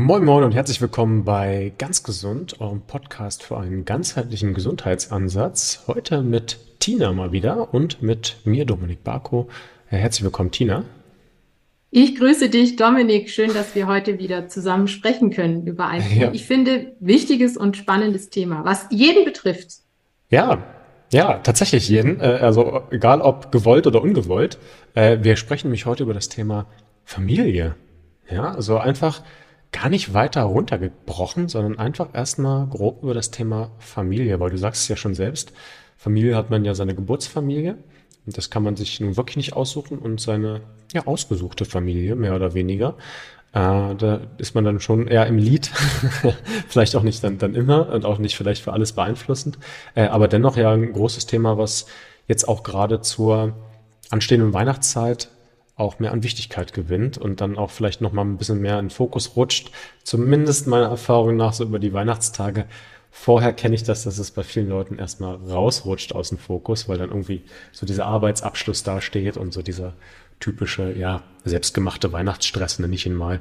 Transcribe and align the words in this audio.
Moin 0.00 0.24
Moin 0.24 0.44
und 0.44 0.54
herzlich 0.54 0.80
willkommen 0.80 1.24
bei 1.24 1.72
Ganz 1.76 2.04
Gesund, 2.04 2.60
eurem 2.60 2.82
Podcast 2.82 3.42
für 3.42 3.58
einen 3.58 3.84
ganzheitlichen 3.84 4.54
Gesundheitsansatz. 4.54 5.82
Heute 5.88 6.22
mit 6.22 6.56
Tina 6.78 7.12
mal 7.12 7.32
wieder 7.32 7.74
und 7.74 8.00
mit 8.00 8.36
mir, 8.44 8.64
Dominik 8.64 9.02
Barko. 9.02 9.48
Herzlich 9.86 10.22
willkommen, 10.22 10.52
Tina. 10.52 10.84
Ich 11.90 12.14
grüße 12.14 12.48
dich, 12.48 12.76
Dominik. 12.76 13.28
Schön, 13.28 13.52
dass 13.52 13.74
wir 13.74 13.88
heute 13.88 14.20
wieder 14.20 14.46
zusammen 14.46 14.86
sprechen 14.86 15.30
können 15.30 15.66
über 15.66 15.88
ein, 15.88 16.04
ja. 16.16 16.30
ich 16.32 16.46
finde, 16.46 16.92
wichtiges 17.00 17.56
und 17.56 17.76
spannendes 17.76 18.30
Thema, 18.30 18.64
was 18.64 18.86
jeden 18.90 19.24
betrifft. 19.24 19.78
Ja, 20.30 20.62
ja, 21.12 21.38
tatsächlich 21.38 21.88
jeden. 21.88 22.20
Äh, 22.20 22.38
also 22.40 22.82
egal 22.92 23.20
ob 23.20 23.50
gewollt 23.50 23.88
oder 23.88 24.00
ungewollt. 24.00 24.58
Äh, 24.94 25.18
wir 25.22 25.34
sprechen 25.34 25.66
nämlich 25.66 25.86
heute 25.86 26.04
über 26.04 26.14
das 26.14 26.28
Thema 26.28 26.66
Familie. 27.04 27.74
Ja, 28.30 28.54
also 28.54 28.78
einfach 28.78 29.22
gar 29.72 29.88
nicht 29.88 30.14
weiter 30.14 30.42
runtergebrochen, 30.42 31.48
sondern 31.48 31.78
einfach 31.78 32.14
erstmal 32.14 32.66
grob 32.66 33.02
über 33.02 33.14
das 33.14 33.30
Thema 33.30 33.70
Familie, 33.78 34.40
weil 34.40 34.50
du 34.50 34.58
sagst 34.58 34.82
es 34.82 34.88
ja 34.88 34.96
schon 34.96 35.14
selbst, 35.14 35.52
Familie 35.96 36.36
hat 36.36 36.50
man 36.50 36.64
ja 36.64 36.74
seine 36.74 36.94
Geburtsfamilie 36.94 37.76
und 38.26 38.36
das 38.36 38.50
kann 38.50 38.62
man 38.62 38.76
sich 38.76 39.00
nun 39.00 39.16
wirklich 39.16 39.36
nicht 39.36 39.52
aussuchen 39.54 39.98
und 39.98 40.20
seine 40.20 40.62
ja 40.92 41.06
ausgesuchte 41.06 41.64
Familie, 41.64 42.14
mehr 42.14 42.34
oder 42.34 42.54
weniger. 42.54 42.96
Äh, 43.52 43.94
da 43.96 44.20
ist 44.38 44.54
man 44.54 44.64
dann 44.64 44.80
schon 44.80 45.06
eher 45.08 45.26
im 45.26 45.38
Lied, 45.38 45.66
vielleicht 46.68 46.94
auch 46.96 47.02
nicht 47.02 47.22
dann, 47.24 47.38
dann 47.38 47.54
immer 47.54 47.88
und 47.90 48.04
auch 48.04 48.18
nicht 48.18 48.36
vielleicht 48.36 48.62
für 48.62 48.72
alles 48.72 48.92
beeinflussend, 48.92 49.58
äh, 49.94 50.06
aber 50.06 50.28
dennoch 50.28 50.56
ja 50.56 50.72
ein 50.72 50.92
großes 50.92 51.26
Thema, 51.26 51.58
was 51.58 51.86
jetzt 52.26 52.46
auch 52.46 52.62
gerade 52.62 53.00
zur 53.00 53.54
anstehenden 54.10 54.52
Weihnachtszeit 54.52 55.30
auch 55.78 56.00
mehr 56.00 56.12
an 56.12 56.22
Wichtigkeit 56.22 56.72
gewinnt 56.72 57.18
und 57.18 57.40
dann 57.40 57.56
auch 57.56 57.70
vielleicht 57.70 58.00
noch 58.00 58.12
mal 58.12 58.22
ein 58.22 58.36
bisschen 58.36 58.60
mehr 58.60 58.78
in 58.78 58.90
Fokus 58.90 59.36
rutscht. 59.36 59.70
Zumindest 60.02 60.66
meiner 60.66 60.88
Erfahrung 60.88 61.36
nach 61.36 61.52
so 61.52 61.64
über 61.64 61.78
die 61.78 61.92
Weihnachtstage. 61.92 62.66
Vorher 63.10 63.52
kenne 63.52 63.76
ich 63.76 63.84
das, 63.84 64.02
dass 64.02 64.18
es 64.18 64.32
bei 64.32 64.42
vielen 64.42 64.68
Leuten 64.68 64.98
erstmal 64.98 65.36
rausrutscht 65.36 66.12
aus 66.12 66.30
dem 66.30 66.38
Fokus, 66.38 66.88
weil 66.88 66.98
dann 66.98 67.10
irgendwie 67.10 67.42
so 67.72 67.86
dieser 67.86 68.06
Arbeitsabschluss 68.06 68.82
dasteht 68.82 69.36
und 69.36 69.52
so 69.52 69.62
dieser 69.62 69.94
typische, 70.40 70.92
ja, 70.92 71.22
selbstgemachte 71.44 72.12
Weihnachtsstress, 72.12 72.80
nenne 72.80 72.94
ich 72.94 73.06
ihn 73.06 73.14
mal. 73.14 73.40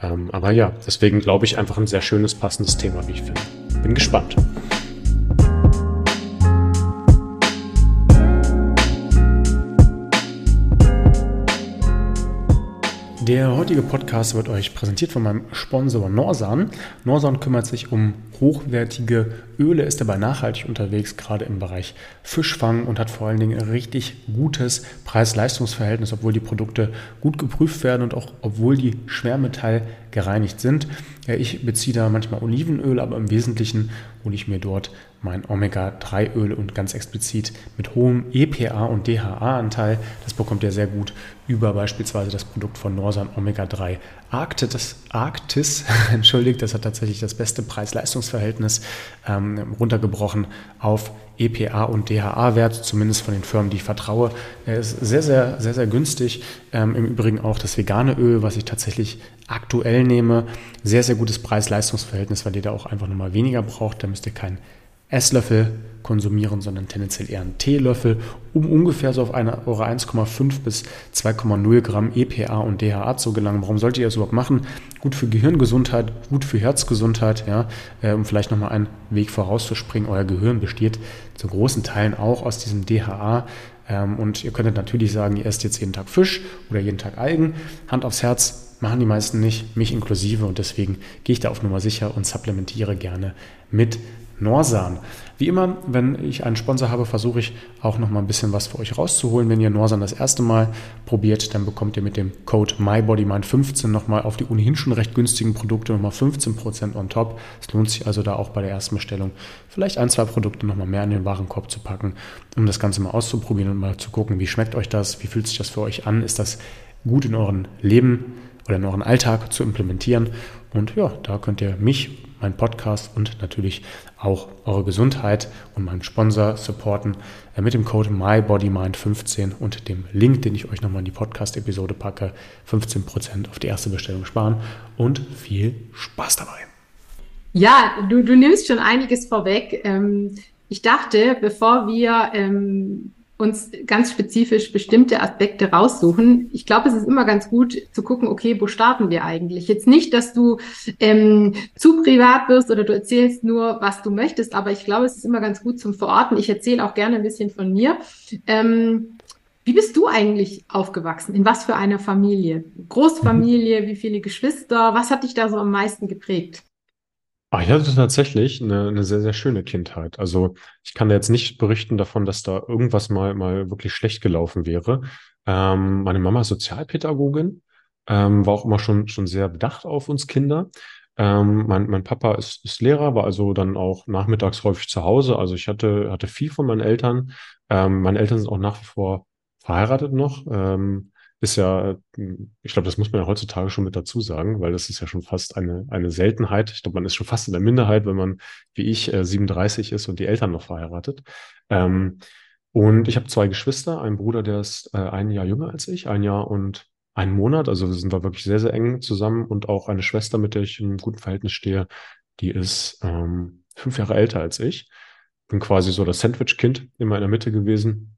Ähm, 0.00 0.30
aber 0.32 0.50
ja, 0.50 0.72
deswegen 0.86 1.20
glaube 1.20 1.46
ich 1.46 1.56
einfach 1.56 1.78
ein 1.78 1.86
sehr 1.86 2.02
schönes, 2.02 2.34
passendes 2.34 2.76
Thema, 2.76 3.06
wie 3.08 3.12
ich 3.12 3.22
finde. 3.22 3.40
Bin 3.82 3.94
gespannt. 3.94 4.36
Der 13.26 13.56
heutige 13.56 13.82
Podcast 13.82 14.36
wird 14.36 14.48
euch 14.48 14.72
präsentiert 14.72 15.10
von 15.10 15.24
meinem 15.24 15.40
Sponsor 15.50 16.08
Norsan. 16.08 16.70
Norsan 17.04 17.40
kümmert 17.40 17.66
sich 17.66 17.90
um 17.90 18.14
hochwertige 18.38 19.32
Öle, 19.58 19.82
ist 19.82 20.00
dabei 20.00 20.16
nachhaltig 20.16 20.68
unterwegs, 20.68 21.16
gerade 21.16 21.44
im 21.44 21.58
Bereich 21.58 21.96
Fischfang 22.22 22.84
und 22.84 23.00
hat 23.00 23.10
vor 23.10 23.26
allen 23.26 23.40
Dingen 23.40 23.58
ein 23.58 23.68
richtig 23.68 24.14
gutes 24.32 24.84
Preis-Leistungs-Verhältnis, 25.04 26.12
obwohl 26.12 26.34
die 26.34 26.40
Produkte 26.40 26.92
gut 27.20 27.36
geprüft 27.36 27.82
werden 27.82 28.02
und 28.02 28.14
auch 28.14 28.32
obwohl 28.42 28.76
die 28.76 28.94
Schwermetall 29.06 29.82
gereinigt 30.12 30.60
sind. 30.60 30.86
Ja, 31.26 31.34
ich 31.34 31.66
beziehe 31.66 31.94
da 31.96 32.08
manchmal 32.08 32.44
Olivenöl, 32.44 33.00
aber 33.00 33.16
im 33.16 33.28
Wesentlichen 33.28 33.90
hole 34.26 34.34
ich 34.34 34.48
mir 34.48 34.58
dort 34.58 34.90
mein 35.22 35.48
Omega-3-Öl 35.48 36.52
und 36.52 36.74
ganz 36.74 36.94
explizit 36.94 37.52
mit 37.76 37.94
hohem 37.94 38.26
EPA 38.32 38.84
und 38.84 39.06
DHA-Anteil. 39.06 39.98
Das 40.24 40.34
bekommt 40.34 40.64
ihr 40.64 40.72
sehr 40.72 40.88
gut 40.88 41.14
über 41.46 41.72
beispielsweise 41.72 42.30
das 42.30 42.44
Produkt 42.44 42.76
von 42.76 42.94
Norsan 42.96 43.28
Omega-3 43.36 43.98
Arktis. 44.30 44.96
Arktis, 45.10 45.84
entschuldigt, 46.12 46.60
das 46.60 46.74
hat 46.74 46.82
tatsächlich 46.82 47.20
das 47.20 47.34
beste 47.34 47.62
Preis-Leistungs-Verhältnis 47.62 48.82
ähm, 49.26 49.76
runtergebrochen 49.78 50.48
auf 50.80 51.12
EPA 51.38 51.84
und 51.84 52.10
DHA-Wert, 52.10 52.74
zumindest 52.74 53.22
von 53.22 53.34
den 53.34 53.42
Firmen, 53.42 53.70
die 53.70 53.76
ich 53.76 53.82
vertraue. 53.82 54.30
Er 54.64 54.78
ist 54.78 54.98
sehr, 55.00 55.22
sehr, 55.22 55.60
sehr, 55.60 55.74
sehr 55.74 55.86
günstig. 55.86 56.42
Ähm, 56.72 56.94
Im 56.94 57.06
Übrigen 57.06 57.40
auch 57.40 57.58
das 57.58 57.76
vegane 57.76 58.14
Öl, 58.18 58.42
was 58.42 58.56
ich 58.56 58.64
tatsächlich 58.64 59.18
aktuell 59.46 60.04
nehme. 60.04 60.44
Sehr, 60.82 61.02
sehr 61.02 61.14
gutes 61.14 61.38
Preis-Leistungs-Verhältnis, 61.38 62.44
weil 62.44 62.56
ihr 62.56 62.62
da 62.62 62.70
auch 62.70 62.86
einfach 62.86 63.08
nochmal 63.08 63.32
weniger 63.32 63.62
braucht. 63.62 64.02
Da 64.02 64.06
müsst 64.06 64.26
ihr 64.26 64.32
keinen 64.32 64.58
Esslöffel 65.08 65.72
konsumieren, 66.06 66.60
sondern 66.60 66.86
tendenziell 66.86 67.28
eher 67.28 67.40
einen 67.40 67.58
Teelöffel, 67.58 68.18
um 68.54 68.70
ungefähr 68.70 69.12
so 69.12 69.22
auf 69.22 69.34
eine, 69.34 69.66
eure 69.66 69.88
1,5 69.88 70.60
bis 70.60 70.84
2,0 71.12 71.80
Gramm 71.80 72.12
EPA 72.14 72.58
und 72.58 72.80
DHA 72.80 73.16
zu 73.16 73.32
gelangen. 73.32 73.60
Warum 73.60 73.78
solltet 73.78 73.98
ihr 73.98 74.06
das 74.06 74.14
überhaupt 74.14 74.32
machen? 74.32 74.68
Gut 75.00 75.16
für 75.16 75.26
Gehirngesundheit, 75.26 76.12
gut 76.30 76.44
für 76.44 76.58
Herzgesundheit, 76.58 77.44
ja, 77.48 77.66
äh, 78.02 78.12
um 78.12 78.24
vielleicht 78.24 78.52
nochmal 78.52 78.70
einen 78.70 78.86
Weg 79.10 79.30
vorauszuspringen. 79.30 80.08
Euer 80.08 80.22
Gehirn 80.22 80.60
besteht 80.60 81.00
zu 81.34 81.48
großen 81.48 81.82
Teilen 81.82 82.14
auch 82.14 82.46
aus 82.46 82.58
diesem 82.58 82.86
DHA. 82.86 83.48
Ähm, 83.88 84.16
und 84.20 84.44
ihr 84.44 84.52
könntet 84.52 84.76
natürlich 84.76 85.10
sagen, 85.10 85.36
ihr 85.36 85.46
esst 85.46 85.64
jetzt 85.64 85.80
jeden 85.80 85.92
Tag 85.92 86.08
Fisch 86.08 86.40
oder 86.70 86.78
jeden 86.78 86.98
Tag 86.98 87.18
Algen. 87.18 87.54
Hand 87.88 88.04
aufs 88.04 88.22
Herz, 88.22 88.76
machen 88.78 89.00
die 89.00 89.06
meisten 89.06 89.40
nicht, 89.40 89.76
mich 89.76 89.92
inklusive. 89.92 90.46
Und 90.46 90.58
deswegen 90.58 90.98
gehe 91.24 91.32
ich 91.32 91.40
da 91.40 91.48
auf 91.48 91.64
Nummer 91.64 91.80
sicher 91.80 92.16
und 92.16 92.26
supplementiere 92.26 92.94
gerne 92.94 93.34
mit 93.72 93.98
Norsan. 94.38 94.98
Wie 95.38 95.48
immer, 95.48 95.76
wenn 95.86 96.24
ich 96.24 96.44
einen 96.44 96.56
Sponsor 96.56 96.90
habe, 96.90 97.04
versuche 97.04 97.40
ich 97.40 97.52
auch 97.82 97.98
noch 97.98 98.08
mal 98.08 98.20
ein 98.20 98.26
bisschen 98.26 98.52
was 98.52 98.68
für 98.68 98.78
euch 98.78 98.96
rauszuholen. 98.96 99.48
Wenn 99.48 99.60
ihr 99.60 99.68
Norsan 99.68 100.00
das 100.00 100.12
erste 100.12 100.42
Mal 100.42 100.68
probiert, 101.04 101.54
dann 101.54 101.66
bekommt 101.66 101.96
ihr 101.96 102.02
mit 102.02 102.16
dem 102.16 102.32
Code 102.46 102.74
MyBodyMind15 102.78 103.88
noch 103.88 104.08
mal 104.08 104.22
auf 104.22 104.36
die 104.38 104.46
ohnehin 104.46 104.76
schon 104.76 104.94
recht 104.94 105.14
günstigen 105.14 105.52
Produkte 105.52 105.92
noch 105.92 106.00
mal 106.00 106.10
15% 106.10 106.96
on 106.96 107.08
top. 107.08 107.38
Es 107.60 107.72
lohnt 107.72 107.90
sich 107.90 108.06
also 108.06 108.22
da 108.22 108.34
auch 108.34 108.50
bei 108.50 108.62
der 108.62 108.70
ersten 108.70 108.94
Bestellung 108.94 109.30
vielleicht 109.68 109.98
ein, 109.98 110.08
zwei 110.08 110.24
Produkte 110.24 110.64
noch 110.64 110.76
mal 110.76 110.86
mehr 110.86 111.04
in 111.04 111.10
den 111.10 111.24
Warenkorb 111.24 111.70
zu 111.70 111.80
packen, 111.80 112.14
um 112.56 112.64
das 112.64 112.80
Ganze 112.80 113.02
mal 113.02 113.10
auszuprobieren 113.10 113.72
und 113.72 113.78
mal 113.78 113.96
zu 113.98 114.10
gucken, 114.10 114.38
wie 114.38 114.46
schmeckt 114.46 114.74
euch 114.74 114.88
das, 114.88 115.22
wie 115.22 115.26
fühlt 115.26 115.46
sich 115.46 115.58
das 115.58 115.68
für 115.68 115.82
euch 115.82 116.06
an, 116.06 116.22
ist 116.22 116.38
das 116.38 116.58
gut 117.06 117.24
in 117.26 117.34
euren 117.34 117.68
Leben 117.82 118.32
oder 118.66 118.76
in 118.76 118.84
euren 118.84 119.02
Alltag 119.02 119.52
zu 119.52 119.62
implementieren. 119.62 120.30
Und 120.72 120.94
ja, 120.96 121.12
da 121.22 121.38
könnt 121.38 121.60
ihr 121.60 121.76
mich 121.76 122.10
meinen 122.40 122.56
Podcast 122.56 123.10
und 123.16 123.40
natürlich 123.40 123.82
auch 124.18 124.48
eure 124.64 124.84
Gesundheit 124.84 125.48
und 125.74 125.84
meinen 125.84 126.02
Sponsor 126.02 126.56
supporten 126.56 127.16
äh, 127.56 127.62
mit 127.62 127.74
dem 127.74 127.84
Code 127.84 128.10
MyBodyMind15 128.10 129.52
und 129.58 129.88
dem 129.88 130.04
Link, 130.12 130.42
den 130.42 130.54
ich 130.54 130.70
euch 130.70 130.82
nochmal 130.82 131.00
in 131.00 131.06
die 131.06 131.10
Podcast-Episode 131.12 131.94
packe, 131.94 132.32
15% 132.70 133.48
auf 133.48 133.58
die 133.58 133.68
erste 133.68 133.90
Bestellung 133.90 134.24
sparen 134.24 134.56
und 134.96 135.20
viel 135.34 135.74
Spaß 135.92 136.36
dabei. 136.36 136.66
Ja, 137.52 138.06
du, 138.10 138.22
du 138.22 138.36
nimmst 138.36 138.66
schon 138.66 138.78
einiges 138.78 139.26
vorweg. 139.26 139.80
Ähm, 139.84 140.34
ich 140.68 140.82
dachte, 140.82 141.36
bevor 141.40 141.86
wir 141.86 142.32
ähm, 142.34 143.12
uns 143.38 143.70
ganz 143.86 144.12
spezifisch 144.12 144.72
bestimmte 144.72 145.20
Aspekte 145.20 145.70
raussuchen. 145.70 146.48
Ich 146.52 146.64
glaube, 146.64 146.88
es 146.88 146.94
ist 146.94 147.06
immer 147.06 147.24
ganz 147.24 147.50
gut 147.50 147.76
zu 147.92 148.02
gucken, 148.02 148.28
okay, 148.28 148.60
wo 148.60 148.66
starten 148.66 149.10
wir 149.10 149.24
eigentlich? 149.24 149.68
Jetzt 149.68 149.86
nicht, 149.86 150.14
dass 150.14 150.32
du 150.32 150.58
ähm, 151.00 151.54
zu 151.74 152.02
privat 152.02 152.48
wirst 152.48 152.70
oder 152.70 152.84
du 152.84 152.94
erzählst 152.94 153.44
nur, 153.44 153.78
was 153.80 154.02
du 154.02 154.10
möchtest, 154.10 154.54
aber 154.54 154.72
ich 154.72 154.84
glaube, 154.84 155.04
es 155.04 155.16
ist 155.16 155.24
immer 155.24 155.40
ganz 155.40 155.62
gut 155.62 155.78
zum 155.78 155.92
Verorten. 155.92 156.38
Ich 156.38 156.48
erzähle 156.48 156.84
auch 156.84 156.94
gerne 156.94 157.16
ein 157.16 157.22
bisschen 157.22 157.50
von 157.50 157.72
mir. 157.72 157.98
Ähm, 158.46 159.18
wie 159.64 159.72
bist 159.72 159.96
du 159.96 160.06
eigentlich 160.06 160.64
aufgewachsen? 160.68 161.34
In 161.34 161.44
was 161.44 161.64
für 161.64 161.74
einer 161.74 161.98
Familie? 161.98 162.64
Großfamilie? 162.88 163.86
Wie 163.86 163.96
viele 163.96 164.20
Geschwister? 164.20 164.94
Was 164.94 165.10
hat 165.10 165.24
dich 165.24 165.34
da 165.34 165.48
so 165.48 165.56
am 165.56 165.72
meisten 165.72 166.08
geprägt? 166.08 166.62
Ah, 167.56 167.62
ich 167.62 167.70
hatte 167.70 167.94
tatsächlich 167.94 168.60
eine, 168.62 168.88
eine 168.88 169.02
sehr, 169.02 169.22
sehr 169.22 169.32
schöne 169.32 169.64
Kindheit. 169.64 170.18
Also 170.18 170.54
ich 170.84 170.92
kann 170.92 171.08
jetzt 171.08 171.30
nicht 171.30 171.56
berichten 171.56 171.96
davon, 171.96 172.26
dass 172.26 172.42
da 172.42 172.62
irgendwas 172.68 173.08
mal, 173.08 173.32
mal 173.32 173.70
wirklich 173.70 173.94
schlecht 173.94 174.20
gelaufen 174.20 174.66
wäre. 174.66 175.00
Ähm, 175.46 176.02
meine 176.02 176.18
Mama 176.18 176.42
ist 176.42 176.48
Sozialpädagogin, 176.48 177.62
ähm, 178.08 178.44
war 178.44 178.52
auch 178.52 178.66
immer 178.66 178.78
schon, 178.78 179.08
schon 179.08 179.26
sehr 179.26 179.48
bedacht 179.48 179.86
auf 179.86 180.10
uns 180.10 180.26
Kinder. 180.26 180.68
Ähm, 181.16 181.66
mein, 181.66 181.86
mein 181.86 182.04
Papa 182.04 182.34
ist, 182.34 182.62
ist 182.62 182.82
Lehrer, 182.82 183.14
war 183.14 183.24
also 183.24 183.54
dann 183.54 183.78
auch 183.78 184.06
nachmittags 184.06 184.62
häufig 184.62 184.88
zu 184.88 185.02
Hause. 185.02 185.36
Also 185.38 185.54
ich 185.54 185.66
hatte, 185.66 186.10
hatte 186.10 186.26
viel 186.26 186.50
von 186.50 186.66
meinen 186.66 186.82
Eltern. 186.82 187.32
Ähm, 187.70 188.02
meine 188.02 188.18
Eltern 188.18 188.38
sind 188.38 188.50
auch 188.50 188.58
nach 188.58 188.78
wie 188.82 188.84
vor 188.84 189.26
verheiratet 189.60 190.12
noch. 190.12 190.44
Ähm, 190.50 191.10
ist 191.40 191.56
ja, 191.56 191.96
ich 192.62 192.72
glaube, 192.72 192.86
das 192.86 192.96
muss 192.96 193.12
man 193.12 193.22
ja 193.22 193.26
heutzutage 193.26 193.68
schon 193.68 193.84
mit 193.84 193.94
dazu 193.94 194.20
sagen, 194.20 194.60
weil 194.60 194.72
das 194.72 194.88
ist 194.88 195.00
ja 195.00 195.06
schon 195.06 195.22
fast 195.22 195.56
eine, 195.56 195.86
eine 195.90 196.10
Seltenheit. 196.10 196.70
Ich 196.70 196.82
glaube, 196.82 196.96
man 196.96 197.04
ist 197.04 197.14
schon 197.14 197.26
fast 197.26 197.48
in 197.48 197.52
der 197.52 197.60
Minderheit, 197.60 198.06
wenn 198.06 198.16
man, 198.16 198.38
wie 198.74 198.84
ich, 198.84 199.12
äh, 199.12 199.24
37 199.24 199.92
ist 199.92 200.08
und 200.08 200.18
die 200.18 200.26
Eltern 200.26 200.52
noch 200.52 200.62
verheiratet. 200.62 201.22
Ähm, 201.68 202.18
und 202.72 203.08
ich 203.08 203.16
habe 203.16 203.26
zwei 203.26 203.48
Geschwister, 203.48 204.00
einen 204.00 204.16
Bruder, 204.16 204.42
der 204.42 204.60
ist 204.60 204.90
äh, 204.94 204.98
ein 204.98 205.30
Jahr 205.30 205.44
jünger 205.44 205.70
als 205.70 205.88
ich, 205.88 206.08
ein 206.08 206.22
Jahr 206.22 206.50
und 206.50 206.86
einen 207.14 207.32
Monat. 207.32 207.68
Also 207.68 207.86
wir 207.86 207.94
sind 207.94 208.12
da 208.12 208.22
wirklich 208.22 208.44
sehr, 208.44 208.58
sehr 208.58 208.72
eng 208.72 209.02
zusammen 209.02 209.46
und 209.46 209.68
auch 209.68 209.88
eine 209.88 210.02
Schwester, 210.02 210.38
mit 210.38 210.54
der 210.54 210.62
ich 210.62 210.80
in 210.80 210.86
einem 210.86 210.98
guten 210.98 211.18
Verhältnis 211.18 211.52
stehe, 211.52 211.86
die 212.40 212.50
ist 212.50 212.98
ähm, 213.02 213.64
fünf 213.74 213.98
Jahre 213.98 214.14
älter 214.14 214.40
als 214.40 214.58
ich. 214.60 214.88
Bin 215.48 215.60
quasi 215.60 215.92
so 215.92 216.04
das 216.04 216.20
Sandwich-Kind 216.20 216.88
immer 216.98 217.16
in 217.16 217.20
der 217.20 217.30
Mitte 217.30 217.52
gewesen 217.52 218.15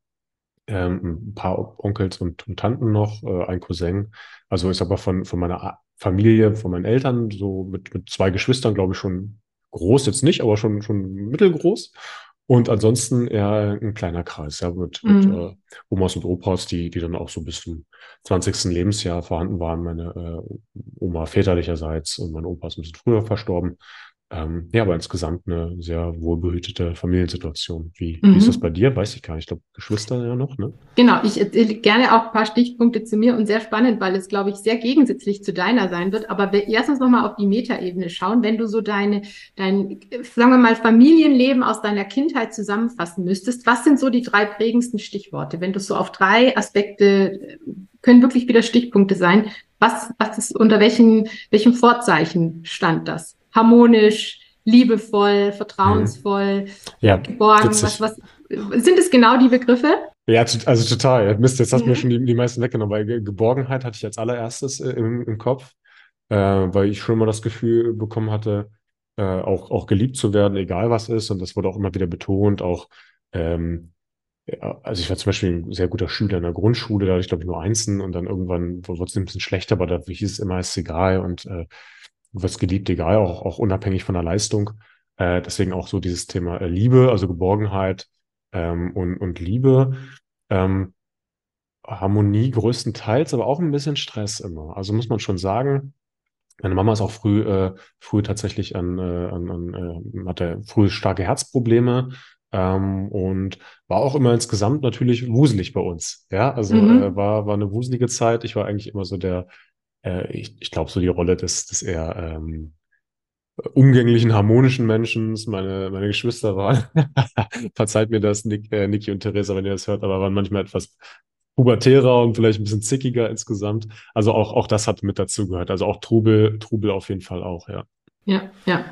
ähm, 0.69 1.31
ein 1.31 1.35
paar 1.35 1.83
Onkels 1.83 2.19
und, 2.19 2.47
und 2.47 2.59
Tanten 2.59 2.93
noch, 2.93 3.23
äh, 3.23 3.45
ein 3.47 3.61
Cousin. 3.61 4.13
Also 4.49 4.71
ich 4.71 4.77
sag 4.77 4.89
mal, 4.89 4.97
von, 4.97 5.25
von 5.25 5.39
meiner 5.39 5.79
Familie 5.97 6.55
von 6.55 6.71
meinen 6.71 6.85
Eltern, 6.85 7.31
so 7.31 7.65
mit, 7.65 7.93
mit 7.93 8.09
zwei 8.09 8.31
Geschwistern, 8.31 8.75
glaube 8.75 8.93
ich, 8.93 8.99
schon 8.99 9.41
groß 9.73 10.07
jetzt 10.07 10.23
nicht, 10.23 10.41
aber 10.43 10.57
schon, 10.57 10.83
schon 10.83 11.13
mittelgroß. 11.13 11.93
Und 12.47 12.71
ansonsten 12.71 13.27
eher 13.27 13.79
ein 13.83 13.93
kleiner 13.93 14.25
Kreis, 14.25 14.61
ja, 14.61 14.71
mit, 14.71 15.03
mhm. 15.05 15.15
mit 15.15 15.27
äh, 15.27 15.55
Omas 15.91 16.17
und 16.17 16.25
Opas, 16.25 16.67
die, 16.67 16.89
die 16.89 17.01
dann 17.01 17.15
auch 17.15 17.29
so 17.29 17.43
bis 17.43 17.61
zum 17.61 17.85
20. 18.25 18.73
Lebensjahr 18.73 19.23
vorhanden 19.23 19.61
waren. 19.61 19.83
Meine 19.83 20.43
äh, 20.49 20.57
Oma 20.99 21.27
väterlicherseits 21.27 22.19
und 22.19 22.33
mein 22.33 22.47
Opa 22.47 22.69
ist 22.69 22.79
ein 22.79 22.83
bisschen 22.83 23.01
früher 23.05 23.23
verstorben. 23.23 23.77
Ähm, 24.31 24.69
ja, 24.75 24.83
aber 24.83 24.95
insgesamt 24.95 25.47
eine 25.47 25.75
sehr 25.81 26.13
wohlbehütete 26.21 26.95
Familiensituation. 26.95 27.93
Wie, 27.97 28.19
mhm. 28.21 28.35
wie 28.35 28.39
ist 28.39 28.49
das 28.49 28.59
mhm. 28.59 28.61
bei 28.61 28.71
dir? 28.71 28.95
Weiß 28.95 29.17
ich 29.17 29.23
gar 29.23 29.35
nicht. 29.35 29.45
Ich 29.45 29.49
glaube, 29.49 29.63
Geschwister 29.73 30.23
ja 30.27 30.35
noch, 30.35 30.59
ne? 30.59 30.75
Genau, 30.97 31.21
ich 31.25 31.41
erzähle 31.41 31.77
gerne 31.77 32.15
auch 32.15 32.27
ein 32.27 32.33
paar 32.33 32.45
Stichpunkte 32.45 33.05
zu 33.05 33.17
mir 33.17 33.35
und 33.37 33.47
sehr 33.47 33.61
spannend, 33.61 34.01
weil 34.01 34.15
es, 34.15 34.29
glaube 34.29 34.51
ich, 34.51 34.57
sehr 34.57 34.77
gegensätzlich 34.77 35.43
zu 35.43 35.55
deiner 35.55 35.89
sein 35.89 36.13
wird. 36.13 36.29
Aber 36.29 36.53
wir 36.53 36.69
erst 36.69 36.91
uns 36.91 36.99
nochmal 36.99 37.27
auf 37.27 37.37
die 37.37 37.47
Metaebene 37.47 38.11
schauen. 38.11 38.43
Wenn 38.43 38.59
du 38.59 38.67
so 38.67 38.83
deine, 38.83 39.23
dein, 39.57 39.99
sagen 40.35 40.51
wir 40.51 40.59
mal, 40.59 40.77
Familienleben 40.77 41.63
aus 41.63 41.81
deiner 41.81 42.05
Kindheit 42.05 42.53
zusammenfassen 42.53 43.25
müsstest, 43.25 43.65
was 43.67 43.85
sind 43.85 43.99
so 43.99 44.11
die 44.11 44.23
drei 44.23 44.45
prägendsten 44.45 44.99
Stichworte? 44.99 45.63
Wenn 45.63 45.73
du 45.73 45.81
so 45.81 45.97
auf 45.97 46.13
drei 46.13 46.55
Aspekte, 46.55 47.59
können 48.03 48.21
wirklich 48.21 48.47
wieder 48.47 48.61
Stichpunkte 48.61 49.15
sein. 49.15 49.47
Was, 49.79 50.13
was 50.19 50.37
ist, 50.37 50.55
unter 50.55 50.81
welchen, 50.81 51.29
welchem 51.51 51.73
Vorzeichen 51.73 52.61
stand 52.65 53.09
das? 53.09 53.38
Harmonisch, 53.59 54.41
liebevoll, 54.65 55.53
vertrauensvoll, 55.53 56.63
mhm. 56.63 56.69
ja, 57.01 57.17
geborgen. 57.17 57.69
Was, 57.69 58.01
was, 58.01 58.21
sind 58.49 58.99
es 58.99 59.11
genau 59.11 59.39
die 59.39 59.49
Begriffe? 59.49 59.95
Ja, 60.27 60.41
also 60.43 60.95
total. 60.95 61.39
Mist, 61.39 61.59
jetzt 61.59 61.73
hast 61.73 61.81
du 61.81 61.87
mhm. 61.87 61.91
mir 61.91 61.97
schon 61.97 62.11
die, 62.11 62.25
die 62.25 62.35
meisten 62.35 62.61
weggenommen, 62.61 62.93
weil 62.93 63.23
Geborgenheit 63.23 63.85
hatte 63.85 63.97
ich 63.97 64.05
als 64.05 64.19
allererstes 64.19 64.81
äh, 64.81 64.91
im, 64.91 65.23
im 65.23 65.39
Kopf, 65.39 65.73
äh, 66.29 66.37
weil 66.37 66.91
ich 66.91 67.01
schon 67.01 67.19
mal 67.19 67.27
das 67.27 67.43
Gefühl 67.43 67.95
bekommen 67.95 68.31
hatte, 68.31 68.71
äh, 69.17 69.23
auch, 69.23 69.71
auch 69.71 69.87
geliebt 69.87 70.17
zu 70.17 70.35
werden, 70.35 70.57
egal 70.57 70.91
was 70.91 71.09
ist. 71.09 71.31
Und 71.31 71.41
das 71.41 71.57
wurde 71.57 71.69
auch 71.69 71.77
immer 71.77 71.95
wieder 71.95 72.07
betont, 72.07 72.63
auch 72.63 72.89
ähm, 73.33 73.93
also 74.83 75.03
ich 75.03 75.11
war 75.11 75.17
zum 75.17 75.29
Beispiel 75.29 75.51
ein 75.51 75.73
sehr 75.73 75.89
guter 75.89 76.09
Schüler 76.09 76.39
in 76.39 76.43
der 76.43 76.53
Grundschule, 76.53 77.07
da 77.07 77.13
hatte 77.13 77.21
ich 77.21 77.29
glaube 77.29 77.43
ich 77.43 77.47
nur 77.47 77.61
Einsen 77.61 78.01
und 78.01 78.13
dann 78.13 78.27
irgendwann 78.27 78.87
wurde 78.87 79.05
es 79.05 79.17
ein 79.17 79.25
bisschen 79.25 79.41
schlechter, 79.41 79.75
aber 79.75 79.87
da 79.87 80.01
hieß 80.07 80.33
es 80.33 80.39
immer, 80.39 80.59
ist 80.59 80.77
egal 80.77 81.21
und 81.21 81.45
äh, 81.47 81.67
wirst 82.43 82.61
geliebt, 82.61 82.89
egal, 82.91 83.17
auch, 83.17 83.43
auch 83.43 83.59
unabhängig 83.59 84.05
von 84.05 84.15
der 84.15 84.23
Leistung. 84.23 84.71
Äh, 85.17 85.43
deswegen 85.43 85.73
auch 85.73 85.89
so 85.89 86.01
dieses 86.01 86.27
Thema 86.27 86.61
äh, 86.61 86.69
Liebe, 86.69 87.11
also 87.11 87.29
Geborgenheit 87.29 88.09
ähm, 88.53 88.93
und, 88.95 89.17
und 89.17 89.41
Liebe. 89.41 89.97
Ähm, 90.51 90.95
Harmonie 91.87 92.51
größtenteils, 92.51 93.33
aber 93.35 93.47
auch 93.47 93.61
ein 93.61 93.71
bisschen 93.71 93.97
Stress 93.97 94.41
immer. 94.41 94.77
Also 94.77 94.93
muss 94.93 95.09
man 95.09 95.21
schon 95.21 95.39
sagen, 95.39 95.95
meine 96.61 96.75
Mama 96.75 96.93
ist 96.93 97.01
auch 97.01 97.11
früh, 97.11 97.43
äh, 97.43 97.75
früh 98.01 98.23
tatsächlich 98.23 98.77
an, 98.77 98.99
äh, 98.99 99.03
an, 99.03 99.51
an 99.51 99.75
äh, 99.75 100.29
hatte 100.29 100.61
früh 100.67 100.91
starke 100.91 101.23
Herzprobleme 101.23 102.11
ähm, 102.53 103.09
und 103.09 103.59
war 103.87 103.99
auch 104.01 104.15
immer 104.15 104.35
insgesamt 104.35 104.83
natürlich 104.83 105.29
wuselig 105.29 105.73
bei 105.73 105.81
uns. 105.81 106.27
Ja, 106.31 106.53
also 106.53 106.75
mhm. 106.75 107.03
äh, 107.03 107.17
war, 107.17 107.47
war 107.47 107.55
eine 107.55 107.71
wuselige 107.71 108.09
Zeit. 108.09 108.45
Ich 108.45 108.57
war 108.57 108.67
eigentlich 108.67 108.89
immer 108.89 109.05
so 109.05 109.17
der, 109.17 109.47
äh, 110.05 110.31
ich, 110.33 110.57
ich 110.61 110.71
glaube, 110.71 110.91
so 110.91 111.01
die 111.01 111.09
Rolle 111.09 111.37
des, 111.37 111.67
des 111.67 111.83
eher 111.83 112.17
ähm, 112.17 112.75
umgänglichen, 113.75 114.33
harmonischen 114.33 114.87
Menschen, 114.87 115.37
meine, 115.47 115.91
meine 115.91 116.07
Geschwister 116.07 116.57
waren, 116.57 116.85
verzeiht 117.75 118.11
mir 118.11 118.21
das, 118.21 118.45
Nick, 118.45 118.71
äh, 118.73 118.87
Niki 118.87 119.11
und 119.11 119.21
Theresa, 119.21 119.57
wenn 119.57 119.65
ihr 119.65 119.73
das 119.73 119.89
hört, 119.89 120.05
aber 120.05 120.21
waren 120.21 120.35
manchmal 120.35 120.63
etwas 120.63 120.97
pubertärer 121.57 122.23
und 122.23 122.37
vielleicht 122.37 122.61
ein 122.61 122.65
bisschen 122.65 122.83
zickiger 122.83 123.29
insgesamt. 123.29 123.89
Also 124.15 124.33
auch, 124.33 124.53
auch 124.53 124.69
das 124.69 124.87
hat 124.87 125.03
mit 125.03 125.19
dazu 125.19 125.49
gehört. 125.49 125.73
Also 125.73 125.87
auch 125.87 125.99
Trubel, 126.01 126.59
Trubel 126.61 126.91
auf 126.93 127.09
jeden 127.09 127.21
Fall 127.21 127.43
auch, 127.43 127.69
ja. 127.69 127.85
Ja, 128.25 128.51
ja. 128.67 128.85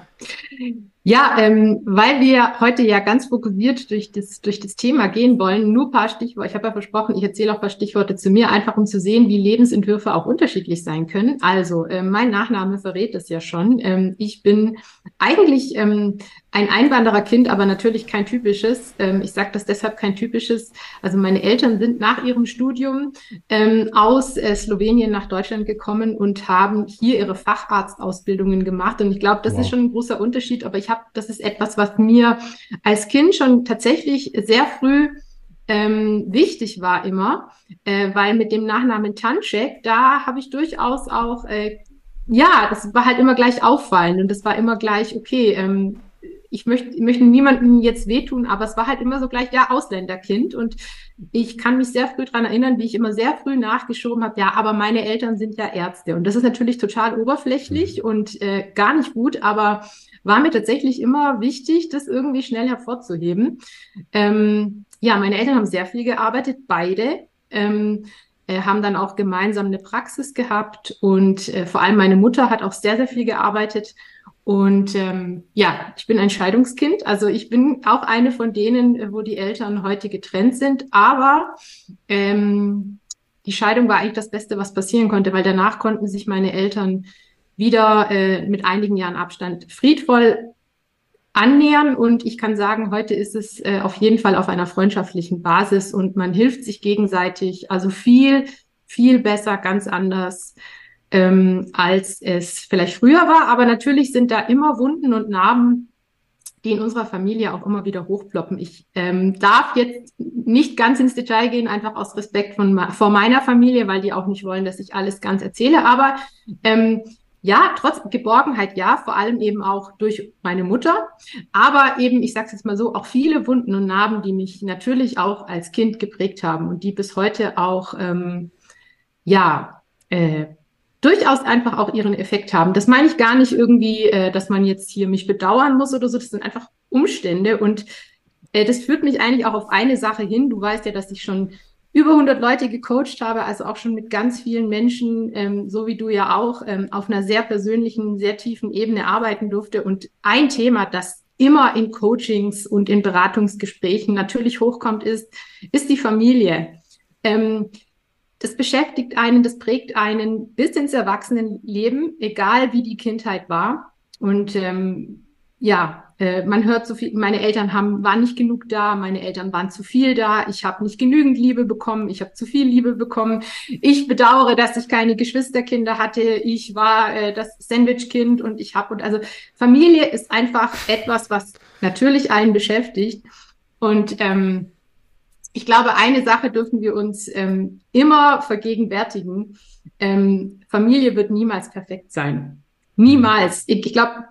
Ja, 1.08 1.36
ähm, 1.38 1.82
weil 1.84 2.20
wir 2.20 2.58
heute 2.58 2.82
ja 2.82 2.98
ganz 2.98 3.26
fokussiert 3.26 3.92
durch 3.92 4.10
das, 4.10 4.40
durch 4.40 4.58
das 4.58 4.74
Thema 4.74 5.06
gehen 5.06 5.38
wollen, 5.38 5.72
nur 5.72 5.92
paar 5.92 6.08
Stichworte. 6.08 6.48
Ich 6.48 6.54
habe 6.56 6.66
ja 6.66 6.72
versprochen, 6.72 7.14
ich 7.16 7.22
erzähle 7.22 7.54
auch 7.54 7.60
paar 7.60 7.70
Stichworte 7.70 8.16
zu 8.16 8.28
mir, 8.28 8.50
einfach 8.50 8.76
um 8.76 8.86
zu 8.86 8.98
sehen, 8.98 9.28
wie 9.28 9.38
Lebensentwürfe 9.38 10.12
auch 10.14 10.26
unterschiedlich 10.26 10.82
sein 10.82 11.06
können. 11.06 11.36
Also, 11.42 11.84
äh, 11.84 12.02
mein 12.02 12.30
Nachname 12.30 12.78
verrät 12.78 13.14
es 13.14 13.28
ja 13.28 13.40
schon. 13.40 13.78
Ähm, 13.78 14.16
ich 14.18 14.42
bin 14.42 14.78
eigentlich 15.18 15.76
ähm, 15.76 16.18
ein 16.56 16.70
Einwandererkind, 16.70 17.50
aber 17.50 17.66
natürlich 17.66 18.06
kein 18.06 18.24
typisches. 18.24 18.94
Ähm, 18.98 19.20
ich 19.20 19.32
sage 19.32 19.50
das 19.52 19.66
deshalb 19.66 19.98
kein 19.98 20.16
typisches. 20.16 20.72
Also 21.02 21.18
meine 21.18 21.42
Eltern 21.42 21.78
sind 21.78 22.00
nach 22.00 22.24
ihrem 22.24 22.46
Studium 22.46 23.12
ähm, 23.50 23.90
aus 23.92 24.38
äh, 24.38 24.56
Slowenien 24.56 25.10
nach 25.10 25.26
Deutschland 25.26 25.66
gekommen 25.66 26.16
und 26.16 26.48
haben 26.48 26.86
hier 26.86 27.18
ihre 27.18 27.34
Facharztausbildungen 27.34 28.64
gemacht. 28.64 29.02
Und 29.02 29.12
ich 29.12 29.20
glaube, 29.20 29.42
das 29.44 29.52
wow. 29.52 29.60
ist 29.60 29.68
schon 29.68 29.80
ein 29.80 29.92
großer 30.06 30.20
Unterschied. 30.20 30.64
Aber 30.64 30.78
ich 30.78 30.88
habe, 30.90 31.02
das 31.14 31.28
ist 31.28 31.40
etwas, 31.40 31.76
was 31.76 31.98
mir 31.98 32.38
als 32.82 33.08
Kind 33.08 33.34
schon 33.34 33.64
tatsächlich 33.64 34.32
sehr 34.44 34.66
früh 34.66 35.08
ähm, 35.68 36.26
wichtig 36.28 36.80
war 36.80 37.04
immer, 37.04 37.50
äh, 37.84 38.14
weil 38.14 38.34
mit 38.34 38.52
dem 38.52 38.66
Nachnamen 38.66 39.16
Tanschek, 39.16 39.82
da 39.82 40.24
habe 40.24 40.38
ich 40.38 40.50
durchaus 40.50 41.08
auch 41.08 41.44
äh, 41.44 41.78
ja, 42.28 42.66
das 42.68 42.92
war 42.92 43.04
halt 43.04 43.18
immer 43.18 43.34
gleich 43.36 43.62
auffallend 43.62 44.20
und 44.20 44.28
das 44.28 44.44
war 44.44 44.56
immer 44.56 44.76
gleich, 44.76 45.14
okay, 45.14 45.52
ähm, 45.52 46.00
ich 46.50 46.66
möchte, 46.66 47.02
möchte 47.02 47.24
niemandem 47.24 47.80
jetzt 47.80 48.06
wehtun, 48.06 48.46
aber 48.46 48.64
es 48.64 48.76
war 48.76 48.86
halt 48.86 49.00
immer 49.00 49.20
so 49.20 49.28
gleich, 49.28 49.52
ja, 49.52 49.70
Ausländerkind. 49.70 50.54
Und 50.54 50.76
ich 51.32 51.58
kann 51.58 51.78
mich 51.78 51.88
sehr 51.88 52.08
früh 52.08 52.24
dran 52.24 52.44
erinnern, 52.44 52.78
wie 52.78 52.84
ich 52.84 52.94
immer 52.94 53.12
sehr 53.12 53.36
früh 53.36 53.56
nachgeschoben 53.56 54.22
habe, 54.24 54.40
ja, 54.40 54.52
aber 54.54 54.72
meine 54.72 55.04
Eltern 55.04 55.36
sind 55.36 55.56
ja 55.56 55.72
Ärzte. 55.72 56.16
Und 56.16 56.24
das 56.24 56.36
ist 56.36 56.42
natürlich 56.42 56.78
total 56.78 57.20
oberflächlich 57.20 57.98
mhm. 57.98 58.08
und 58.08 58.42
äh, 58.42 58.70
gar 58.74 58.94
nicht 58.94 59.14
gut, 59.14 59.42
aber 59.42 59.88
war 60.24 60.40
mir 60.40 60.50
tatsächlich 60.50 61.00
immer 61.00 61.40
wichtig, 61.40 61.88
das 61.88 62.08
irgendwie 62.08 62.42
schnell 62.42 62.68
hervorzuheben. 62.68 63.58
Ähm, 64.12 64.84
ja, 65.00 65.16
meine 65.18 65.38
Eltern 65.38 65.54
haben 65.54 65.66
sehr 65.66 65.86
viel 65.86 66.04
gearbeitet, 66.04 66.66
beide. 66.66 67.26
Ähm, 67.50 68.06
äh, 68.48 68.62
haben 68.62 68.82
dann 68.82 68.94
auch 68.94 69.16
gemeinsam 69.16 69.66
eine 69.66 69.78
Praxis 69.78 70.32
gehabt 70.32 70.96
und 71.00 71.48
äh, 71.48 71.66
vor 71.66 71.82
allem 71.82 71.96
meine 71.96 72.14
Mutter 72.14 72.48
hat 72.48 72.62
auch 72.62 72.72
sehr, 72.72 72.96
sehr 72.96 73.08
viel 73.08 73.24
gearbeitet 73.24 73.94
und 74.46 74.94
ähm, 74.94 75.42
ja, 75.54 75.92
ich 75.96 76.06
bin 76.06 76.20
ein 76.20 76.30
Scheidungskind. 76.30 77.04
Also 77.04 77.26
ich 77.26 77.48
bin 77.48 77.82
auch 77.84 78.02
eine 78.02 78.30
von 78.30 78.52
denen, 78.52 78.94
äh, 78.94 79.12
wo 79.12 79.22
die 79.22 79.36
Eltern 79.36 79.82
heute 79.82 80.08
getrennt 80.08 80.54
sind. 80.54 80.84
Aber 80.92 81.56
ähm, 82.06 83.00
die 83.44 83.50
Scheidung 83.50 83.88
war 83.88 83.96
eigentlich 83.96 84.12
das 84.12 84.30
Beste, 84.30 84.56
was 84.56 84.72
passieren 84.72 85.08
konnte, 85.08 85.32
weil 85.32 85.42
danach 85.42 85.80
konnten 85.80 86.06
sich 86.06 86.28
meine 86.28 86.52
Eltern 86.52 87.06
wieder 87.56 88.08
äh, 88.12 88.46
mit 88.46 88.64
einigen 88.64 88.96
Jahren 88.96 89.16
Abstand 89.16 89.72
friedvoll 89.72 90.52
annähern. 91.32 91.96
Und 91.96 92.24
ich 92.24 92.38
kann 92.38 92.56
sagen, 92.56 92.92
heute 92.92 93.14
ist 93.14 93.34
es 93.34 93.58
äh, 93.58 93.80
auf 93.82 93.96
jeden 93.96 94.18
Fall 94.20 94.36
auf 94.36 94.48
einer 94.48 94.68
freundschaftlichen 94.68 95.42
Basis 95.42 95.92
und 95.92 96.14
man 96.14 96.32
hilft 96.32 96.62
sich 96.62 96.80
gegenseitig. 96.80 97.72
Also 97.72 97.90
viel, 97.90 98.44
viel 98.84 99.18
besser, 99.18 99.56
ganz 99.56 99.88
anders 99.88 100.54
ähm, 101.10 101.66
als 101.72 102.20
es 102.20 102.60
vielleicht 102.60 102.96
früher 102.96 103.22
war. 103.28 103.48
Aber 103.48 103.66
natürlich 103.66 104.12
sind 104.12 104.30
da 104.30 104.40
immer 104.40 104.78
Wunden 104.78 105.12
und 105.12 105.28
Narben, 105.28 105.92
die 106.64 106.72
in 106.72 106.80
unserer 106.80 107.06
Familie 107.06 107.54
auch 107.54 107.64
immer 107.64 107.84
wieder 107.84 108.08
hochploppen. 108.08 108.58
Ich 108.58 108.86
ähm, 108.94 109.38
darf 109.38 109.76
jetzt 109.76 110.14
nicht 110.18 110.76
ganz 110.76 110.98
ins 110.98 111.14
Detail 111.14 111.48
gehen, 111.48 111.68
einfach 111.68 111.94
aus 111.94 112.16
Respekt 112.16 112.56
von, 112.56 112.76
vor 112.90 113.10
meiner 113.10 113.40
Familie, 113.40 113.86
weil 113.86 114.00
die 114.00 114.12
auch 114.12 114.26
nicht 114.26 114.44
wollen, 114.44 114.64
dass 114.64 114.80
ich 114.80 114.92
alles 114.92 115.20
ganz 115.20 115.42
erzähle. 115.42 115.84
Aber 115.84 116.16
ähm, 116.64 117.02
ja, 117.40 117.74
trotz 117.78 118.00
Geborgenheit, 118.10 118.76
ja, 118.76 118.96
vor 118.96 119.14
allem 119.14 119.40
eben 119.40 119.62
auch 119.62 119.96
durch 119.98 120.32
meine 120.42 120.64
Mutter, 120.64 121.08
aber 121.52 122.00
eben, 122.00 122.20
ich 122.24 122.32
sage 122.32 122.46
es 122.46 122.52
jetzt 122.52 122.66
mal 122.66 122.76
so, 122.76 122.96
auch 122.96 123.06
viele 123.06 123.46
Wunden 123.46 123.76
und 123.76 123.86
Narben, 123.86 124.22
die 124.22 124.32
mich 124.32 124.62
natürlich 124.62 125.18
auch 125.18 125.46
als 125.46 125.70
Kind 125.70 126.00
geprägt 126.00 126.42
haben 126.42 126.66
und 126.66 126.82
die 126.82 126.90
bis 126.90 127.14
heute 127.14 127.56
auch, 127.56 127.94
ähm, 127.96 128.50
ja, 129.22 129.82
äh, 130.08 130.46
durchaus 131.06 131.40
einfach 131.42 131.78
auch 131.78 131.94
ihren 131.94 132.14
Effekt 132.14 132.52
haben. 132.52 132.72
Das 132.72 132.88
meine 132.88 133.06
ich 133.06 133.16
gar 133.16 133.36
nicht 133.36 133.52
irgendwie, 133.52 134.06
äh, 134.06 134.32
dass 134.32 134.48
man 134.48 134.64
jetzt 134.64 134.90
hier 134.90 135.06
mich 135.06 135.28
bedauern 135.28 135.78
muss 135.78 135.94
oder 135.94 136.08
so. 136.08 136.18
Das 136.18 136.30
sind 136.30 136.42
einfach 136.42 136.68
Umstände 136.88 137.58
und 137.58 137.86
äh, 138.52 138.64
das 138.64 138.78
führt 138.78 139.04
mich 139.04 139.20
eigentlich 139.20 139.46
auch 139.46 139.54
auf 139.54 139.68
eine 139.68 139.96
Sache 139.96 140.24
hin. 140.24 140.50
Du 140.50 140.60
weißt 140.60 140.84
ja, 140.84 140.90
dass 140.90 141.12
ich 141.12 141.22
schon 141.22 141.52
über 141.92 142.10
100 142.10 142.40
Leute 142.40 142.68
gecoacht 142.68 143.20
habe, 143.20 143.44
also 143.44 143.64
auch 143.64 143.76
schon 143.76 143.94
mit 143.94 144.10
ganz 144.10 144.40
vielen 144.40 144.68
Menschen, 144.68 145.30
ähm, 145.32 145.70
so 145.70 145.86
wie 145.86 145.96
du 145.96 146.08
ja 146.08 146.36
auch, 146.36 146.62
ähm, 146.66 146.88
auf 146.90 147.08
einer 147.08 147.22
sehr 147.22 147.42
persönlichen, 147.42 148.18
sehr 148.18 148.36
tiefen 148.36 148.72
Ebene 148.72 149.06
arbeiten 149.06 149.48
durfte. 149.48 149.84
Und 149.84 150.10
ein 150.22 150.48
Thema, 150.48 150.86
das 150.86 151.22
immer 151.38 151.76
in 151.76 151.92
Coachings 151.92 152.66
und 152.66 152.88
in 152.88 153.02
Beratungsgesprächen 153.02 154.12
natürlich 154.12 154.60
hochkommt, 154.60 155.04
ist, 155.04 155.32
ist 155.70 155.88
die 155.88 155.96
Familie. 155.96 156.82
Ähm, 157.22 157.70
das 158.38 158.56
beschäftigt 158.56 159.16
einen, 159.16 159.42
das 159.42 159.58
prägt 159.58 159.96
einen 159.96 160.54
bis 160.54 160.70
ins 160.70 160.92
Erwachsenenleben, 160.92 162.16
egal 162.20 162.72
wie 162.72 162.82
die 162.82 162.96
Kindheit 162.96 163.48
war. 163.48 163.92
Und 164.18 164.54
ähm, 164.56 165.26
ja, 165.58 166.06
äh, 166.18 166.44
man 166.44 166.64
hört 166.64 166.86
so 166.86 166.94
viel, 166.94 167.12
meine 167.14 167.40
Eltern 167.40 167.72
haben, 167.72 168.02
waren 168.02 168.20
nicht 168.20 168.36
genug 168.36 168.68
da, 168.68 168.94
meine 168.94 169.20
Eltern 169.20 169.52
waren 169.52 169.70
zu 169.70 169.82
viel 169.82 170.14
da, 170.14 170.48
ich 170.48 170.64
habe 170.64 170.82
nicht 170.82 170.98
genügend 170.98 171.36
Liebe 171.36 171.64
bekommen, 171.64 172.08
ich 172.08 172.20
habe 172.20 172.32
zu 172.32 172.46
viel 172.46 172.66
Liebe 172.66 172.94
bekommen. 172.94 173.42
Ich 173.68 174.06
bedauere, 174.06 174.54
dass 174.54 174.76
ich 174.76 174.88
keine 174.88 175.16
Geschwisterkinder 175.16 175.98
hatte, 175.98 176.22
ich 176.22 176.74
war 176.74 177.14
äh, 177.14 177.34
das 177.34 177.56
Sandwichkind 177.58 178.40
und 178.40 178.60
ich 178.60 178.74
habe 178.74 178.94
und 178.94 179.02
also 179.02 179.18
Familie 179.54 180.06
ist 180.06 180.30
einfach 180.30 180.74
etwas, 180.88 181.30
was 181.30 181.52
natürlich 181.80 182.30
einen 182.30 182.52
beschäftigt 182.52 183.26
und 183.78 184.16
ähm, 184.20 184.72
ich 185.56 185.64
glaube, 185.64 185.96
eine 185.96 186.22
Sache 186.22 186.50
dürfen 186.50 186.82
wir 186.82 186.94
uns 186.94 187.28
ähm, 187.34 187.80
immer 187.90 188.42
vergegenwärtigen. 188.42 189.58
Ähm, 189.98 190.60
Familie 190.68 191.16
wird 191.16 191.30
niemals 191.30 191.70
perfekt 191.70 192.12
sein. 192.12 192.62
Niemals. 192.96 193.64
Ich, 193.66 193.86
ich 193.86 193.92
glaube, 193.94 194.26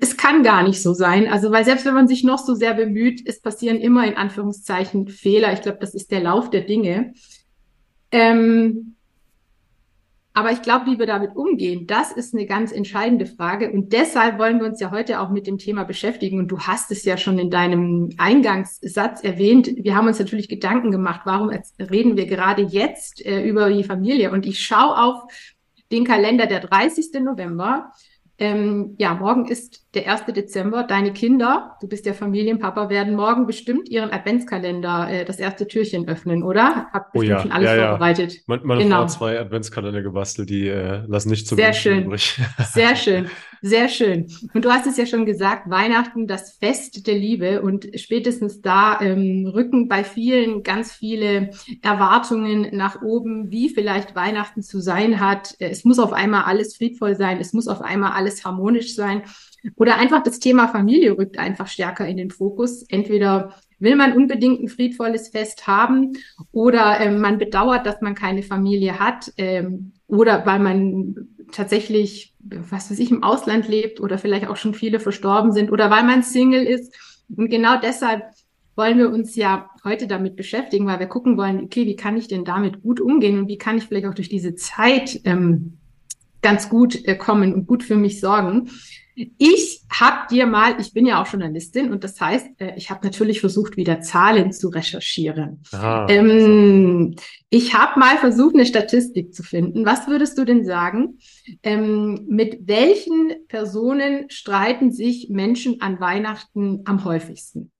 es 0.00 0.16
kann 0.16 0.42
gar 0.42 0.64
nicht 0.64 0.82
so 0.82 0.94
sein. 0.94 1.28
Also, 1.28 1.52
weil 1.52 1.64
selbst 1.64 1.84
wenn 1.86 1.94
man 1.94 2.08
sich 2.08 2.24
noch 2.24 2.38
so 2.38 2.54
sehr 2.54 2.74
bemüht, 2.74 3.22
es 3.24 3.40
passieren 3.40 3.76
immer 3.76 4.04
in 4.06 4.16
Anführungszeichen 4.16 5.06
Fehler. 5.06 5.52
Ich 5.52 5.62
glaube, 5.62 5.78
das 5.80 5.94
ist 5.94 6.10
der 6.10 6.20
Lauf 6.20 6.50
der 6.50 6.62
Dinge. 6.62 7.14
Ähm, 8.10 8.96
aber 10.38 10.52
ich 10.52 10.62
glaube, 10.62 10.86
wie 10.86 11.00
wir 11.00 11.06
damit 11.06 11.34
umgehen, 11.34 11.88
das 11.88 12.12
ist 12.12 12.32
eine 12.32 12.46
ganz 12.46 12.70
entscheidende 12.70 13.26
Frage. 13.26 13.72
Und 13.72 13.92
deshalb 13.92 14.38
wollen 14.38 14.60
wir 14.60 14.68
uns 14.68 14.78
ja 14.78 14.92
heute 14.92 15.18
auch 15.18 15.30
mit 15.30 15.48
dem 15.48 15.58
Thema 15.58 15.82
beschäftigen. 15.82 16.38
Und 16.38 16.46
du 16.46 16.60
hast 16.60 16.92
es 16.92 17.04
ja 17.04 17.16
schon 17.16 17.40
in 17.40 17.50
deinem 17.50 18.10
Eingangssatz 18.18 19.24
erwähnt. 19.24 19.68
Wir 19.76 19.96
haben 19.96 20.06
uns 20.06 20.20
natürlich 20.20 20.48
Gedanken 20.48 20.92
gemacht, 20.92 21.22
warum 21.24 21.50
reden 21.80 22.16
wir 22.16 22.26
gerade 22.26 22.62
jetzt 22.62 23.26
äh, 23.26 23.42
über 23.42 23.68
die 23.68 23.82
Familie? 23.82 24.30
Und 24.30 24.46
ich 24.46 24.60
schaue 24.60 24.96
auf 24.96 25.22
den 25.90 26.04
Kalender 26.04 26.46
der 26.46 26.60
30. 26.60 27.20
November 27.20 27.90
ähm, 28.40 28.94
ja, 28.98 29.14
morgen 29.14 29.46
ist 29.48 29.84
der 29.94 30.08
1. 30.08 30.26
Dezember. 30.26 30.84
Deine 30.84 31.12
Kinder, 31.12 31.76
du 31.80 31.88
bist 31.88 32.06
ja 32.06 32.12
Familienpapa, 32.12 32.88
werden 32.88 33.16
morgen 33.16 33.46
bestimmt 33.46 33.88
ihren 33.88 34.12
Adventskalender, 34.12 35.10
äh, 35.10 35.24
das 35.24 35.40
erste 35.40 35.66
Türchen 35.66 36.08
öffnen, 36.08 36.44
oder? 36.44 36.86
Habt 36.92 37.16
oh 37.16 37.22
ja, 37.22 37.40
schon 37.40 37.50
alles 37.50 37.70
ja, 37.70 37.88
vorbereitet. 37.88 38.34
Ja. 38.34 38.40
Meine, 38.46 38.62
meine 38.64 38.82
genau. 38.84 38.96
Frau 38.96 39.02
hat 39.02 39.10
zwei 39.10 39.40
Adventskalender 39.40 40.02
gebastelt, 40.02 40.50
die 40.50 40.68
äh, 40.68 41.02
lassen 41.08 41.30
nicht 41.30 41.48
zu 41.48 41.56
Sehr 41.56 41.72
schön. 41.72 42.04
übrig. 42.04 42.40
Sehr 42.72 42.94
schön. 42.94 43.28
Sehr 43.62 43.88
schön. 43.88 44.28
Und 44.54 44.64
du 44.64 44.70
hast 44.70 44.86
es 44.86 44.96
ja 44.96 45.06
schon 45.06 45.26
gesagt, 45.26 45.68
Weihnachten, 45.68 46.26
das 46.26 46.56
Fest 46.58 47.06
der 47.06 47.16
Liebe. 47.16 47.62
Und 47.62 47.88
spätestens 47.94 48.60
da 48.60 49.00
ähm, 49.00 49.46
rücken 49.46 49.88
bei 49.88 50.04
vielen 50.04 50.62
ganz 50.62 50.92
viele 50.92 51.50
Erwartungen 51.82 52.68
nach 52.76 53.02
oben, 53.02 53.50
wie 53.50 53.68
vielleicht 53.68 54.14
Weihnachten 54.14 54.62
zu 54.62 54.80
sein 54.80 55.20
hat. 55.20 55.54
Es 55.58 55.84
muss 55.84 55.98
auf 55.98 56.12
einmal 56.12 56.44
alles 56.44 56.76
friedvoll 56.76 57.16
sein. 57.16 57.38
Es 57.40 57.52
muss 57.52 57.68
auf 57.68 57.80
einmal 57.80 58.12
alles 58.12 58.44
harmonisch 58.44 58.94
sein. 58.94 59.22
Oder 59.76 59.96
einfach 59.96 60.22
das 60.22 60.38
Thema 60.38 60.68
Familie 60.68 61.16
rückt 61.16 61.38
einfach 61.38 61.66
stärker 61.66 62.06
in 62.06 62.16
den 62.16 62.30
Fokus. 62.30 62.84
Entweder 62.88 63.54
will 63.78 63.96
man 63.96 64.12
unbedingt 64.12 64.60
ein 64.60 64.68
friedvolles 64.68 65.28
Fest 65.28 65.66
haben 65.66 66.12
oder 66.52 67.00
ähm, 67.00 67.20
man 67.20 67.38
bedauert, 67.38 67.86
dass 67.86 68.00
man 68.00 68.14
keine 68.14 68.42
Familie 68.42 68.98
hat 68.98 69.32
ähm, 69.36 69.92
oder 70.06 70.46
weil 70.46 70.58
man 70.58 71.14
tatsächlich, 71.52 72.34
was 72.40 72.90
weiß 72.90 72.98
ich, 72.98 73.10
im 73.10 73.22
Ausland 73.22 73.68
lebt 73.68 74.00
oder 74.00 74.18
vielleicht 74.18 74.48
auch 74.48 74.56
schon 74.56 74.74
viele 74.74 75.00
verstorben 75.00 75.52
sind 75.52 75.70
oder 75.70 75.90
weil 75.90 76.04
man 76.04 76.22
Single 76.22 76.64
ist. 76.64 76.94
Und 77.34 77.50
genau 77.50 77.80
deshalb 77.80 78.22
wollen 78.74 78.98
wir 78.98 79.10
uns 79.10 79.34
ja 79.34 79.70
heute 79.84 80.06
damit 80.06 80.36
beschäftigen, 80.36 80.86
weil 80.86 81.00
wir 81.00 81.08
gucken 81.08 81.36
wollen, 81.36 81.64
okay, 81.64 81.84
wie 81.86 81.96
kann 81.96 82.16
ich 82.16 82.28
denn 82.28 82.44
damit 82.44 82.82
gut 82.82 83.00
umgehen 83.00 83.38
und 83.38 83.48
wie 83.48 83.58
kann 83.58 83.76
ich 83.76 83.84
vielleicht 83.84 84.06
auch 84.06 84.14
durch 84.14 84.28
diese 84.28 84.54
Zeit 84.54 85.20
ähm, 85.24 85.78
ganz 86.42 86.68
gut 86.68 87.04
äh, 87.06 87.16
kommen 87.16 87.54
und 87.54 87.66
gut 87.66 87.82
für 87.82 87.96
mich 87.96 88.20
sorgen. 88.20 88.70
Ich 89.36 89.82
habe 89.90 90.28
dir 90.30 90.46
mal, 90.46 90.80
ich 90.80 90.92
bin 90.92 91.04
ja 91.04 91.20
auch 91.20 91.26
Journalistin 91.26 91.90
und 91.90 92.04
das 92.04 92.20
heißt, 92.20 92.60
äh, 92.60 92.74
ich 92.76 92.88
habe 92.90 93.04
natürlich 93.04 93.40
versucht, 93.40 93.76
wieder 93.76 94.00
Zahlen 94.00 94.52
zu 94.52 94.68
recherchieren. 94.68 95.62
Ah, 95.72 96.06
ähm, 96.08 97.14
so. 97.16 97.24
Ich 97.50 97.74
habe 97.74 97.98
mal 97.98 98.16
versucht, 98.18 98.54
eine 98.54 98.64
Statistik 98.64 99.34
zu 99.34 99.42
finden. 99.42 99.84
Was 99.84 100.06
würdest 100.06 100.38
du 100.38 100.44
denn 100.44 100.64
sagen? 100.64 101.18
Ähm, 101.64 102.26
mit 102.28 102.68
welchen 102.68 103.34
Personen 103.48 104.30
streiten 104.30 104.92
sich 104.92 105.30
Menschen 105.30 105.80
an 105.80 105.98
Weihnachten 105.98 106.82
am 106.84 107.04
häufigsten? 107.04 107.72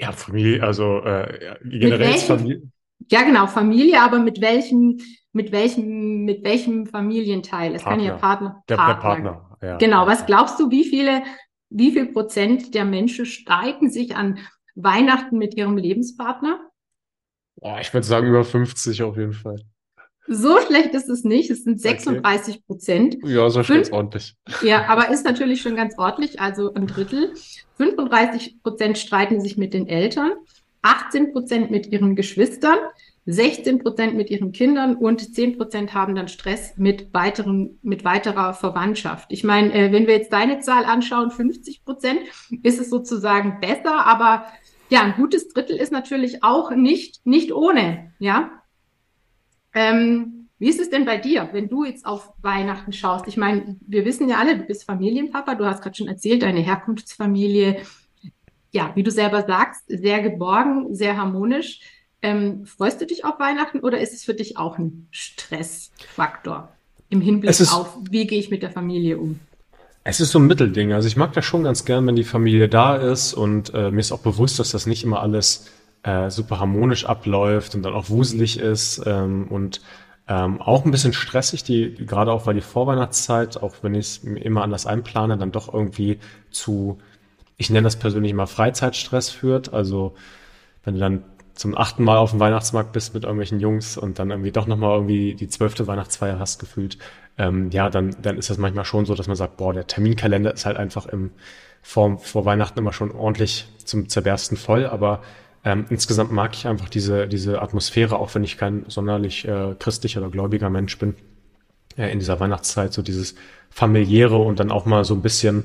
Ja, 0.00 0.10
Familie, 0.10 0.60
also 0.60 1.04
äh, 1.04 1.56
generell 1.62 2.14
Familie. 2.14 2.62
Ja, 3.10 3.22
genau, 3.22 3.46
Familie, 3.46 4.00
aber 4.00 4.18
mit 4.18 4.40
welchem, 4.40 4.98
mit 5.32 5.52
welchem, 5.52 6.24
mit 6.24 6.42
welchem 6.42 6.86
Familienteil? 6.86 7.74
Es 7.74 7.84
kann 7.84 8.00
ja 8.00 8.16
Partner. 8.16 8.64
Der 8.68 8.76
Partner. 8.76 8.94
Der 8.94 9.00
Partner. 9.00 9.53
Ja. 9.64 9.76
Genau. 9.78 10.06
Was 10.06 10.26
glaubst 10.26 10.60
du, 10.60 10.70
wie 10.70 10.84
viele, 10.84 11.22
wie 11.70 11.92
viel 11.92 12.06
Prozent 12.12 12.74
der 12.74 12.84
Menschen 12.84 13.24
streiten 13.24 13.90
sich 13.90 14.14
an 14.14 14.38
Weihnachten 14.74 15.38
mit 15.38 15.54
ihrem 15.54 15.76
Lebenspartner? 15.76 16.60
Oh, 17.60 17.76
ich 17.80 17.92
würde 17.94 18.06
sagen 18.06 18.26
über 18.26 18.44
50 18.44 19.02
auf 19.02 19.16
jeden 19.16 19.32
Fall. 19.32 19.56
So 20.26 20.58
schlecht 20.60 20.94
ist 20.94 21.08
es 21.08 21.24
nicht. 21.24 21.50
Es 21.50 21.64
sind 21.64 21.80
36 21.80 22.66
Prozent. 22.66 23.16
Okay. 23.22 23.34
Ja, 23.34 23.50
so 23.50 23.62
schlecht 23.62 23.92
ordentlich. 23.92 24.36
Ja, 24.62 24.84
aber 24.88 25.10
ist 25.10 25.24
natürlich 25.24 25.62
schon 25.62 25.76
ganz 25.76 25.94
ordentlich, 25.98 26.40
also 26.40 26.72
ein 26.74 26.86
Drittel. 26.86 27.34
35 27.76 28.62
Prozent 28.62 28.98
streiten 28.98 29.40
sich 29.40 29.56
mit 29.56 29.74
den 29.74 29.86
Eltern, 29.86 30.32
18 30.82 31.32
Prozent 31.32 31.70
mit 31.70 31.86
ihren 31.86 32.16
Geschwistern, 32.16 32.78
16 33.26 33.78
Prozent 33.78 34.14
mit 34.14 34.30
ihren 34.30 34.52
Kindern 34.52 34.96
und 34.96 35.34
10 35.34 35.56
Prozent 35.56 35.94
haben 35.94 36.14
dann 36.14 36.28
Stress 36.28 36.76
mit 36.76 37.14
weiteren, 37.14 37.78
mit 37.82 38.04
weiterer 38.04 38.52
Verwandtschaft. 38.52 39.32
Ich 39.32 39.44
meine, 39.44 39.72
äh, 39.72 39.92
wenn 39.92 40.06
wir 40.06 40.14
jetzt 40.14 40.32
deine 40.32 40.60
Zahl 40.60 40.84
anschauen, 40.84 41.30
50 41.30 41.84
Prozent, 41.84 42.20
ist 42.62 42.80
es 42.80 42.90
sozusagen 42.90 43.60
besser, 43.60 44.06
aber 44.06 44.46
ja, 44.90 45.02
ein 45.02 45.14
gutes 45.14 45.48
Drittel 45.48 45.76
ist 45.76 45.92
natürlich 45.92 46.44
auch 46.44 46.70
nicht, 46.70 47.24
nicht 47.24 47.52
ohne, 47.52 48.12
ja. 48.18 48.50
Ähm, 49.72 50.48
wie 50.58 50.68
ist 50.68 50.80
es 50.80 50.90
denn 50.90 51.04
bei 51.04 51.16
dir, 51.16 51.48
wenn 51.52 51.68
du 51.68 51.84
jetzt 51.84 52.06
auf 52.06 52.32
Weihnachten 52.42 52.92
schaust? 52.92 53.26
Ich 53.26 53.36
meine, 53.36 53.76
wir 53.86 54.04
wissen 54.04 54.28
ja 54.28 54.38
alle, 54.38 54.58
du 54.58 54.64
bist 54.64 54.84
Familienpapa, 54.84 55.54
du 55.56 55.64
hast 55.64 55.82
gerade 55.82 55.96
schon 55.96 56.08
erzählt, 56.08 56.42
deine 56.42 56.60
Herkunftsfamilie, 56.60 57.82
ja, 58.70 58.92
wie 58.94 59.02
du 59.02 59.10
selber 59.10 59.42
sagst, 59.42 59.82
sehr 59.88 60.22
geborgen, 60.22 60.94
sehr 60.94 61.16
harmonisch. 61.16 61.80
Ähm, 62.24 62.64
freust 62.64 63.02
du 63.02 63.06
dich 63.06 63.26
auf 63.26 63.38
Weihnachten 63.38 63.80
oder 63.80 64.00
ist 64.00 64.14
es 64.14 64.24
für 64.24 64.32
dich 64.32 64.56
auch 64.56 64.78
ein 64.78 65.08
Stressfaktor 65.10 66.70
im 67.10 67.20
Hinblick 67.20 67.50
ist, 67.50 67.70
auf, 67.70 67.98
wie 68.10 68.26
gehe 68.26 68.38
ich 68.38 68.48
mit 68.48 68.62
der 68.62 68.70
Familie 68.70 69.18
um? 69.18 69.40
Es 70.04 70.20
ist 70.20 70.30
so 70.30 70.38
ein 70.38 70.46
Mittelding. 70.46 70.94
Also 70.94 71.06
ich 71.06 71.18
mag 71.18 71.34
das 71.34 71.44
schon 71.44 71.64
ganz 71.64 71.84
gern, 71.84 72.06
wenn 72.06 72.16
die 72.16 72.24
Familie 72.24 72.70
da 72.70 72.96
ist 72.96 73.34
und 73.34 73.74
äh, 73.74 73.90
mir 73.90 74.00
ist 74.00 74.10
auch 74.10 74.20
bewusst, 74.20 74.58
dass 74.58 74.70
das 74.70 74.86
nicht 74.86 75.04
immer 75.04 75.20
alles 75.20 75.70
äh, 76.02 76.30
super 76.30 76.60
harmonisch 76.60 77.04
abläuft 77.04 77.74
und 77.74 77.82
dann 77.82 77.92
auch 77.92 78.08
wuselig 78.08 78.58
ist 78.58 79.02
ähm, 79.04 79.46
und 79.48 79.82
ähm, 80.26 80.62
auch 80.62 80.86
ein 80.86 80.90
bisschen 80.90 81.12
stressig, 81.12 81.62
die 81.62 81.94
gerade 82.06 82.32
auch 82.32 82.46
weil 82.46 82.54
die 82.54 82.62
Vorweihnachtszeit, 82.62 83.62
auch 83.62 83.74
wenn 83.82 83.94
ich 83.94 84.06
es 84.06 84.16
immer 84.24 84.62
anders 84.62 84.86
einplane, 84.86 85.36
dann 85.36 85.52
doch 85.52 85.74
irgendwie 85.74 86.20
zu, 86.50 86.96
ich 87.58 87.68
nenne 87.68 87.84
das 87.84 87.96
persönlich 87.98 88.30
immer 88.30 88.46
Freizeitstress 88.46 89.28
führt. 89.28 89.74
Also 89.74 90.14
wenn 90.84 90.94
du 90.94 91.00
dann 91.00 91.24
zum 91.54 91.76
achten 91.76 92.04
Mal 92.04 92.18
auf 92.18 92.30
dem 92.30 92.40
Weihnachtsmarkt 92.40 92.92
bist 92.92 93.14
mit 93.14 93.22
irgendwelchen 93.24 93.60
Jungs 93.60 93.96
und 93.96 94.18
dann 94.18 94.30
irgendwie 94.30 94.52
doch 94.52 94.66
nochmal 94.66 94.94
irgendwie 94.96 95.34
die 95.34 95.48
zwölfte 95.48 95.86
Weihnachtsfeier 95.86 96.38
hast 96.38 96.58
gefühlt, 96.58 96.98
ähm, 97.38 97.70
ja, 97.70 97.90
dann, 97.90 98.14
dann 98.20 98.38
ist 98.38 98.50
das 98.50 98.58
manchmal 98.58 98.84
schon 98.84 99.06
so, 99.06 99.14
dass 99.14 99.26
man 99.26 99.36
sagt, 99.36 99.56
boah, 99.56 99.72
der 99.72 99.86
Terminkalender 99.86 100.52
ist 100.52 100.66
halt 100.66 100.76
einfach 100.76 101.06
im 101.06 101.30
vor, 101.82 102.18
vor 102.18 102.44
Weihnachten 102.46 102.78
immer 102.78 102.92
schon 102.92 103.12
ordentlich 103.12 103.68
zum 103.84 104.08
Zerbersten 104.08 104.56
voll, 104.56 104.86
aber 104.86 105.22
ähm, 105.64 105.86
insgesamt 105.90 106.32
mag 106.32 106.54
ich 106.54 106.66
einfach 106.66 106.88
diese, 106.88 107.28
diese 107.28 107.60
Atmosphäre, 107.60 108.18
auch 108.18 108.34
wenn 108.34 108.44
ich 108.44 108.56
kein 108.56 108.84
sonderlich 108.88 109.46
äh, 109.46 109.74
christlicher 109.78 110.20
oder 110.20 110.30
gläubiger 110.30 110.70
Mensch 110.70 110.98
bin, 110.98 111.14
äh, 111.96 112.10
in 112.10 112.18
dieser 112.18 112.40
Weihnachtszeit, 112.40 112.92
so 112.92 113.02
dieses 113.02 113.34
familiäre 113.70 114.36
und 114.36 114.60
dann 114.60 114.70
auch 114.70 114.86
mal 114.86 115.04
so 115.04 115.14
ein 115.14 115.22
bisschen 115.22 115.64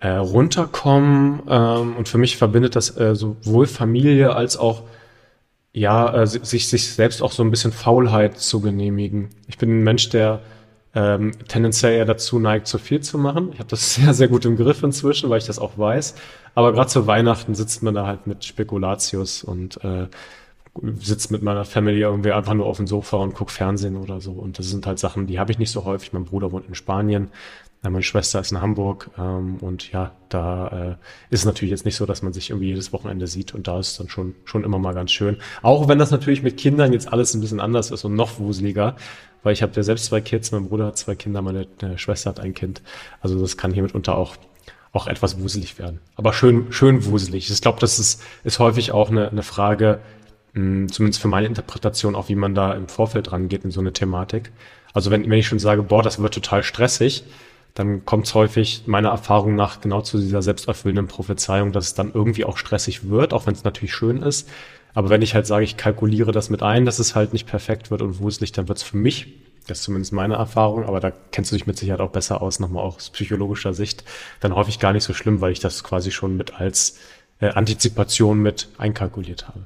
äh, 0.00 0.10
runterkommen. 0.10 1.42
Ähm, 1.48 1.96
und 1.96 2.08
für 2.08 2.18
mich 2.18 2.36
verbindet 2.36 2.76
das 2.76 2.96
äh, 2.96 3.14
sowohl 3.14 3.66
Familie 3.66 4.34
als 4.34 4.56
auch 4.56 4.82
ja, 5.72 6.22
äh, 6.22 6.26
sich, 6.26 6.68
sich 6.68 6.92
selbst 6.92 7.22
auch 7.22 7.32
so 7.32 7.42
ein 7.42 7.50
bisschen 7.50 7.72
Faulheit 7.72 8.38
zu 8.38 8.60
genehmigen. 8.60 9.30
Ich 9.48 9.58
bin 9.58 9.70
ein 9.70 9.84
Mensch, 9.84 10.10
der 10.10 10.40
ähm, 10.94 11.32
tendenziell 11.48 11.94
eher 11.94 12.04
dazu 12.04 12.38
neigt, 12.38 12.66
zu 12.66 12.78
viel 12.78 13.00
zu 13.00 13.16
machen. 13.18 13.50
Ich 13.52 13.58
habe 13.58 13.68
das 13.68 13.94
sehr, 13.94 14.12
sehr 14.14 14.28
gut 14.28 14.44
im 14.44 14.56
Griff 14.56 14.82
inzwischen, 14.82 15.30
weil 15.30 15.38
ich 15.38 15.46
das 15.46 15.58
auch 15.58 15.78
weiß. 15.78 16.14
Aber 16.54 16.72
gerade 16.72 16.88
zu 16.88 17.06
Weihnachten 17.06 17.54
sitzt 17.54 17.82
man 17.82 17.94
da 17.94 18.06
halt 18.06 18.26
mit 18.26 18.44
Spekulatius 18.44 19.42
und 19.42 19.82
äh, 19.84 20.08
sitzt 21.00 21.30
mit 21.30 21.42
meiner 21.42 21.64
Family 21.64 22.00
irgendwie 22.00 22.32
einfach 22.32 22.54
nur 22.54 22.66
auf 22.66 22.78
dem 22.78 22.86
Sofa 22.86 23.18
und 23.18 23.34
guckt 23.34 23.50
Fernsehen 23.50 23.96
oder 23.96 24.20
so. 24.20 24.32
Und 24.32 24.58
das 24.58 24.68
sind 24.68 24.86
halt 24.86 24.98
Sachen, 24.98 25.26
die 25.26 25.38
habe 25.38 25.52
ich 25.52 25.58
nicht 25.58 25.70
so 25.70 25.84
häufig. 25.84 26.12
Mein 26.12 26.24
Bruder 26.24 26.52
wohnt 26.52 26.68
in 26.68 26.74
Spanien. 26.74 27.30
Meine 27.82 28.02
Schwester 28.04 28.38
ist 28.38 28.52
in 28.52 28.60
Hamburg 28.60 29.10
ähm, 29.18 29.56
und 29.56 29.90
ja, 29.90 30.12
da 30.28 30.68
äh, 30.68 30.90
ist 31.34 31.40
es 31.40 31.44
natürlich 31.44 31.72
jetzt 31.72 31.84
nicht 31.84 31.96
so, 31.96 32.06
dass 32.06 32.22
man 32.22 32.32
sich 32.32 32.50
irgendwie 32.50 32.68
jedes 32.68 32.92
Wochenende 32.92 33.26
sieht 33.26 33.54
und 33.54 33.66
da 33.66 33.80
ist 33.80 33.98
dann 33.98 34.08
schon 34.08 34.36
schon 34.44 34.62
immer 34.62 34.78
mal 34.78 34.94
ganz 34.94 35.10
schön. 35.10 35.38
Auch 35.62 35.88
wenn 35.88 35.98
das 35.98 36.12
natürlich 36.12 36.42
mit 36.42 36.56
Kindern 36.56 36.92
jetzt 36.92 37.12
alles 37.12 37.34
ein 37.34 37.40
bisschen 37.40 37.58
anders 37.58 37.90
ist 37.90 38.04
und 38.04 38.14
noch 38.14 38.38
wuseliger, 38.38 38.94
weil 39.42 39.52
ich 39.52 39.62
habe 39.62 39.72
ja 39.74 39.82
selbst 39.82 40.06
zwei 40.06 40.20
Kids, 40.20 40.52
mein 40.52 40.68
Bruder 40.68 40.86
hat 40.86 40.96
zwei 40.96 41.16
Kinder, 41.16 41.42
meine, 41.42 41.66
meine 41.80 41.98
Schwester 41.98 42.30
hat 42.30 42.38
ein 42.38 42.54
Kind. 42.54 42.82
Also 43.20 43.40
das 43.40 43.56
kann 43.56 43.72
hier 43.72 43.82
mitunter 43.82 44.16
auch 44.16 44.36
auch 44.92 45.06
etwas 45.06 45.40
wuselig 45.40 45.78
werden. 45.78 46.00
Aber 46.16 46.32
schön, 46.32 46.70
schön 46.70 47.04
wuselig. 47.06 47.50
Ich 47.50 47.60
glaube, 47.60 47.80
das 47.80 47.98
ist, 47.98 48.22
ist 48.44 48.58
häufig 48.58 48.92
auch 48.92 49.10
eine, 49.10 49.30
eine 49.30 49.42
Frage, 49.42 50.00
mh, 50.52 50.62
hm, 50.62 50.92
zumindest 50.92 51.20
für 51.20 51.28
meine 51.28 51.46
Interpretation, 51.46 52.14
auch 52.14 52.28
wie 52.28 52.34
man 52.34 52.54
da 52.54 52.74
im 52.74 52.88
Vorfeld 52.88 53.32
rangeht 53.32 53.64
in 53.64 53.70
so 53.70 53.80
eine 53.80 53.92
Thematik. 53.92 54.52
Also 54.92 55.10
wenn, 55.10 55.28
wenn 55.28 55.38
ich 55.38 55.46
schon 55.46 55.58
sage, 55.58 55.82
boah, 55.82 56.02
das 56.02 56.20
wird 56.20 56.34
total 56.34 56.62
stressig, 56.62 57.24
dann 57.74 58.04
kommt 58.04 58.26
es 58.26 58.34
häufig 58.34 58.84
meiner 58.86 59.08
Erfahrung 59.08 59.54
nach 59.54 59.80
genau 59.80 60.02
zu 60.02 60.18
dieser 60.18 60.42
selbsterfüllenden 60.42 61.06
Prophezeiung, 61.06 61.72
dass 61.72 61.86
es 61.86 61.94
dann 61.94 62.12
irgendwie 62.12 62.44
auch 62.44 62.58
stressig 62.58 63.08
wird, 63.08 63.32
auch 63.32 63.46
wenn 63.46 63.54
es 63.54 63.64
natürlich 63.64 63.94
schön 63.94 64.22
ist. 64.22 64.48
Aber 64.94 65.08
wenn 65.08 65.22
ich 65.22 65.34
halt 65.34 65.46
sage, 65.46 65.64
ich 65.64 65.78
kalkuliere 65.78 66.32
das 66.32 66.50
mit 66.50 66.62
ein, 66.62 66.84
dass 66.84 66.98
es 66.98 67.14
halt 67.14 67.32
nicht 67.32 67.46
perfekt 67.46 67.90
wird 67.90 68.02
und 68.02 68.20
wuselig, 68.20 68.52
dann 68.52 68.68
wird 68.68 68.78
es 68.78 68.84
für 68.84 68.98
mich, 68.98 69.34
das 69.66 69.78
ist 69.78 69.84
zumindest 69.84 70.12
meine 70.12 70.34
Erfahrung, 70.34 70.84
aber 70.84 71.00
da 71.00 71.10
kennst 71.10 71.50
du 71.50 71.56
dich 71.56 71.66
mit 71.66 71.78
Sicherheit 71.78 72.00
auch 72.00 72.10
besser 72.10 72.42
aus, 72.42 72.60
nochmal 72.60 72.84
aus 72.84 73.10
psychologischer 73.10 73.72
Sicht, 73.72 74.04
dann 74.40 74.54
häufig 74.54 74.78
gar 74.78 74.92
nicht 74.92 75.04
so 75.04 75.14
schlimm, 75.14 75.40
weil 75.40 75.52
ich 75.52 75.60
das 75.60 75.82
quasi 75.82 76.10
schon 76.10 76.36
mit 76.36 76.60
als 76.60 76.98
äh, 77.40 77.48
Antizipation 77.48 78.40
mit 78.40 78.68
einkalkuliert 78.76 79.48
habe. 79.48 79.64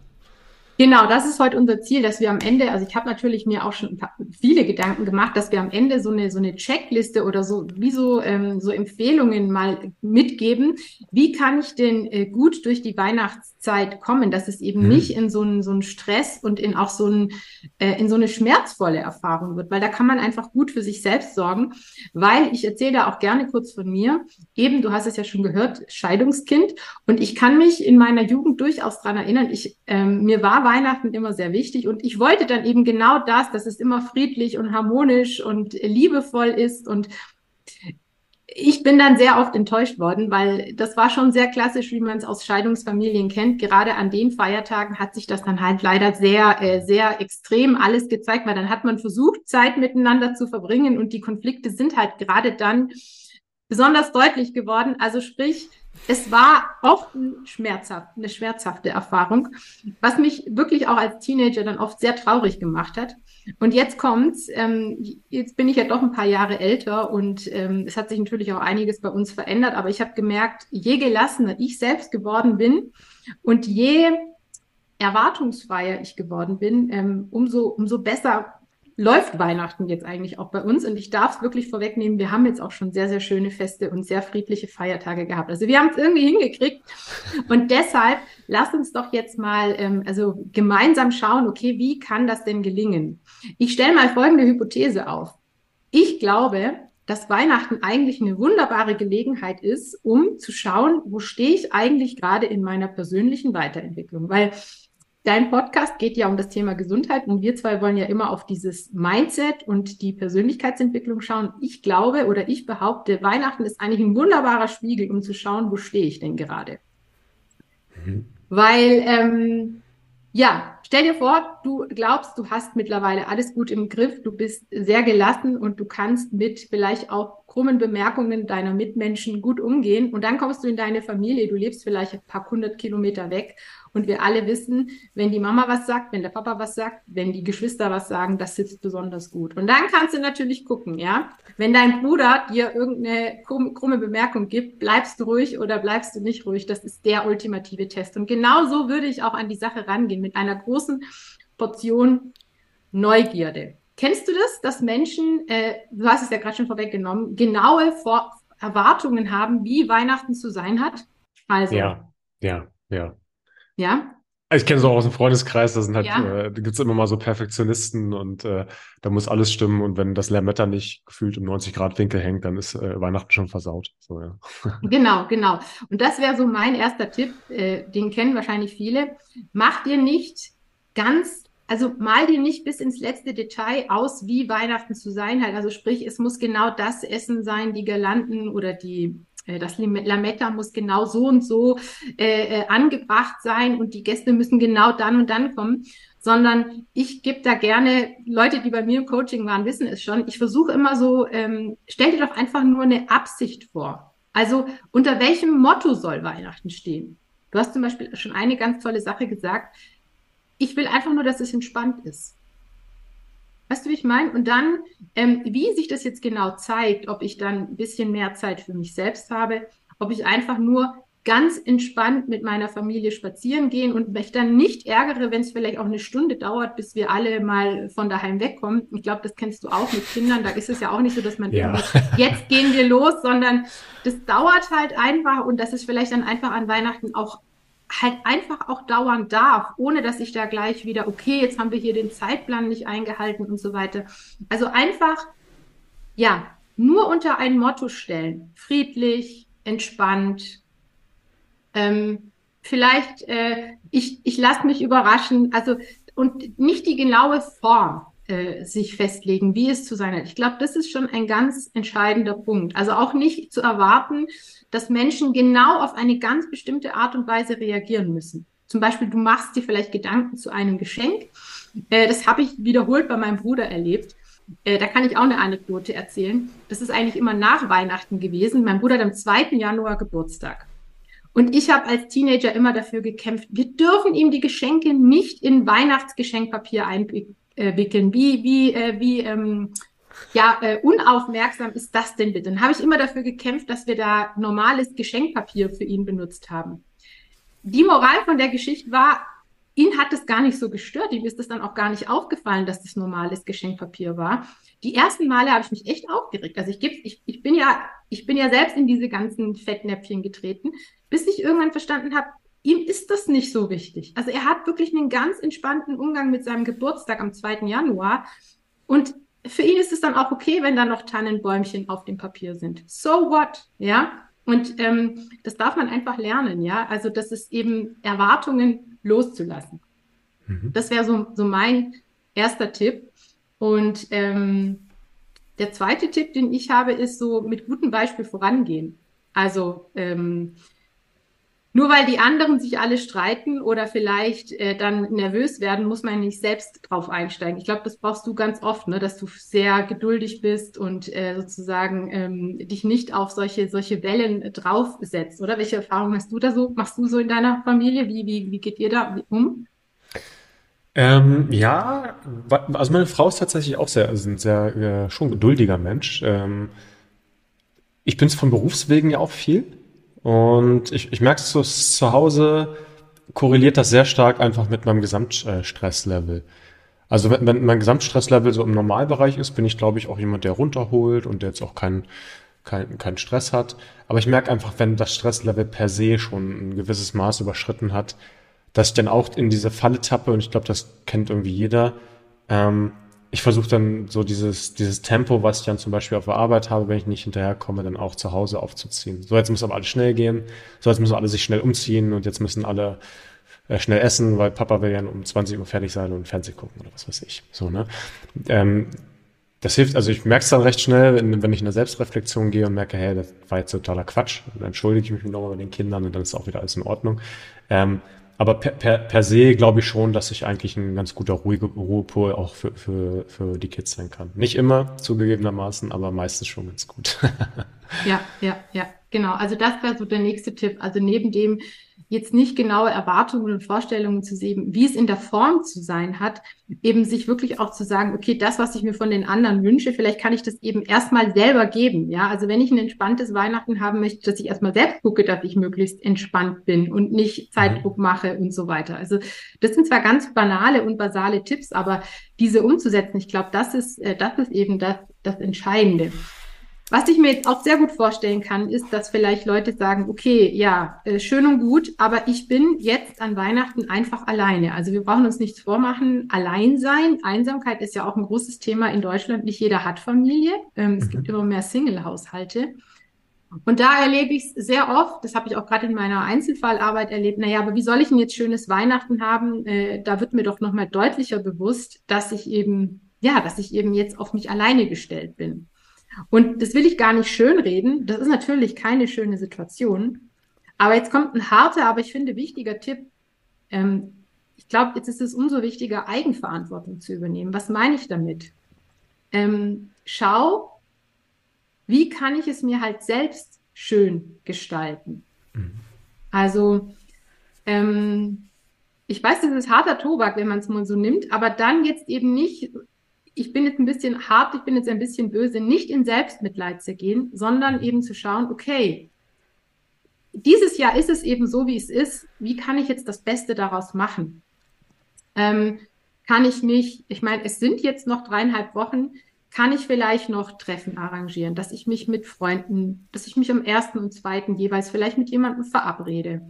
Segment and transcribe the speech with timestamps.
[0.79, 3.65] Genau, das ist heute unser Ziel, dass wir am Ende, also ich habe natürlich mir
[3.65, 3.99] auch schon
[4.39, 7.91] viele Gedanken gemacht, dass wir am Ende so eine so eine Checkliste oder so wie
[7.91, 10.77] so ähm, so Empfehlungen mal mitgeben.
[11.11, 14.89] Wie kann ich denn äh, gut durch die Weihnachtszeit kommen, dass es eben mhm.
[14.89, 17.31] nicht in so einen so einen Stress und in auch so ein
[17.79, 21.01] äh, in so eine schmerzvolle Erfahrung wird, weil da kann man einfach gut für sich
[21.01, 21.73] selbst sorgen,
[22.13, 24.27] weil ich erzähle da auch gerne kurz von mir.
[24.55, 26.75] Eben, du hast es ja schon gehört, Scheidungskind
[27.07, 29.49] und ich kann mich in meiner Jugend durchaus dran erinnern.
[29.51, 33.51] Ich ähm, mir war Weihnachten immer sehr wichtig und ich wollte dann eben genau das,
[33.53, 37.09] dass es immer friedlich und harmonisch und liebevoll ist und
[38.59, 42.17] ich bin dann sehr oft enttäuscht worden, weil das war schon sehr klassisch, wie man
[42.17, 43.61] es aus Scheidungsfamilien kennt.
[43.61, 48.09] Gerade an den Feiertagen hat sich das dann halt leider sehr, äh, sehr extrem alles
[48.09, 52.19] gezeigt, weil dann hat man versucht, Zeit miteinander zu verbringen und die Konflikte sind halt
[52.19, 52.93] gerade dann
[53.69, 54.97] besonders deutlich geworden.
[55.01, 55.69] Also sprich,
[56.09, 59.49] es war oft ein schmerzhaft, eine schmerzhafte Erfahrung,
[60.01, 63.17] was mich wirklich auch als Teenager dann oft sehr traurig gemacht hat.
[63.61, 64.99] Und jetzt kommt's, ähm,
[65.29, 68.53] jetzt bin ich ja doch ein paar Jahre älter und ähm, es hat sich natürlich
[68.53, 72.93] auch einiges bei uns verändert, aber ich habe gemerkt, je gelassener ich selbst geworden bin
[73.43, 74.11] und je
[74.99, 78.55] erwartungsfreier ich geworden bin, ähm, umso, umso besser
[78.97, 80.85] läuft Weihnachten jetzt eigentlich auch bei uns.
[80.85, 83.91] Und ich darf es wirklich vorwegnehmen, wir haben jetzt auch schon sehr, sehr schöne Feste
[83.91, 85.51] und sehr friedliche Feiertage gehabt.
[85.51, 86.83] Also wir haben es irgendwie hingekriegt.
[87.49, 92.45] Und deshalb lass uns doch jetzt mal ähm, also gemeinsam schauen, okay, wie kann das
[92.45, 93.21] denn gelingen?
[93.59, 95.35] Ich stelle mal folgende Hypothese auf.
[95.91, 96.75] Ich glaube,
[97.05, 102.47] dass Weihnachten eigentlich eine wunderbare Gelegenheit ist, um zu schauen, wo stehe ich eigentlich gerade
[102.47, 104.29] in meiner persönlichen Weiterentwicklung.
[104.29, 104.53] Weil
[105.27, 108.47] Dein Podcast geht ja um das Thema Gesundheit und wir zwei wollen ja immer auf
[108.47, 111.53] dieses Mindset und die Persönlichkeitsentwicklung schauen.
[111.61, 115.77] Ich glaube oder ich behaupte, Weihnachten ist eigentlich ein wunderbarer Spiegel, um zu schauen, wo
[115.79, 116.79] stehe ich denn gerade.
[118.05, 118.27] Mhm.
[118.51, 119.83] Weil, ähm,
[120.31, 124.65] ja, stell dir vor, du glaubst, du hast mittlerweile alles gut im Griff, du bist
[124.71, 130.23] sehr gelassen und du kannst mit vielleicht auch krummen Bemerkungen deiner Mitmenschen gut umgehen und
[130.25, 133.57] dann kommst du in deine Familie, du lebst vielleicht ein paar hundert Kilometer weg
[133.95, 137.33] und wir alle wissen, wenn die Mama was sagt, wenn der Papa was sagt, wenn
[137.33, 139.57] die Geschwister was sagen, das sitzt besonders gut.
[139.57, 141.31] Und dann kannst du natürlich gucken, ja.
[141.57, 146.45] Wenn dein Bruder dir irgendeine krumme Bemerkung gibt, bleibst du ruhig oder bleibst du nicht
[146.45, 146.67] ruhig.
[146.67, 148.19] Das ist der ultimative Test.
[148.19, 151.03] Und genau so würde ich auch an die Sache rangehen, mit einer großen
[151.57, 152.35] Portion
[152.93, 153.79] Neugierde.
[153.97, 158.31] Kennst du das, dass Menschen, äh, du hast es ja gerade schon vorweggenommen, genaue Vor
[158.61, 161.05] Erwartungen haben, wie Weihnachten zu sein hat?
[161.49, 161.75] Also.
[161.75, 163.17] Ja, ja, ja.
[163.77, 164.13] Ja.
[164.55, 166.25] Ich kenne es auch aus dem Freundeskreis, da sind halt, ja.
[166.25, 168.67] äh, da gibt's immer mal so Perfektionisten und äh,
[169.03, 172.45] da muss alles stimmen und wenn das Lermetter nicht gefühlt im 90 Grad Winkel hängt,
[172.45, 173.89] dann ist äh, Weihnachten schon versaut.
[173.99, 174.39] So, ja.
[174.83, 175.59] Genau, genau.
[175.91, 179.17] Und das wäre so mein erster Tipp, äh, den kennen wahrscheinlich viele.
[179.53, 180.53] Mach dir nicht
[180.95, 185.55] ganz, also mal dir nicht bis ins letzte Detail aus, wie Weihnachten zu sein hat.
[185.55, 190.51] Also sprich, es muss genau das Essen sein, die Girlanden oder die äh, das Lametta
[190.51, 191.79] muss genau so und so
[192.19, 195.85] äh, äh, angebracht sein und die Gäste müssen genau dann und dann kommen,
[196.19, 200.27] sondern ich gebe da gerne, Leute, die bei mir im Coaching waren, wissen es schon,
[200.27, 204.15] ich versuche immer so, ähm, stell dir doch einfach nur eine Absicht vor.
[204.33, 207.19] Also unter welchem Motto soll Weihnachten stehen?
[207.53, 209.77] Du hast zum Beispiel schon eine ganz tolle Sache gesagt.
[210.59, 212.37] Ich will einfach nur, dass es entspannt ist.
[213.69, 214.31] Weißt du, wie ich meine?
[214.31, 214.79] Und dann,
[215.17, 218.75] ähm, wie sich das jetzt genau zeigt, ob ich dann ein bisschen mehr Zeit für
[218.75, 219.67] mich selbst habe,
[219.99, 220.95] ob ich einfach nur
[221.27, 225.77] ganz entspannt mit meiner Familie spazieren gehen und mich dann nicht ärgere, wenn es vielleicht
[225.79, 228.87] auch eine Stunde dauert, bis wir alle mal von daheim wegkommen.
[228.95, 230.45] Ich glaube, das kennst du auch mit Kindern.
[230.45, 231.77] Da ist es ja auch nicht so, dass man ja.
[232.17, 233.67] jetzt gehen wir los, sondern
[234.05, 237.41] das dauert halt einfach und das ist vielleicht dann einfach an Weihnachten auch
[238.03, 241.79] halt einfach auch dauern darf, ohne dass ich da gleich wieder, okay, jetzt haben wir
[241.79, 244.05] hier den Zeitplan nicht eingehalten und so weiter.
[244.49, 245.27] Also einfach,
[246.15, 248.51] ja, nur unter ein Motto stellen.
[248.55, 250.61] Friedlich, entspannt.
[251.75, 252.33] Ähm,
[252.63, 255.53] vielleicht, äh, ich, ich lasse mich überraschen.
[255.53, 255.77] Also,
[256.15, 258.07] und nicht die genaue Form.
[258.29, 260.25] Äh, sich festlegen, wie es zu sein hat.
[260.25, 262.77] Ich glaube, das ist schon ein ganz entscheidender Punkt.
[262.77, 264.27] Also auch nicht zu erwarten,
[264.71, 268.47] dass Menschen genau auf eine ganz bestimmte Art und Weise reagieren müssen.
[268.67, 271.27] Zum Beispiel, du machst dir vielleicht Gedanken zu einem Geschenk.
[271.91, 274.17] Äh, das habe ich wiederholt bei meinem Bruder erlebt.
[274.65, 276.51] Äh, da kann ich auch eine Anekdote erzählen.
[276.69, 278.65] Das ist eigentlich immer nach Weihnachten gewesen.
[278.65, 279.53] Mein Bruder hat am 2.
[279.53, 280.67] Januar Geburtstag.
[281.33, 285.67] Und ich habe als Teenager immer dafür gekämpft, wir dürfen ihm die Geschenke nicht in
[285.67, 287.37] Weihnachtsgeschenkpapier einwickeln.
[287.57, 289.73] Wie, wie, äh, wie ähm,
[290.33, 292.51] ja, äh, unaufmerksam ist das denn bitte?
[292.51, 296.85] Dann habe ich immer dafür gekämpft, dass wir da normales Geschenkpapier für ihn benutzt haben.
[297.63, 299.27] Die Moral von der Geschichte war,
[299.75, 301.13] ihn hat es gar nicht so gestört.
[301.13, 304.47] Ihm ist es dann auch gar nicht aufgefallen, dass das normales Geschenkpapier war.
[304.83, 306.59] Die ersten Male habe ich mich echt aufgeregt.
[306.59, 310.23] Also ich, gebe, ich, ich bin ja, ich bin ja selbst in diese ganzen Fettnäpfchen
[310.23, 310.73] getreten
[311.11, 312.29] bis ich irgendwann verstanden habe,
[312.67, 314.13] ihm ist das nicht so wichtig.
[314.17, 317.61] Also er hat wirklich einen ganz entspannten Umgang mit seinem Geburtstag am 2.
[317.67, 318.27] Januar.
[318.87, 319.15] Und
[319.47, 322.83] für ihn ist es dann auch okay, wenn da noch Tannenbäumchen auf dem Papier sind.
[322.89, 323.69] So what?
[323.79, 324.29] Ja.
[324.45, 326.87] Und ähm, das darf man einfach lernen, ja.
[326.87, 329.81] Also das ist eben Erwartungen loszulassen.
[330.47, 330.73] Mhm.
[330.73, 331.95] Das wäre so, so mein
[332.35, 333.13] erster Tipp.
[333.59, 334.89] Und ähm,
[335.59, 338.99] der zweite Tipp, den ich habe, ist so mit gutem Beispiel vorangehen.
[339.33, 340.57] Also ähm,
[341.77, 346.21] nur weil die anderen sich alle streiten oder vielleicht äh, dann nervös werden, muss man
[346.21, 347.59] nicht selbst drauf einsteigen.
[347.59, 351.35] Ich glaube, das brauchst du ganz oft, ne, dass du sehr geduldig bist und äh,
[351.37, 355.43] sozusagen ähm, dich nicht auf solche solche Wellen draufsetzt.
[355.43, 356.71] Oder welche Erfahrungen hast du da so?
[356.75, 358.09] Machst du so in deiner Familie?
[358.09, 359.67] Wie wie wie geht ihr da um?
[360.95, 362.17] Ähm, ja,
[362.73, 366.23] also meine Frau ist tatsächlich auch sehr, also ein sehr äh, schon geduldiger Mensch.
[366.25, 366.71] Ähm,
[368.05, 369.76] ich bin es von Berufswegen ja auch viel.
[370.27, 372.75] Und ich, ich merke es so zu Hause,
[373.33, 376.43] korreliert das sehr stark einfach mit meinem Gesamtstresslevel.
[377.09, 380.43] Also wenn, wenn mein Gesamtstresslevel so im Normalbereich ist, bin ich, glaube ich, auch jemand,
[380.43, 382.09] der runterholt und der jetzt auch keinen
[382.65, 383.77] kein, kein Stress hat.
[384.09, 388.17] Aber ich merke einfach, wenn das Stresslevel per se schon ein gewisses Maß überschritten hat,
[388.73, 391.93] dass ich dann auch in diese Falle tappe und ich glaube, das kennt irgendwie jeder.
[392.49, 392.91] Ähm,
[393.31, 396.71] ich versuche dann so dieses, dieses Tempo, was ich dann zum Beispiel auf der Arbeit
[396.71, 399.23] habe, wenn ich nicht hinterherkomme, dann auch zu Hause aufzuziehen.
[399.23, 400.45] So, jetzt muss aber alles schnell gehen.
[400.81, 402.99] So, jetzt müssen alle sich schnell umziehen und jetzt müssen alle
[403.69, 406.81] äh, schnell essen, weil Papa will ja um 20 Uhr fertig sein und Fernsehen gucken
[406.81, 407.43] oder was weiß ich.
[407.51, 407.87] So, ne?
[408.49, 408.89] Ähm,
[409.61, 412.51] das hilft, also ich merke es dann recht schnell, wenn, wenn ich in eine Selbstreflexion
[412.51, 414.43] gehe und merke, hey, das war jetzt totaler Quatsch.
[414.55, 416.83] Dann entschuldige ich mich nochmal bei den Kindern und dann ist auch wieder alles in
[416.83, 417.21] Ordnung.
[417.69, 418.01] Ähm,
[418.39, 421.69] aber per, per, per se glaube ich schon, dass ich eigentlich ein ganz guter ruhiger
[421.69, 424.31] Ruhepol auch für, für, für die Kids sein kann.
[424.35, 427.19] Nicht immer zugegebenermaßen, aber meistens schon ganz gut.
[428.05, 429.33] ja, ja, ja, genau.
[429.33, 430.77] Also das wäre so der nächste Tipp.
[430.81, 431.61] Also neben dem
[432.09, 436.21] jetzt nicht genaue Erwartungen und Vorstellungen zu sehen, wie es in der Form zu sein
[436.21, 436.41] hat,
[436.83, 439.93] eben sich wirklich auch zu sagen, okay, das, was ich mir von den anderen wünsche,
[439.93, 442.11] vielleicht kann ich das eben erstmal selber geben.
[442.11, 445.43] Ja, also wenn ich ein entspanntes Weihnachten haben möchte, dass ich erstmal selbst gucke, dass
[445.43, 448.03] ich möglichst entspannt bin und nicht Zeitdruck mhm.
[448.03, 448.97] mache und so weiter.
[448.97, 449.19] Also
[449.61, 452.03] das sind zwar ganz banale und basale Tipps, aber
[452.39, 456.13] diese umzusetzen, ich glaube, das ist, äh, das ist eben das, das Entscheidende.
[456.89, 460.49] Was ich mir jetzt auch sehr gut vorstellen kann, ist, dass vielleicht Leute sagen, okay,
[460.55, 464.73] ja, äh, schön und gut, aber ich bin jetzt an Weihnachten einfach alleine.
[464.73, 466.29] Also wir brauchen uns nichts vormachen.
[466.31, 469.45] Allein sein, Einsamkeit ist ja auch ein großes Thema in Deutschland.
[469.45, 470.53] Nicht jeder hat Familie.
[470.77, 471.35] Ähm, es gibt mhm.
[471.35, 472.75] immer mehr Single-Haushalte.
[473.65, 477.11] Und da erlebe ich es sehr oft, das habe ich auch gerade in meiner Einzelfallarbeit
[477.11, 479.67] erlebt, naja, aber wie soll ich denn jetzt schönes Weihnachten haben?
[479.67, 483.93] Äh, da wird mir doch nochmal deutlicher bewusst, dass ich eben, ja, dass ich eben
[483.93, 485.69] jetzt auf mich alleine gestellt bin.
[486.31, 488.07] Und das will ich gar nicht schönreden.
[488.07, 490.31] Das ist natürlich keine schöne Situation.
[490.79, 492.99] Aber jetzt kommt ein harter, aber ich finde wichtiger Tipp.
[493.71, 494.25] Ähm,
[494.57, 497.55] ich glaube, jetzt ist es umso wichtiger, Eigenverantwortung zu übernehmen.
[497.55, 498.53] Was meine ich damit?
[499.33, 500.81] Ähm, schau,
[501.87, 505.25] wie kann ich es mir halt selbst schön gestalten?
[505.53, 505.73] Mhm.
[506.31, 506.95] Also,
[507.65, 508.49] ähm,
[509.07, 512.09] ich weiß, das ist harter Tobak, wenn man es mal so nimmt, aber dann jetzt
[512.09, 512.73] eben nicht
[513.39, 516.83] ich bin jetzt ein bisschen hart, ich bin jetzt ein bisschen böse, nicht in Selbstmitleid
[516.83, 519.11] zu gehen, sondern eben zu schauen, okay,
[520.33, 522.27] dieses Jahr ist es eben so, wie es ist.
[522.39, 524.43] Wie kann ich jetzt das Beste daraus machen?
[525.35, 525.79] Ähm,
[526.27, 529.13] kann ich mich, ich meine, es sind jetzt noch dreieinhalb Wochen,
[529.51, 533.65] kann ich vielleicht noch Treffen arrangieren, dass ich mich mit Freunden, dass ich mich am
[533.65, 536.49] ersten und zweiten jeweils vielleicht mit jemandem verabrede.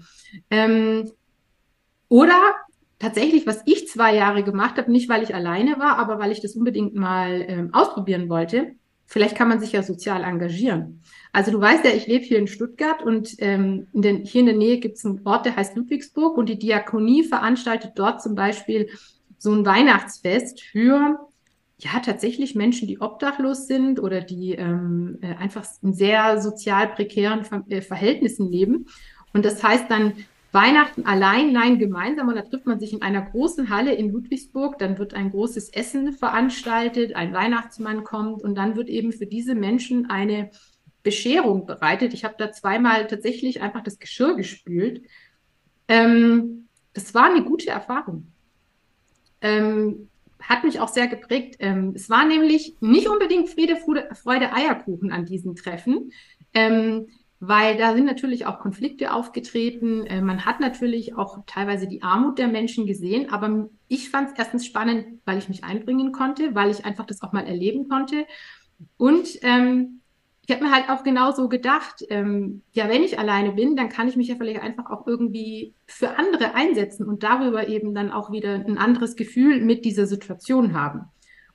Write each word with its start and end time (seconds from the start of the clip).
Ähm, 0.50 1.10
oder 2.08 2.40
tatsächlich, 2.98 3.46
was 3.46 3.62
ich 3.66 3.88
zwei 3.88 4.14
Jahre 4.14 4.42
gemacht 4.42 4.78
habe, 4.78 4.90
nicht 4.90 5.08
weil 5.08 5.22
ich 5.22 5.34
alleine 5.34 5.78
war, 5.78 5.98
aber 5.98 6.18
weil 6.18 6.32
ich 6.32 6.40
das 6.40 6.56
unbedingt 6.56 6.94
mal 6.94 7.44
ähm, 7.46 7.74
ausprobieren 7.74 8.28
wollte. 8.28 8.74
Vielleicht 9.08 9.36
kann 9.36 9.48
man 9.48 9.60
sich 9.60 9.72
ja 9.72 9.82
sozial 9.82 10.24
engagieren. 10.24 11.00
Also 11.32 11.52
du 11.52 11.60
weißt 11.60 11.84
ja, 11.84 11.92
ich 11.92 12.08
lebe 12.08 12.24
hier 12.24 12.38
in 12.38 12.48
Stuttgart 12.48 13.02
und 13.02 13.36
ähm, 13.38 13.86
in 13.92 14.02
den, 14.02 14.24
hier 14.24 14.40
in 14.40 14.46
der 14.46 14.56
Nähe 14.56 14.78
gibt 14.78 14.96
es 14.96 15.04
einen 15.04 15.20
Ort, 15.24 15.46
der 15.46 15.54
heißt 15.54 15.76
Ludwigsburg 15.76 16.36
und 16.36 16.48
die 16.48 16.58
Diakonie 16.58 17.22
veranstaltet 17.22 17.92
dort 17.94 18.20
zum 18.20 18.34
Beispiel 18.34 18.88
so 19.38 19.52
ein 19.52 19.64
Weihnachtsfest 19.64 20.62
für 20.62 21.20
ja 21.78 22.00
tatsächlich 22.00 22.54
Menschen, 22.54 22.88
die 22.88 23.00
obdachlos 23.00 23.66
sind 23.66 24.00
oder 24.00 24.22
die 24.22 24.52
ähm, 24.52 25.18
äh, 25.20 25.34
einfach 25.34 25.66
in 25.82 25.92
sehr 25.92 26.40
sozial 26.40 26.88
prekären 26.88 27.44
Ver 27.44 27.64
äh, 27.68 27.82
Verhältnissen 27.82 28.50
leben. 28.50 28.86
Und 29.34 29.44
das 29.44 29.62
heißt 29.62 29.90
dann 29.90 30.14
Weihnachten 30.56 31.04
allein, 31.04 31.52
nein, 31.52 31.78
gemeinsam. 31.78 32.28
Und 32.28 32.36
da 32.36 32.42
trifft 32.42 32.66
man 32.66 32.80
sich 32.80 32.94
in 32.94 33.02
einer 33.02 33.22
großen 33.22 33.68
Halle 33.68 33.94
in 33.94 34.10
Ludwigsburg. 34.10 34.78
Dann 34.78 34.98
wird 34.98 35.12
ein 35.12 35.30
großes 35.30 35.68
Essen 35.68 36.14
veranstaltet, 36.14 37.14
ein 37.14 37.34
Weihnachtsmann 37.34 38.02
kommt 38.04 38.42
und 38.42 38.54
dann 38.54 38.74
wird 38.74 38.88
eben 38.88 39.12
für 39.12 39.26
diese 39.26 39.54
Menschen 39.54 40.08
eine 40.08 40.50
Bescherung 41.02 41.66
bereitet. 41.66 42.14
Ich 42.14 42.24
habe 42.24 42.34
da 42.38 42.50
zweimal 42.50 43.06
tatsächlich 43.06 43.60
einfach 43.60 43.82
das 43.82 43.98
Geschirr 43.98 44.34
gespült. 44.34 45.02
Ähm, 45.88 46.68
das 46.94 47.14
war 47.14 47.30
eine 47.30 47.44
gute 47.44 47.68
Erfahrung. 47.68 48.32
Ähm, 49.42 50.08
hat 50.40 50.64
mich 50.64 50.80
auch 50.80 50.88
sehr 50.88 51.06
geprägt. 51.06 51.56
Ähm, 51.58 51.92
es 51.94 52.08
war 52.08 52.24
nämlich 52.24 52.76
nicht 52.80 53.08
unbedingt 53.08 53.50
Friede, 53.50 53.76
Freude, 53.76 54.52
Eierkuchen 54.52 55.12
an 55.12 55.26
diesen 55.26 55.54
Treffen. 55.54 56.12
Ähm, 56.54 57.08
weil 57.48 57.76
da 57.76 57.94
sind 57.94 58.06
natürlich 58.06 58.46
auch 58.46 58.58
Konflikte 58.58 59.12
aufgetreten. 59.12 60.04
Äh, 60.06 60.20
man 60.20 60.44
hat 60.44 60.60
natürlich 60.60 61.14
auch 61.14 61.38
teilweise 61.46 61.86
die 61.86 62.02
Armut 62.02 62.38
der 62.38 62.48
Menschen 62.48 62.86
gesehen, 62.86 63.30
aber 63.30 63.68
ich 63.88 64.10
fand 64.10 64.30
es 64.30 64.38
erstens 64.38 64.66
spannend, 64.66 65.20
weil 65.24 65.38
ich 65.38 65.48
mich 65.48 65.64
einbringen 65.64 66.12
konnte, 66.12 66.54
weil 66.54 66.70
ich 66.70 66.84
einfach 66.84 67.06
das 67.06 67.22
auch 67.22 67.32
mal 67.32 67.46
erleben 67.46 67.88
konnte. 67.88 68.26
Und 68.96 69.28
ähm, 69.42 70.00
ich 70.46 70.54
habe 70.54 70.64
mir 70.64 70.72
halt 70.72 70.88
auch 70.90 71.02
genauso 71.02 71.48
gedacht, 71.48 72.04
ähm, 72.08 72.62
ja, 72.72 72.88
wenn 72.88 73.02
ich 73.02 73.18
alleine 73.18 73.52
bin, 73.52 73.74
dann 73.74 73.88
kann 73.88 74.08
ich 74.08 74.16
mich 74.16 74.28
ja 74.28 74.36
vielleicht 74.36 74.62
einfach 74.62 74.90
auch 74.90 75.06
irgendwie 75.06 75.74
für 75.86 76.18
andere 76.18 76.54
einsetzen 76.54 77.06
und 77.06 77.22
darüber 77.22 77.68
eben 77.68 77.94
dann 77.94 78.12
auch 78.12 78.30
wieder 78.30 78.54
ein 78.54 78.78
anderes 78.78 79.16
Gefühl 79.16 79.64
mit 79.64 79.84
dieser 79.84 80.06
Situation 80.06 80.72
haben. 80.74 81.06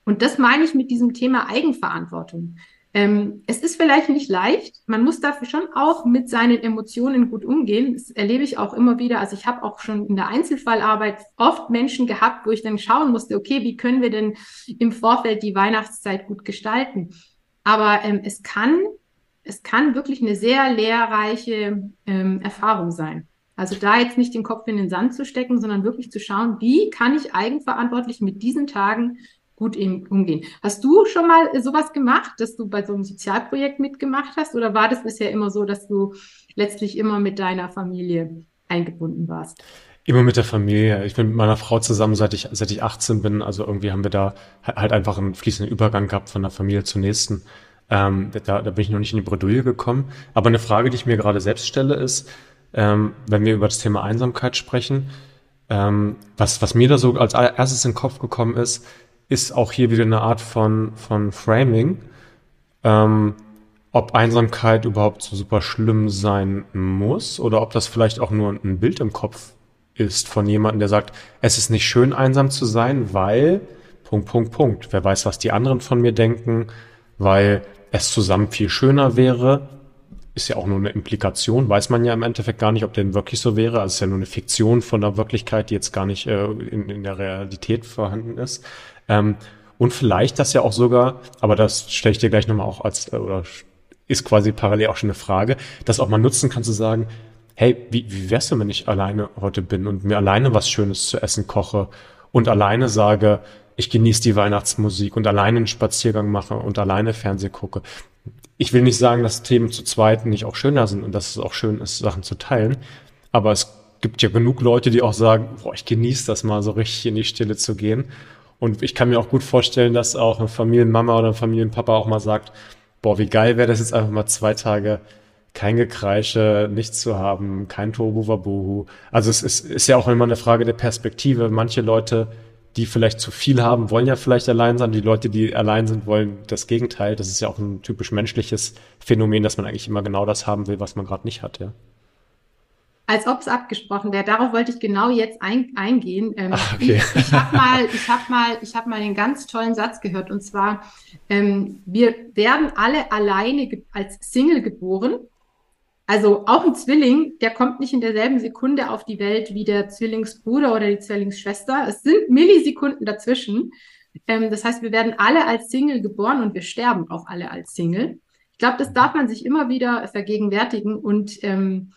Und 0.04 0.22
das 0.22 0.38
meine 0.38 0.64
ich 0.64 0.74
mit 0.74 0.92
diesem 0.92 1.14
Thema 1.14 1.50
Eigenverantwortung. 1.50 2.58
Ähm, 2.94 3.44
es 3.48 3.60
ist 3.60 3.78
vielleicht 3.78 4.10
nicht 4.10 4.30
leicht. 4.30 4.76
Man 4.86 5.04
muss 5.04 5.22
dafür 5.22 5.48
schon 5.48 5.68
auch 5.74 6.04
mit 6.06 6.30
seinen 6.30 6.62
Emotionen 6.62 7.30
gut 7.30 7.46
umgehen. 7.46 7.94
Das 7.94 8.12
erlebe 8.12 8.44
ich 8.44 8.58
auch 8.58 8.74
immer 8.74 9.00
wieder. 9.00 9.20
Also 9.20 9.36
ich 9.36 9.46
habe 9.46 9.64
auch 9.64 9.80
schon 9.80 10.08
in 10.08 10.18
der 10.18 10.28
Einzelfallarbeit 10.28 11.20
oft 11.38 11.70
Menschen 11.70 12.06
gehabt, 12.06 12.46
wo 12.46 12.52
ich 12.52 12.64
dann 12.64 12.78
schauen 12.78 13.12
musste, 13.12 13.38
okay, 13.38 13.62
wie 13.62 13.78
können 13.78 14.02
wir 14.02 14.10
denn 14.10 14.36
im 14.80 14.92
Vorfeld 14.92 15.42
die 15.42 15.56
Weihnachtszeit 15.56 16.28
gut 16.28 16.44
gestalten? 16.44 17.12
Aber 17.64 18.04
ähm, 18.04 18.22
es 18.24 18.44
kann, 18.44 18.82
es 19.44 19.64
kann 19.64 19.96
wirklich 19.96 20.22
eine 20.22 20.36
sehr 20.36 20.74
lehrreiche 20.74 21.92
ähm, 22.06 22.42
Erfahrung 22.42 22.92
sein. 22.92 23.28
Also 23.56 23.76
da 23.76 24.00
jetzt 24.00 24.18
nicht 24.18 24.34
den 24.34 24.44
Kopf 24.44 24.68
in 24.68 24.76
den 24.76 24.90
Sand 24.90 25.14
zu 25.14 25.24
stecken, 25.24 25.62
sondern 25.62 25.84
wirklich 25.84 26.12
zu 26.12 26.20
schauen, 26.20 26.58
wie 26.60 26.90
kann 26.90 27.16
ich 27.16 27.36
eigenverantwortlich 27.36 28.20
mit 28.20 28.42
diesen 28.42 28.68
Tagen 28.68 29.18
gut 29.62 29.78
umgehen. 29.78 30.44
Hast 30.64 30.84
du 30.84 31.06
schon 31.06 31.28
mal 31.28 31.62
sowas 31.62 31.94
gemacht, 31.94 32.32
dass 32.40 32.56
du 32.56 32.68
bei 32.68 32.84
so 32.84 32.96
einem 32.96 33.04
Sozialprojekt 33.04 33.80
mitgemacht 33.80 34.36
hast? 34.36 34.56
Oder 34.56 34.74
war 34.74 34.90
das 34.90 35.04
bisher 35.04 35.30
immer 35.30 35.52
so, 35.52 35.66
dass 35.66 35.88
du 35.88 36.16
letztlich 36.56 36.98
immer 36.98 37.20
mit 37.20 37.38
deiner 37.38 37.70
Familie 37.70 38.44
eingebunden 38.68 39.28
warst? 39.28 39.64
Immer 40.04 40.24
mit 40.24 40.36
der 40.36 40.46
Familie. 40.46 41.06
Ich 41.06 41.14
bin 41.14 41.28
mit 41.28 41.36
meiner 41.36 41.58
Frau 41.58 41.78
zusammen, 41.78 42.16
seit 42.16 42.34
ich, 42.34 42.50
seit 42.52 42.72
ich 42.72 42.82
18 42.82 43.22
bin. 43.22 43.44
Also 43.44 43.64
irgendwie 43.64 43.92
haben 43.92 44.04
wir 44.04 44.10
da 44.10 44.34
halt 44.64 44.92
einfach 44.92 45.20
einen 45.20 45.36
fließenden 45.36 45.72
Übergang 45.72 46.08
gehabt 46.08 46.32
von 46.32 46.42
der 46.42 46.50
Familie 46.50 46.84
zur 46.84 47.02
nächsten. 47.02 47.44
Ähm, 47.92 48.32
da, 48.44 48.64
da 48.64 48.72
bin 48.72 48.82
ich 48.82 48.90
noch 48.90 48.98
nicht 48.98 49.14
in 49.14 49.20
die 49.20 49.30
Bredouille 49.30 49.62
gekommen. 49.62 50.06
Aber 50.34 50.48
eine 50.48 50.58
Frage, 50.58 50.90
die 50.90 50.96
ich 50.96 51.06
mir 51.06 51.18
gerade 51.18 51.40
selbst 51.40 51.68
stelle, 51.68 51.94
ist, 51.94 52.28
ähm, 52.74 53.14
wenn 53.28 53.46
wir 53.46 53.54
über 53.54 53.68
das 53.68 53.78
Thema 53.78 54.02
Einsamkeit 54.02 54.58
sprechen, 54.58 55.12
ähm, 55.70 56.16
was, 56.36 56.64
was 56.64 56.74
mir 56.74 56.88
da 56.88 56.98
so 56.98 57.14
als 57.14 57.36
erstes 57.36 57.86
in 57.86 57.92
den 57.92 57.96
Kopf 57.96 58.18
gekommen 58.18 58.56
ist, 58.58 58.88
ist 59.32 59.54
auch 59.54 59.72
hier 59.72 59.90
wieder 59.92 60.04
eine 60.04 60.20
Art 60.20 60.42
von, 60.42 60.92
von 60.96 61.32
Framing, 61.32 62.00
ähm, 62.84 63.36
ob 63.94 64.14
Einsamkeit 64.14 64.84
überhaupt 64.84 65.22
so 65.22 65.38
super 65.38 65.62
schlimm 65.62 66.10
sein 66.10 66.66
muss 66.74 67.40
oder 67.40 67.62
ob 67.62 67.72
das 67.72 67.88
vielleicht 67.88 68.20
auch 68.20 68.32
nur 68.32 68.52
ein 68.52 68.80
Bild 68.80 69.00
im 69.00 69.14
Kopf 69.14 69.54
ist 69.94 70.28
von 70.28 70.48
jemandem, 70.48 70.80
der 70.80 70.90
sagt, 70.90 71.16
es 71.40 71.58
ist 71.58 71.70
nicht 71.70 71.88
schön, 71.88 72.12
einsam 72.12 72.50
zu 72.50 72.66
sein, 72.66 73.14
weil, 73.14 73.62
Punkt, 74.04 74.28
Punkt, 74.28 74.52
Punkt. 74.52 74.88
Wer 74.92 75.02
weiß, 75.02 75.26
was 75.26 75.40
die 75.40 75.54
anderen 75.54 75.80
von 75.80 76.02
mir 76.02 76.12
denken, 76.12 76.68
weil 77.18 77.62
es 77.92 78.12
zusammen 78.12 78.50
viel 78.50 78.68
schöner 78.68 79.16
wäre. 79.16 79.70
Ist 80.34 80.48
ja 80.48 80.56
auch 80.56 80.66
nur 80.66 80.78
eine 80.78 80.90
Implikation, 80.90 81.68
weiß 81.68 81.90
man 81.90 82.06
ja 82.06 82.14
im 82.14 82.24
Endeffekt 82.24 82.60
gar 82.60 82.72
nicht, 82.72 82.86
ob 82.86 82.94
denn 82.94 83.14
wirklich 83.14 83.42
so 83.42 83.58
wäre. 83.58 83.82
Also 83.82 83.96
ist 83.96 84.00
ja 84.00 84.08
nur 84.08 84.16
eine 84.16 84.26
Fiktion 84.26 84.82
von 84.82 85.02
der 85.02 85.18
Wirklichkeit, 85.18 85.70
die 85.70 85.74
jetzt 85.74 85.92
gar 85.92 86.06
nicht 86.06 86.28
äh, 86.28 86.46
in, 86.46 86.90
in 86.90 87.04
der 87.04 87.18
Realität 87.18 87.86
vorhanden 87.86 88.38
ist. 88.38 88.64
Ähm, 89.10 89.36
und 89.78 89.94
vielleicht 89.94 90.40
das 90.40 90.54
ja 90.54 90.62
auch 90.62 90.74
sogar, 90.74 91.22
aber 91.40 91.56
das 91.56 91.92
stelle 91.92 92.12
ich 92.12 92.20
dir 92.20 92.30
gleich 92.30 92.48
nochmal 92.48 92.68
auch 92.68 92.82
als, 92.82 93.12
äh, 93.12 93.18
oder 93.18 93.44
ist 94.08 94.24
quasi 94.24 94.52
parallel 94.52 94.88
auch 94.88 94.98
schon 94.98 95.10
eine 95.10 95.16
Frage, 95.16 95.58
das 95.86 96.00
auch 96.00 96.08
mal 96.08 96.18
nutzen 96.18 96.50
kann 96.50 96.64
zu 96.64 96.72
sagen, 96.72 97.08
hey, 97.56 97.88
wie, 97.90 98.06
wie 98.10 98.30
wär's 98.30 98.50
denn, 98.50 98.60
wenn 98.60 98.70
ich 98.70 98.88
alleine 98.88 99.30
heute 99.40 99.62
bin 99.62 99.88
und 99.88 100.04
mir 100.04 100.18
alleine 100.18 100.54
was 100.54 100.70
Schönes 100.70 101.08
zu 101.08 101.22
essen 101.22 101.48
koche 101.48 101.90
und 102.32 102.48
alleine 102.48 102.90
sage, 102.90 103.40
ich 103.76 103.90
genieße 103.90 104.22
die 104.22 104.36
Weihnachtsmusik 104.36 105.16
und 105.16 105.26
alleine 105.28 105.58
einen 105.58 105.68
Spaziergang 105.68 106.30
mache 106.30 106.56
und 106.56 106.78
alleine 106.78 107.14
Fernseh 107.14 107.50
gucke. 107.50 107.82
Ich 108.58 108.74
will 108.74 108.82
nicht 108.82 108.98
sagen, 108.98 109.24
dass 109.24 109.44
Themen 109.44 109.72
zu 109.72 109.84
zweit 109.84 110.26
nicht 110.26 110.46
auch 110.46 110.56
schöner 110.56 110.88
sind 110.88 111.04
und 111.04 111.14
dass 111.14 111.32
es 111.32 111.38
auch 111.40 111.54
schön 111.54 111.80
ist, 111.80 111.98
Sachen 111.98 112.24
zu 112.24 112.36
teilen, 112.36 112.78
aber 113.32 113.52
es 113.52 113.78
gibt 114.02 114.22
ja 114.22 114.30
genug 114.30 114.62
Leute, 114.62 114.90
die 114.90 115.02
auch 115.02 115.14
sagen, 115.14 115.50
boah, 115.62 115.74
ich 115.74 115.86
genieße 115.86 116.28
das 116.28 116.44
mal 116.44 116.62
so 116.64 116.72
richtig 116.72 117.06
in 117.06 117.16
die 117.16 117.24
Stille 117.24 117.56
zu 117.56 117.76
gehen 117.76 118.06
und 118.60 118.84
ich 118.84 118.94
kann 118.94 119.10
mir 119.10 119.20
auch 119.20 119.30
gut 119.30 119.44
vorstellen, 119.44 119.94
dass 119.94 120.16
auch 120.16 120.40
eine 120.40 120.48
Familienmama 120.48 121.18
oder 121.18 121.30
ein 121.30 121.34
Familienpapa 121.34 121.96
auch 121.96 122.08
mal 122.08 122.20
sagt, 122.20 122.52
boah, 123.02 123.18
wie 123.18 123.28
geil 123.28 123.58
wäre 123.58 123.68
das 123.68 123.80
jetzt 123.80 123.94
einfach 123.94 124.12
mal 124.12 124.28
zwei 124.28 124.54
Tage 124.54 125.02
kein 125.54 125.76
Gekreische, 125.76 126.70
nichts 126.72 127.02
zu 127.02 127.18
haben, 127.18 127.68
kein 127.68 127.94
Tobu 127.94 128.86
Also 129.12 129.30
es 129.30 129.44
ist, 129.44 129.66
ist 129.66 129.88
ja 129.88 129.98
auch 129.98 130.08
immer 130.08 130.24
eine 130.24 130.38
Frage 130.38 130.64
der 130.64 130.74
Perspektive. 130.74 131.50
Manche 131.50 131.82
Leute, 131.82 132.28
die 132.78 132.86
vielleicht 132.86 133.20
zu 133.20 133.32
viel 133.32 133.62
haben, 133.62 133.90
wollen 133.90 134.08
ja 134.08 134.16
vielleicht 134.16 134.48
allein 134.48 134.78
sein. 134.78 134.92
Die 134.92 135.02
Leute, 135.02 135.30
die 135.30 135.56
allein 135.56 135.88
sind, 135.88 136.06
wollen 136.06 136.40
das 136.48 136.68
Gegenteil. 136.68 137.16
Das 137.16 137.28
ist 137.28 137.40
ja 137.42 137.48
auch 137.48 137.58
ein 137.58 137.82
typisch 137.82 138.12
menschliches 138.12 138.76
Phänomen, 139.00 139.44
dass 139.44 139.58
man 139.58 139.66
eigentlich 139.66 139.88
immer 139.88 140.02
genau 140.04 140.26
das 140.26 140.48
haben 140.48 140.68
will, 140.68 140.80
was 140.80 140.96
man 140.96 141.06
gerade 141.06 141.26
nicht 141.26 141.42
hat, 141.42 141.60
ja. 141.60 141.74
Als 143.08 143.28
ob 143.28 143.42
es 143.42 143.50
abgesprochen 143.50 144.14
wäre. 144.14 144.24
Darauf 144.24 144.54
wollte 144.54 144.72
ich 144.72 144.80
genau 144.80 145.10
jetzt 145.10 145.42
ein, 145.42 145.74
eingehen. 145.76 146.34
Ähm, 146.38 146.52
Ach, 146.54 146.76
okay. 146.76 147.02
Ich, 147.16 147.22
ich 147.22 147.34
habe 147.34 147.58
mal, 147.58 147.86
ich 147.94 148.08
habe 148.08 148.22
mal, 148.30 148.58
ich 148.62 148.76
habe 148.76 148.90
mal 148.90 149.02
einen 149.02 149.16
ganz 149.16 149.48
tollen 149.48 149.76
Satz 149.76 150.00
gehört 150.00 150.32
und 150.32 150.42
zwar: 150.42 150.82
ähm, 151.28 151.82
Wir 151.86 152.16
werden 152.36 152.72
alle 152.76 153.12
alleine 153.12 153.70
als 153.92 154.18
Single 154.22 154.62
geboren. 154.62 155.20
Also 156.12 156.44
auch 156.46 156.66
ein 156.66 156.76
Zwilling, 156.76 157.40
der 157.40 157.52
kommt 157.52 157.80
nicht 157.80 157.94
in 157.94 158.02
derselben 158.02 158.38
Sekunde 158.38 158.90
auf 158.90 159.06
die 159.06 159.18
Welt 159.18 159.54
wie 159.54 159.64
der 159.64 159.88
Zwillingsbruder 159.88 160.76
oder 160.76 160.90
die 160.90 161.00
Zwillingsschwester. 161.00 161.86
Es 161.88 162.04
sind 162.04 162.30
Millisekunden 162.30 163.06
dazwischen. 163.06 163.72
Ähm, 164.28 164.52
das 164.52 164.66
heißt, 164.66 164.82
wir 164.82 164.92
werden 164.92 165.14
alle 165.20 165.48
als 165.48 165.70
Single 165.70 166.02
geboren 166.02 166.44
und 166.44 166.54
wir 166.54 166.64
sterben 166.64 167.10
auch 167.10 167.28
alle 167.28 167.50
als 167.50 167.76
Single. 167.76 168.20
Ich 168.52 168.58
glaube, 168.58 168.76
das 168.78 168.92
darf 168.92 169.14
man 169.14 169.30
sich 169.30 169.46
immer 169.46 169.70
wieder 169.70 170.06
vergegenwärtigen 170.10 170.98
und 170.98 171.42
ähm, 171.46 171.94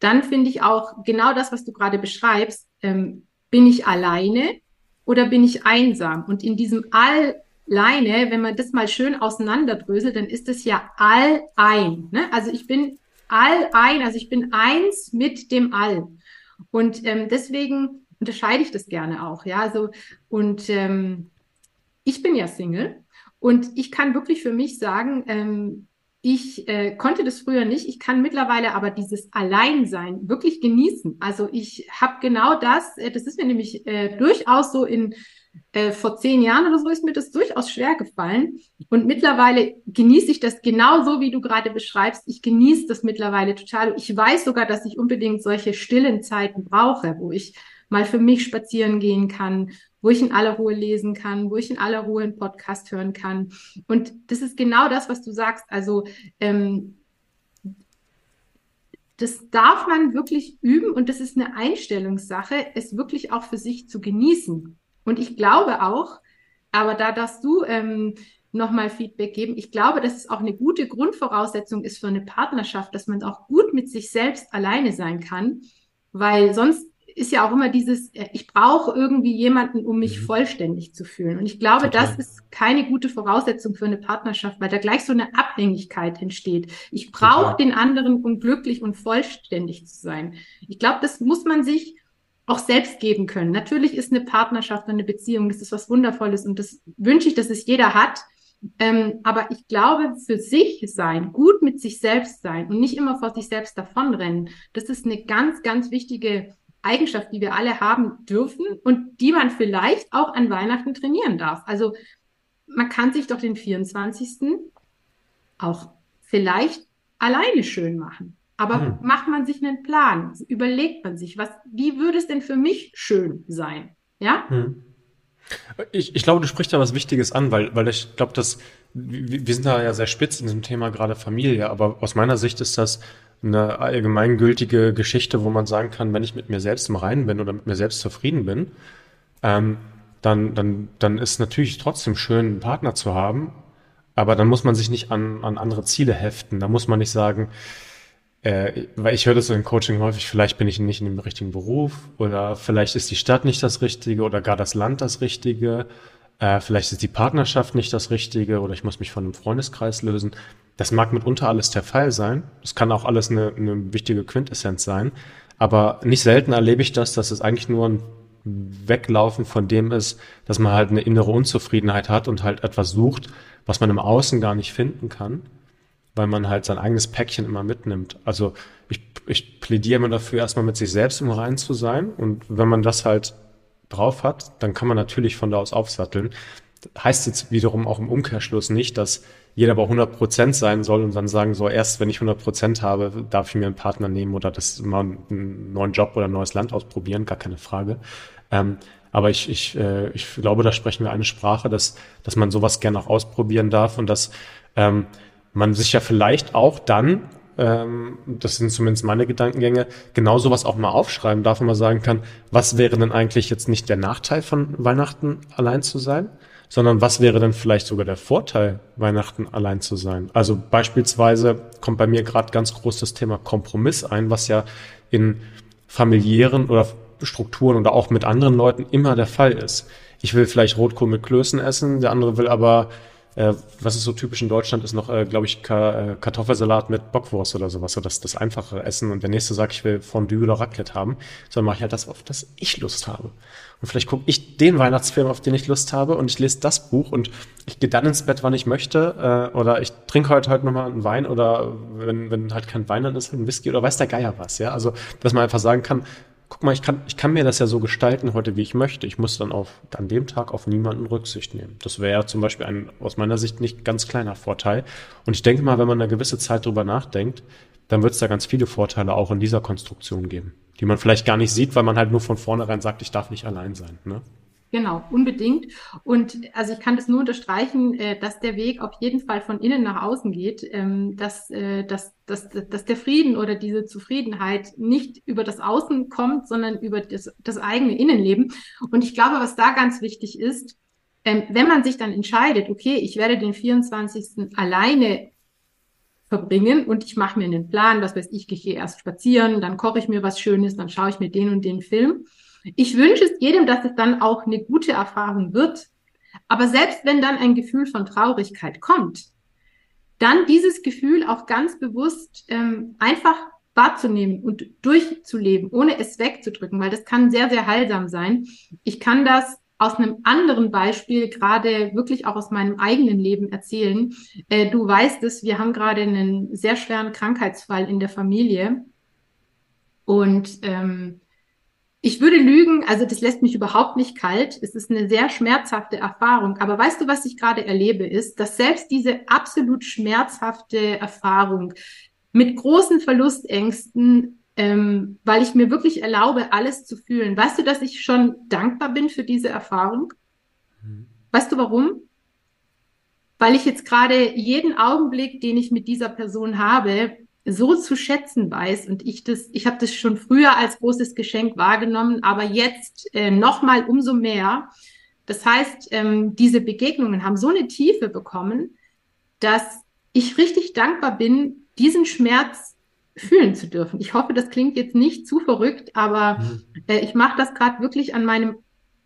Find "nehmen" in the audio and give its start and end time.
194.08-194.34, 261.54-261.76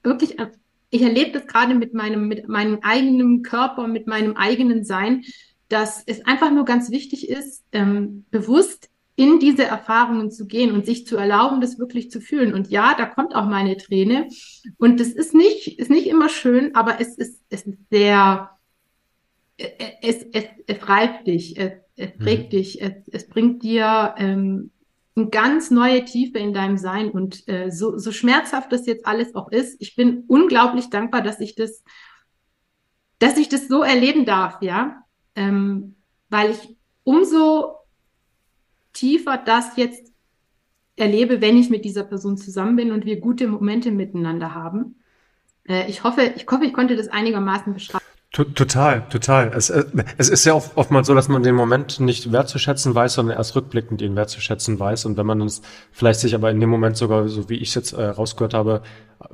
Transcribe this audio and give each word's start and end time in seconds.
wirklich, 0.02 0.38
an, 0.40 0.50
ich 0.90 1.02
erlebe 1.02 1.32
das 1.32 1.46
gerade 1.46 1.74
mit 1.74 1.94
meinem, 1.94 2.28
mit 2.28 2.48
meinem 2.48 2.78
eigenen 2.82 3.42
Körper, 3.42 3.88
mit 3.88 4.06
meinem 4.06 4.36
eigenen 4.36 4.84
Sein, 4.84 5.24
dass 5.68 6.02
es 6.06 6.24
einfach 6.26 6.50
nur 6.50 6.64
ganz 6.64 6.90
wichtig 6.90 7.28
ist, 7.28 7.64
ähm, 7.72 8.24
bewusst 8.30 8.90
in 9.16 9.38
diese 9.38 9.64
Erfahrungen 9.64 10.30
zu 10.30 10.46
gehen 10.46 10.72
und 10.72 10.84
sich 10.84 11.06
zu 11.06 11.16
erlauben, 11.16 11.62
das 11.62 11.78
wirklich 11.78 12.10
zu 12.10 12.20
fühlen. 12.20 12.52
Und 12.52 12.68
ja, 12.68 12.94
da 12.96 13.06
kommt 13.06 13.34
auch 13.34 13.46
meine 13.46 13.76
Träne. 13.78 14.28
Und 14.76 15.00
das 15.00 15.08
ist 15.08 15.34
nicht, 15.34 15.78
ist 15.78 15.90
nicht 15.90 16.06
immer 16.06 16.28
schön, 16.28 16.74
aber 16.74 17.00
es 17.00 17.16
ist, 17.16 17.42
es 17.48 17.62
ist 17.62 17.78
sehr, 17.90 18.50
es, 19.56 20.22
es, 20.32 20.44
es 20.66 20.88
reift 20.88 21.26
dich, 21.26 21.58
es, 21.58 21.72
es 21.96 22.10
mhm. 22.14 22.18
prägt 22.18 22.52
mhm. 22.52 22.56
dich, 22.56 22.82
es, 22.82 22.92
es 23.10 23.26
bringt 23.26 23.62
dir 23.62 24.14
ähm, 24.18 24.70
eine 25.16 25.28
ganz 25.28 25.70
neue 25.70 26.04
Tiefe 26.04 26.38
in 26.38 26.52
deinem 26.52 26.76
Sein. 26.76 27.10
Und 27.10 27.48
äh, 27.48 27.70
so, 27.70 27.96
so 27.96 28.12
schmerzhaft 28.12 28.70
das 28.70 28.86
jetzt 28.86 29.06
alles 29.06 29.34
auch 29.34 29.50
ist, 29.50 29.80
ich 29.80 29.96
bin 29.96 30.24
unglaublich 30.28 30.90
dankbar, 30.90 31.22
dass 31.22 31.40
ich 31.40 31.54
das, 31.54 31.82
dass 33.18 33.38
ich 33.38 33.48
das 33.48 33.66
so 33.66 33.82
erleben 33.82 34.26
darf, 34.26 34.60
ja. 34.60 35.05
Ähm, 35.36 35.94
weil 36.28 36.50
ich 36.50 36.76
umso 37.04 37.76
tiefer 38.92 39.36
das 39.36 39.76
jetzt 39.76 40.12
erlebe, 40.96 41.40
wenn 41.40 41.56
ich 41.56 41.70
mit 41.70 41.84
dieser 41.84 42.04
Person 42.04 42.36
zusammen 42.36 42.76
bin 42.76 42.90
und 42.90 43.04
wir 43.04 43.20
gute 43.20 43.46
Momente 43.46 43.90
miteinander 43.90 44.54
haben. 44.54 44.96
Äh, 45.68 45.88
ich 45.88 46.02
hoffe, 46.02 46.32
ich 46.36 46.46
hoffe, 46.50 46.64
ich 46.64 46.72
konnte 46.72 46.96
das 46.96 47.08
einigermaßen 47.08 47.74
beschreiben. 47.74 48.04
Total, 48.32 49.08
total. 49.08 49.52
Es, 49.54 49.70
äh, 49.70 49.84
es 50.18 50.28
ist 50.28 50.44
ja 50.44 50.54
oft, 50.54 50.76
oftmals 50.76 51.06
so, 51.06 51.14
dass 51.14 51.28
man 51.28 51.42
den 51.42 51.54
Moment 51.54 52.00
nicht 52.00 52.32
wertzuschätzen 52.32 52.94
weiß, 52.94 53.14
sondern 53.14 53.36
erst 53.36 53.56
rückblickend 53.56 54.02
ihn 54.02 54.16
wertzuschätzen 54.16 54.78
weiß. 54.78 55.06
Und 55.06 55.16
wenn 55.16 55.26
man 55.26 55.40
uns 55.40 55.62
vielleicht 55.90 56.20
sich 56.20 56.34
aber 56.34 56.50
in 56.50 56.60
dem 56.60 56.68
Moment 56.68 56.96
sogar, 56.96 57.28
so 57.28 57.48
wie 57.48 57.56
ich 57.56 57.68
es 57.68 57.74
jetzt 57.74 57.92
äh, 57.92 58.04
rausgehört 58.04 58.52
habe, 58.52 58.82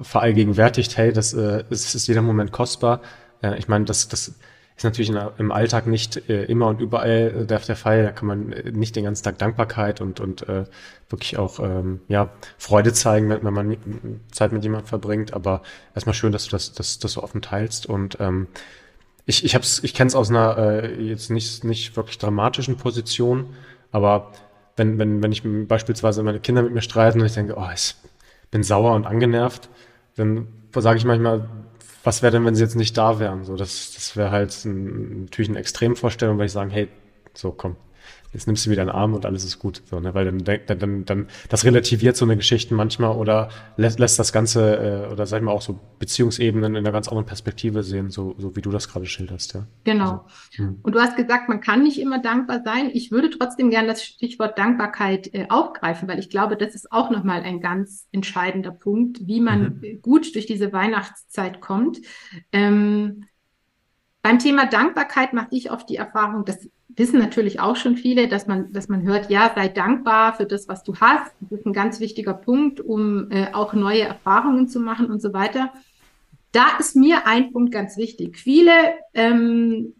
verallgegenwärtigt, 0.00 0.96
hey, 0.96 1.12
das, 1.12 1.32
äh, 1.34 1.64
es 1.70 1.94
ist 1.94 2.06
jeder 2.06 2.22
Moment 2.22 2.52
kostbar. 2.52 3.00
Äh, 3.42 3.58
ich 3.58 3.66
meine, 3.66 3.86
das, 3.86 4.08
das 4.08 4.34
ist 4.82 4.84
natürlich 4.84 5.12
im 5.38 5.52
Alltag 5.52 5.86
nicht 5.86 6.28
äh, 6.28 6.44
immer 6.44 6.66
und 6.66 6.80
überall 6.80 7.42
äh, 7.42 7.46
der, 7.46 7.60
Fall. 7.60 8.02
Da 8.02 8.10
kann 8.10 8.26
man 8.26 8.52
äh, 8.52 8.72
nicht 8.72 8.96
den 8.96 9.04
ganzen 9.04 9.22
Tag 9.22 9.38
Dankbarkeit 9.38 10.00
und, 10.00 10.18
und 10.18 10.48
äh, 10.48 10.64
wirklich 11.08 11.38
auch 11.38 11.60
ähm, 11.60 12.00
ja, 12.08 12.30
Freude 12.58 12.92
zeigen, 12.92 13.28
wenn, 13.28 13.54
man 13.54 13.76
Zeit 14.32 14.52
mit 14.52 14.64
jemandem 14.64 14.88
verbringt. 14.88 15.34
Aber 15.34 15.62
erstmal 15.94 16.14
schön, 16.14 16.32
dass 16.32 16.46
du 16.46 16.50
das, 16.50 16.72
das, 16.72 16.98
das 16.98 17.12
so 17.12 17.22
offen 17.22 17.42
teilst. 17.42 17.86
Und 17.86 18.18
ähm, 18.18 18.48
ich, 19.24 19.44
ich, 19.44 19.54
ich 19.54 19.94
kenne 19.94 20.08
es 20.08 20.16
aus 20.16 20.30
einer 20.30 20.58
äh, 20.58 21.00
jetzt 21.00 21.30
nicht, 21.30 21.62
nicht 21.62 21.96
wirklich 21.96 22.18
dramatischen 22.18 22.76
Position, 22.76 23.54
aber 23.92 24.32
wenn, 24.76 24.98
wenn, 24.98 25.22
wenn 25.22 25.30
ich 25.30 25.42
beispielsweise 25.68 26.24
meine 26.24 26.40
Kinder 26.40 26.62
mit 26.62 26.72
mir 26.72 26.82
streiten 26.82 27.20
und 27.20 27.26
ich 27.26 27.34
denke, 27.34 27.54
oh, 27.56 27.68
ich 27.72 27.94
bin 28.50 28.64
sauer 28.64 28.96
und 28.96 29.06
angenervt, 29.06 29.68
dann 30.16 30.48
sage 30.74 30.98
ich 30.98 31.04
manchmal, 31.04 31.48
was 32.04 32.22
wäre 32.22 32.32
denn, 32.32 32.44
wenn 32.44 32.54
sie 32.54 32.62
jetzt 32.62 32.76
nicht 32.76 32.96
da 32.96 33.18
wären? 33.18 33.44
So, 33.44 33.56
das, 33.56 33.92
das 33.94 34.16
wäre 34.16 34.30
halt 34.30 34.64
ein, 34.64 35.24
natürlich 35.24 35.50
eine 35.50 35.58
Extremvorstellung, 35.58 36.38
weil 36.38 36.46
ich 36.46 36.52
sagen, 36.52 36.70
hey, 36.70 36.88
so 37.34 37.52
komm, 37.52 37.76
jetzt 38.32 38.46
nimmst 38.46 38.66
du 38.66 38.70
wieder 38.70 38.82
einen 38.82 38.90
Arm 38.90 39.14
und 39.14 39.26
alles 39.26 39.44
ist 39.44 39.58
gut. 39.58 39.82
So, 39.84 40.00
ne? 40.00 40.14
Weil 40.14 40.24
dann, 40.24 40.38
dann, 40.66 40.78
dann, 40.78 41.04
dann 41.04 41.26
das 41.48 41.64
relativiert 41.64 42.16
so 42.16 42.24
eine 42.24 42.36
Geschichte 42.36 42.74
manchmal 42.74 43.16
oder 43.16 43.50
lässt, 43.76 43.98
lässt 43.98 44.18
das 44.18 44.32
Ganze 44.32 45.06
äh, 45.08 45.12
oder 45.12 45.26
sag 45.26 45.38
ich 45.38 45.44
mal 45.44 45.52
auch 45.52 45.62
so 45.62 45.78
Beziehungsebenen 45.98 46.74
in 46.74 46.78
einer 46.78 46.92
ganz 46.92 47.08
anderen 47.08 47.26
Perspektive 47.26 47.82
sehen, 47.82 48.10
so, 48.10 48.34
so 48.38 48.56
wie 48.56 48.62
du 48.62 48.70
das 48.70 48.88
gerade 48.88 49.06
schilderst, 49.06 49.54
ja. 49.54 49.66
Genau. 49.84 50.04
Also, 50.04 50.24
hm. 50.56 50.78
und 50.82 50.94
du 50.94 51.00
hast 51.00 51.16
gesagt, 51.16 51.48
man 51.48 51.60
kann 51.60 51.82
nicht 51.82 52.00
immer 52.00 52.20
dankbar 52.20 52.62
sein. 52.64 52.90
Ich 52.92 53.10
würde 53.10 53.30
trotzdem 53.30 53.70
gerne 53.70 53.88
das 53.88 54.04
Stichwort 54.04 54.58
Dankbarkeit 54.58 55.32
äh, 55.34 55.46
aufgreifen, 55.48 56.08
weil 56.08 56.18
ich 56.18 56.30
glaube, 56.30 56.56
das 56.56 56.74
ist 56.74 56.90
auch 56.90 57.10
nochmal 57.10 57.42
ein 57.42 57.60
ganz 57.60 58.08
entscheidender 58.12 58.70
Punkt, 58.70 59.26
wie 59.26 59.40
man 59.40 59.80
mhm. 59.80 60.02
gut 60.02 60.34
durch 60.34 60.46
diese 60.46 60.72
Weihnachtszeit 60.72 61.60
kommt. 61.60 61.98
Ähm, 62.52 63.24
beim 64.22 64.38
Thema 64.38 64.66
Dankbarkeit 64.66 65.32
mache 65.32 65.48
ich 65.50 65.72
oft 65.72 65.90
die 65.90 65.96
Erfahrung, 65.96 66.44
dass 66.44 66.68
wissen 66.96 67.18
natürlich 67.18 67.60
auch 67.60 67.76
schon 67.76 67.96
viele, 67.96 68.28
dass 68.28 68.46
man, 68.46 68.72
dass 68.72 68.88
man 68.88 69.02
hört, 69.02 69.30
ja, 69.30 69.52
sei 69.54 69.68
dankbar 69.68 70.34
für 70.34 70.46
das, 70.46 70.68
was 70.68 70.82
du 70.82 70.94
hast. 70.96 71.32
Das 71.40 71.60
ist 71.60 71.66
ein 71.66 71.72
ganz 71.72 72.00
wichtiger 72.00 72.34
Punkt, 72.34 72.80
um 72.80 73.30
äh, 73.30 73.52
auch 73.52 73.72
neue 73.72 74.02
Erfahrungen 74.02 74.68
zu 74.68 74.80
machen 74.80 75.10
und 75.10 75.20
so 75.22 75.32
weiter. 75.32 75.72
Da 76.52 76.76
ist 76.78 76.96
mir 76.96 77.26
ein 77.26 77.52
Punkt 77.52 77.72
ganz 77.72 77.96
wichtig. 77.96 78.36
Viele 78.36 78.72
ähm, 79.14 79.94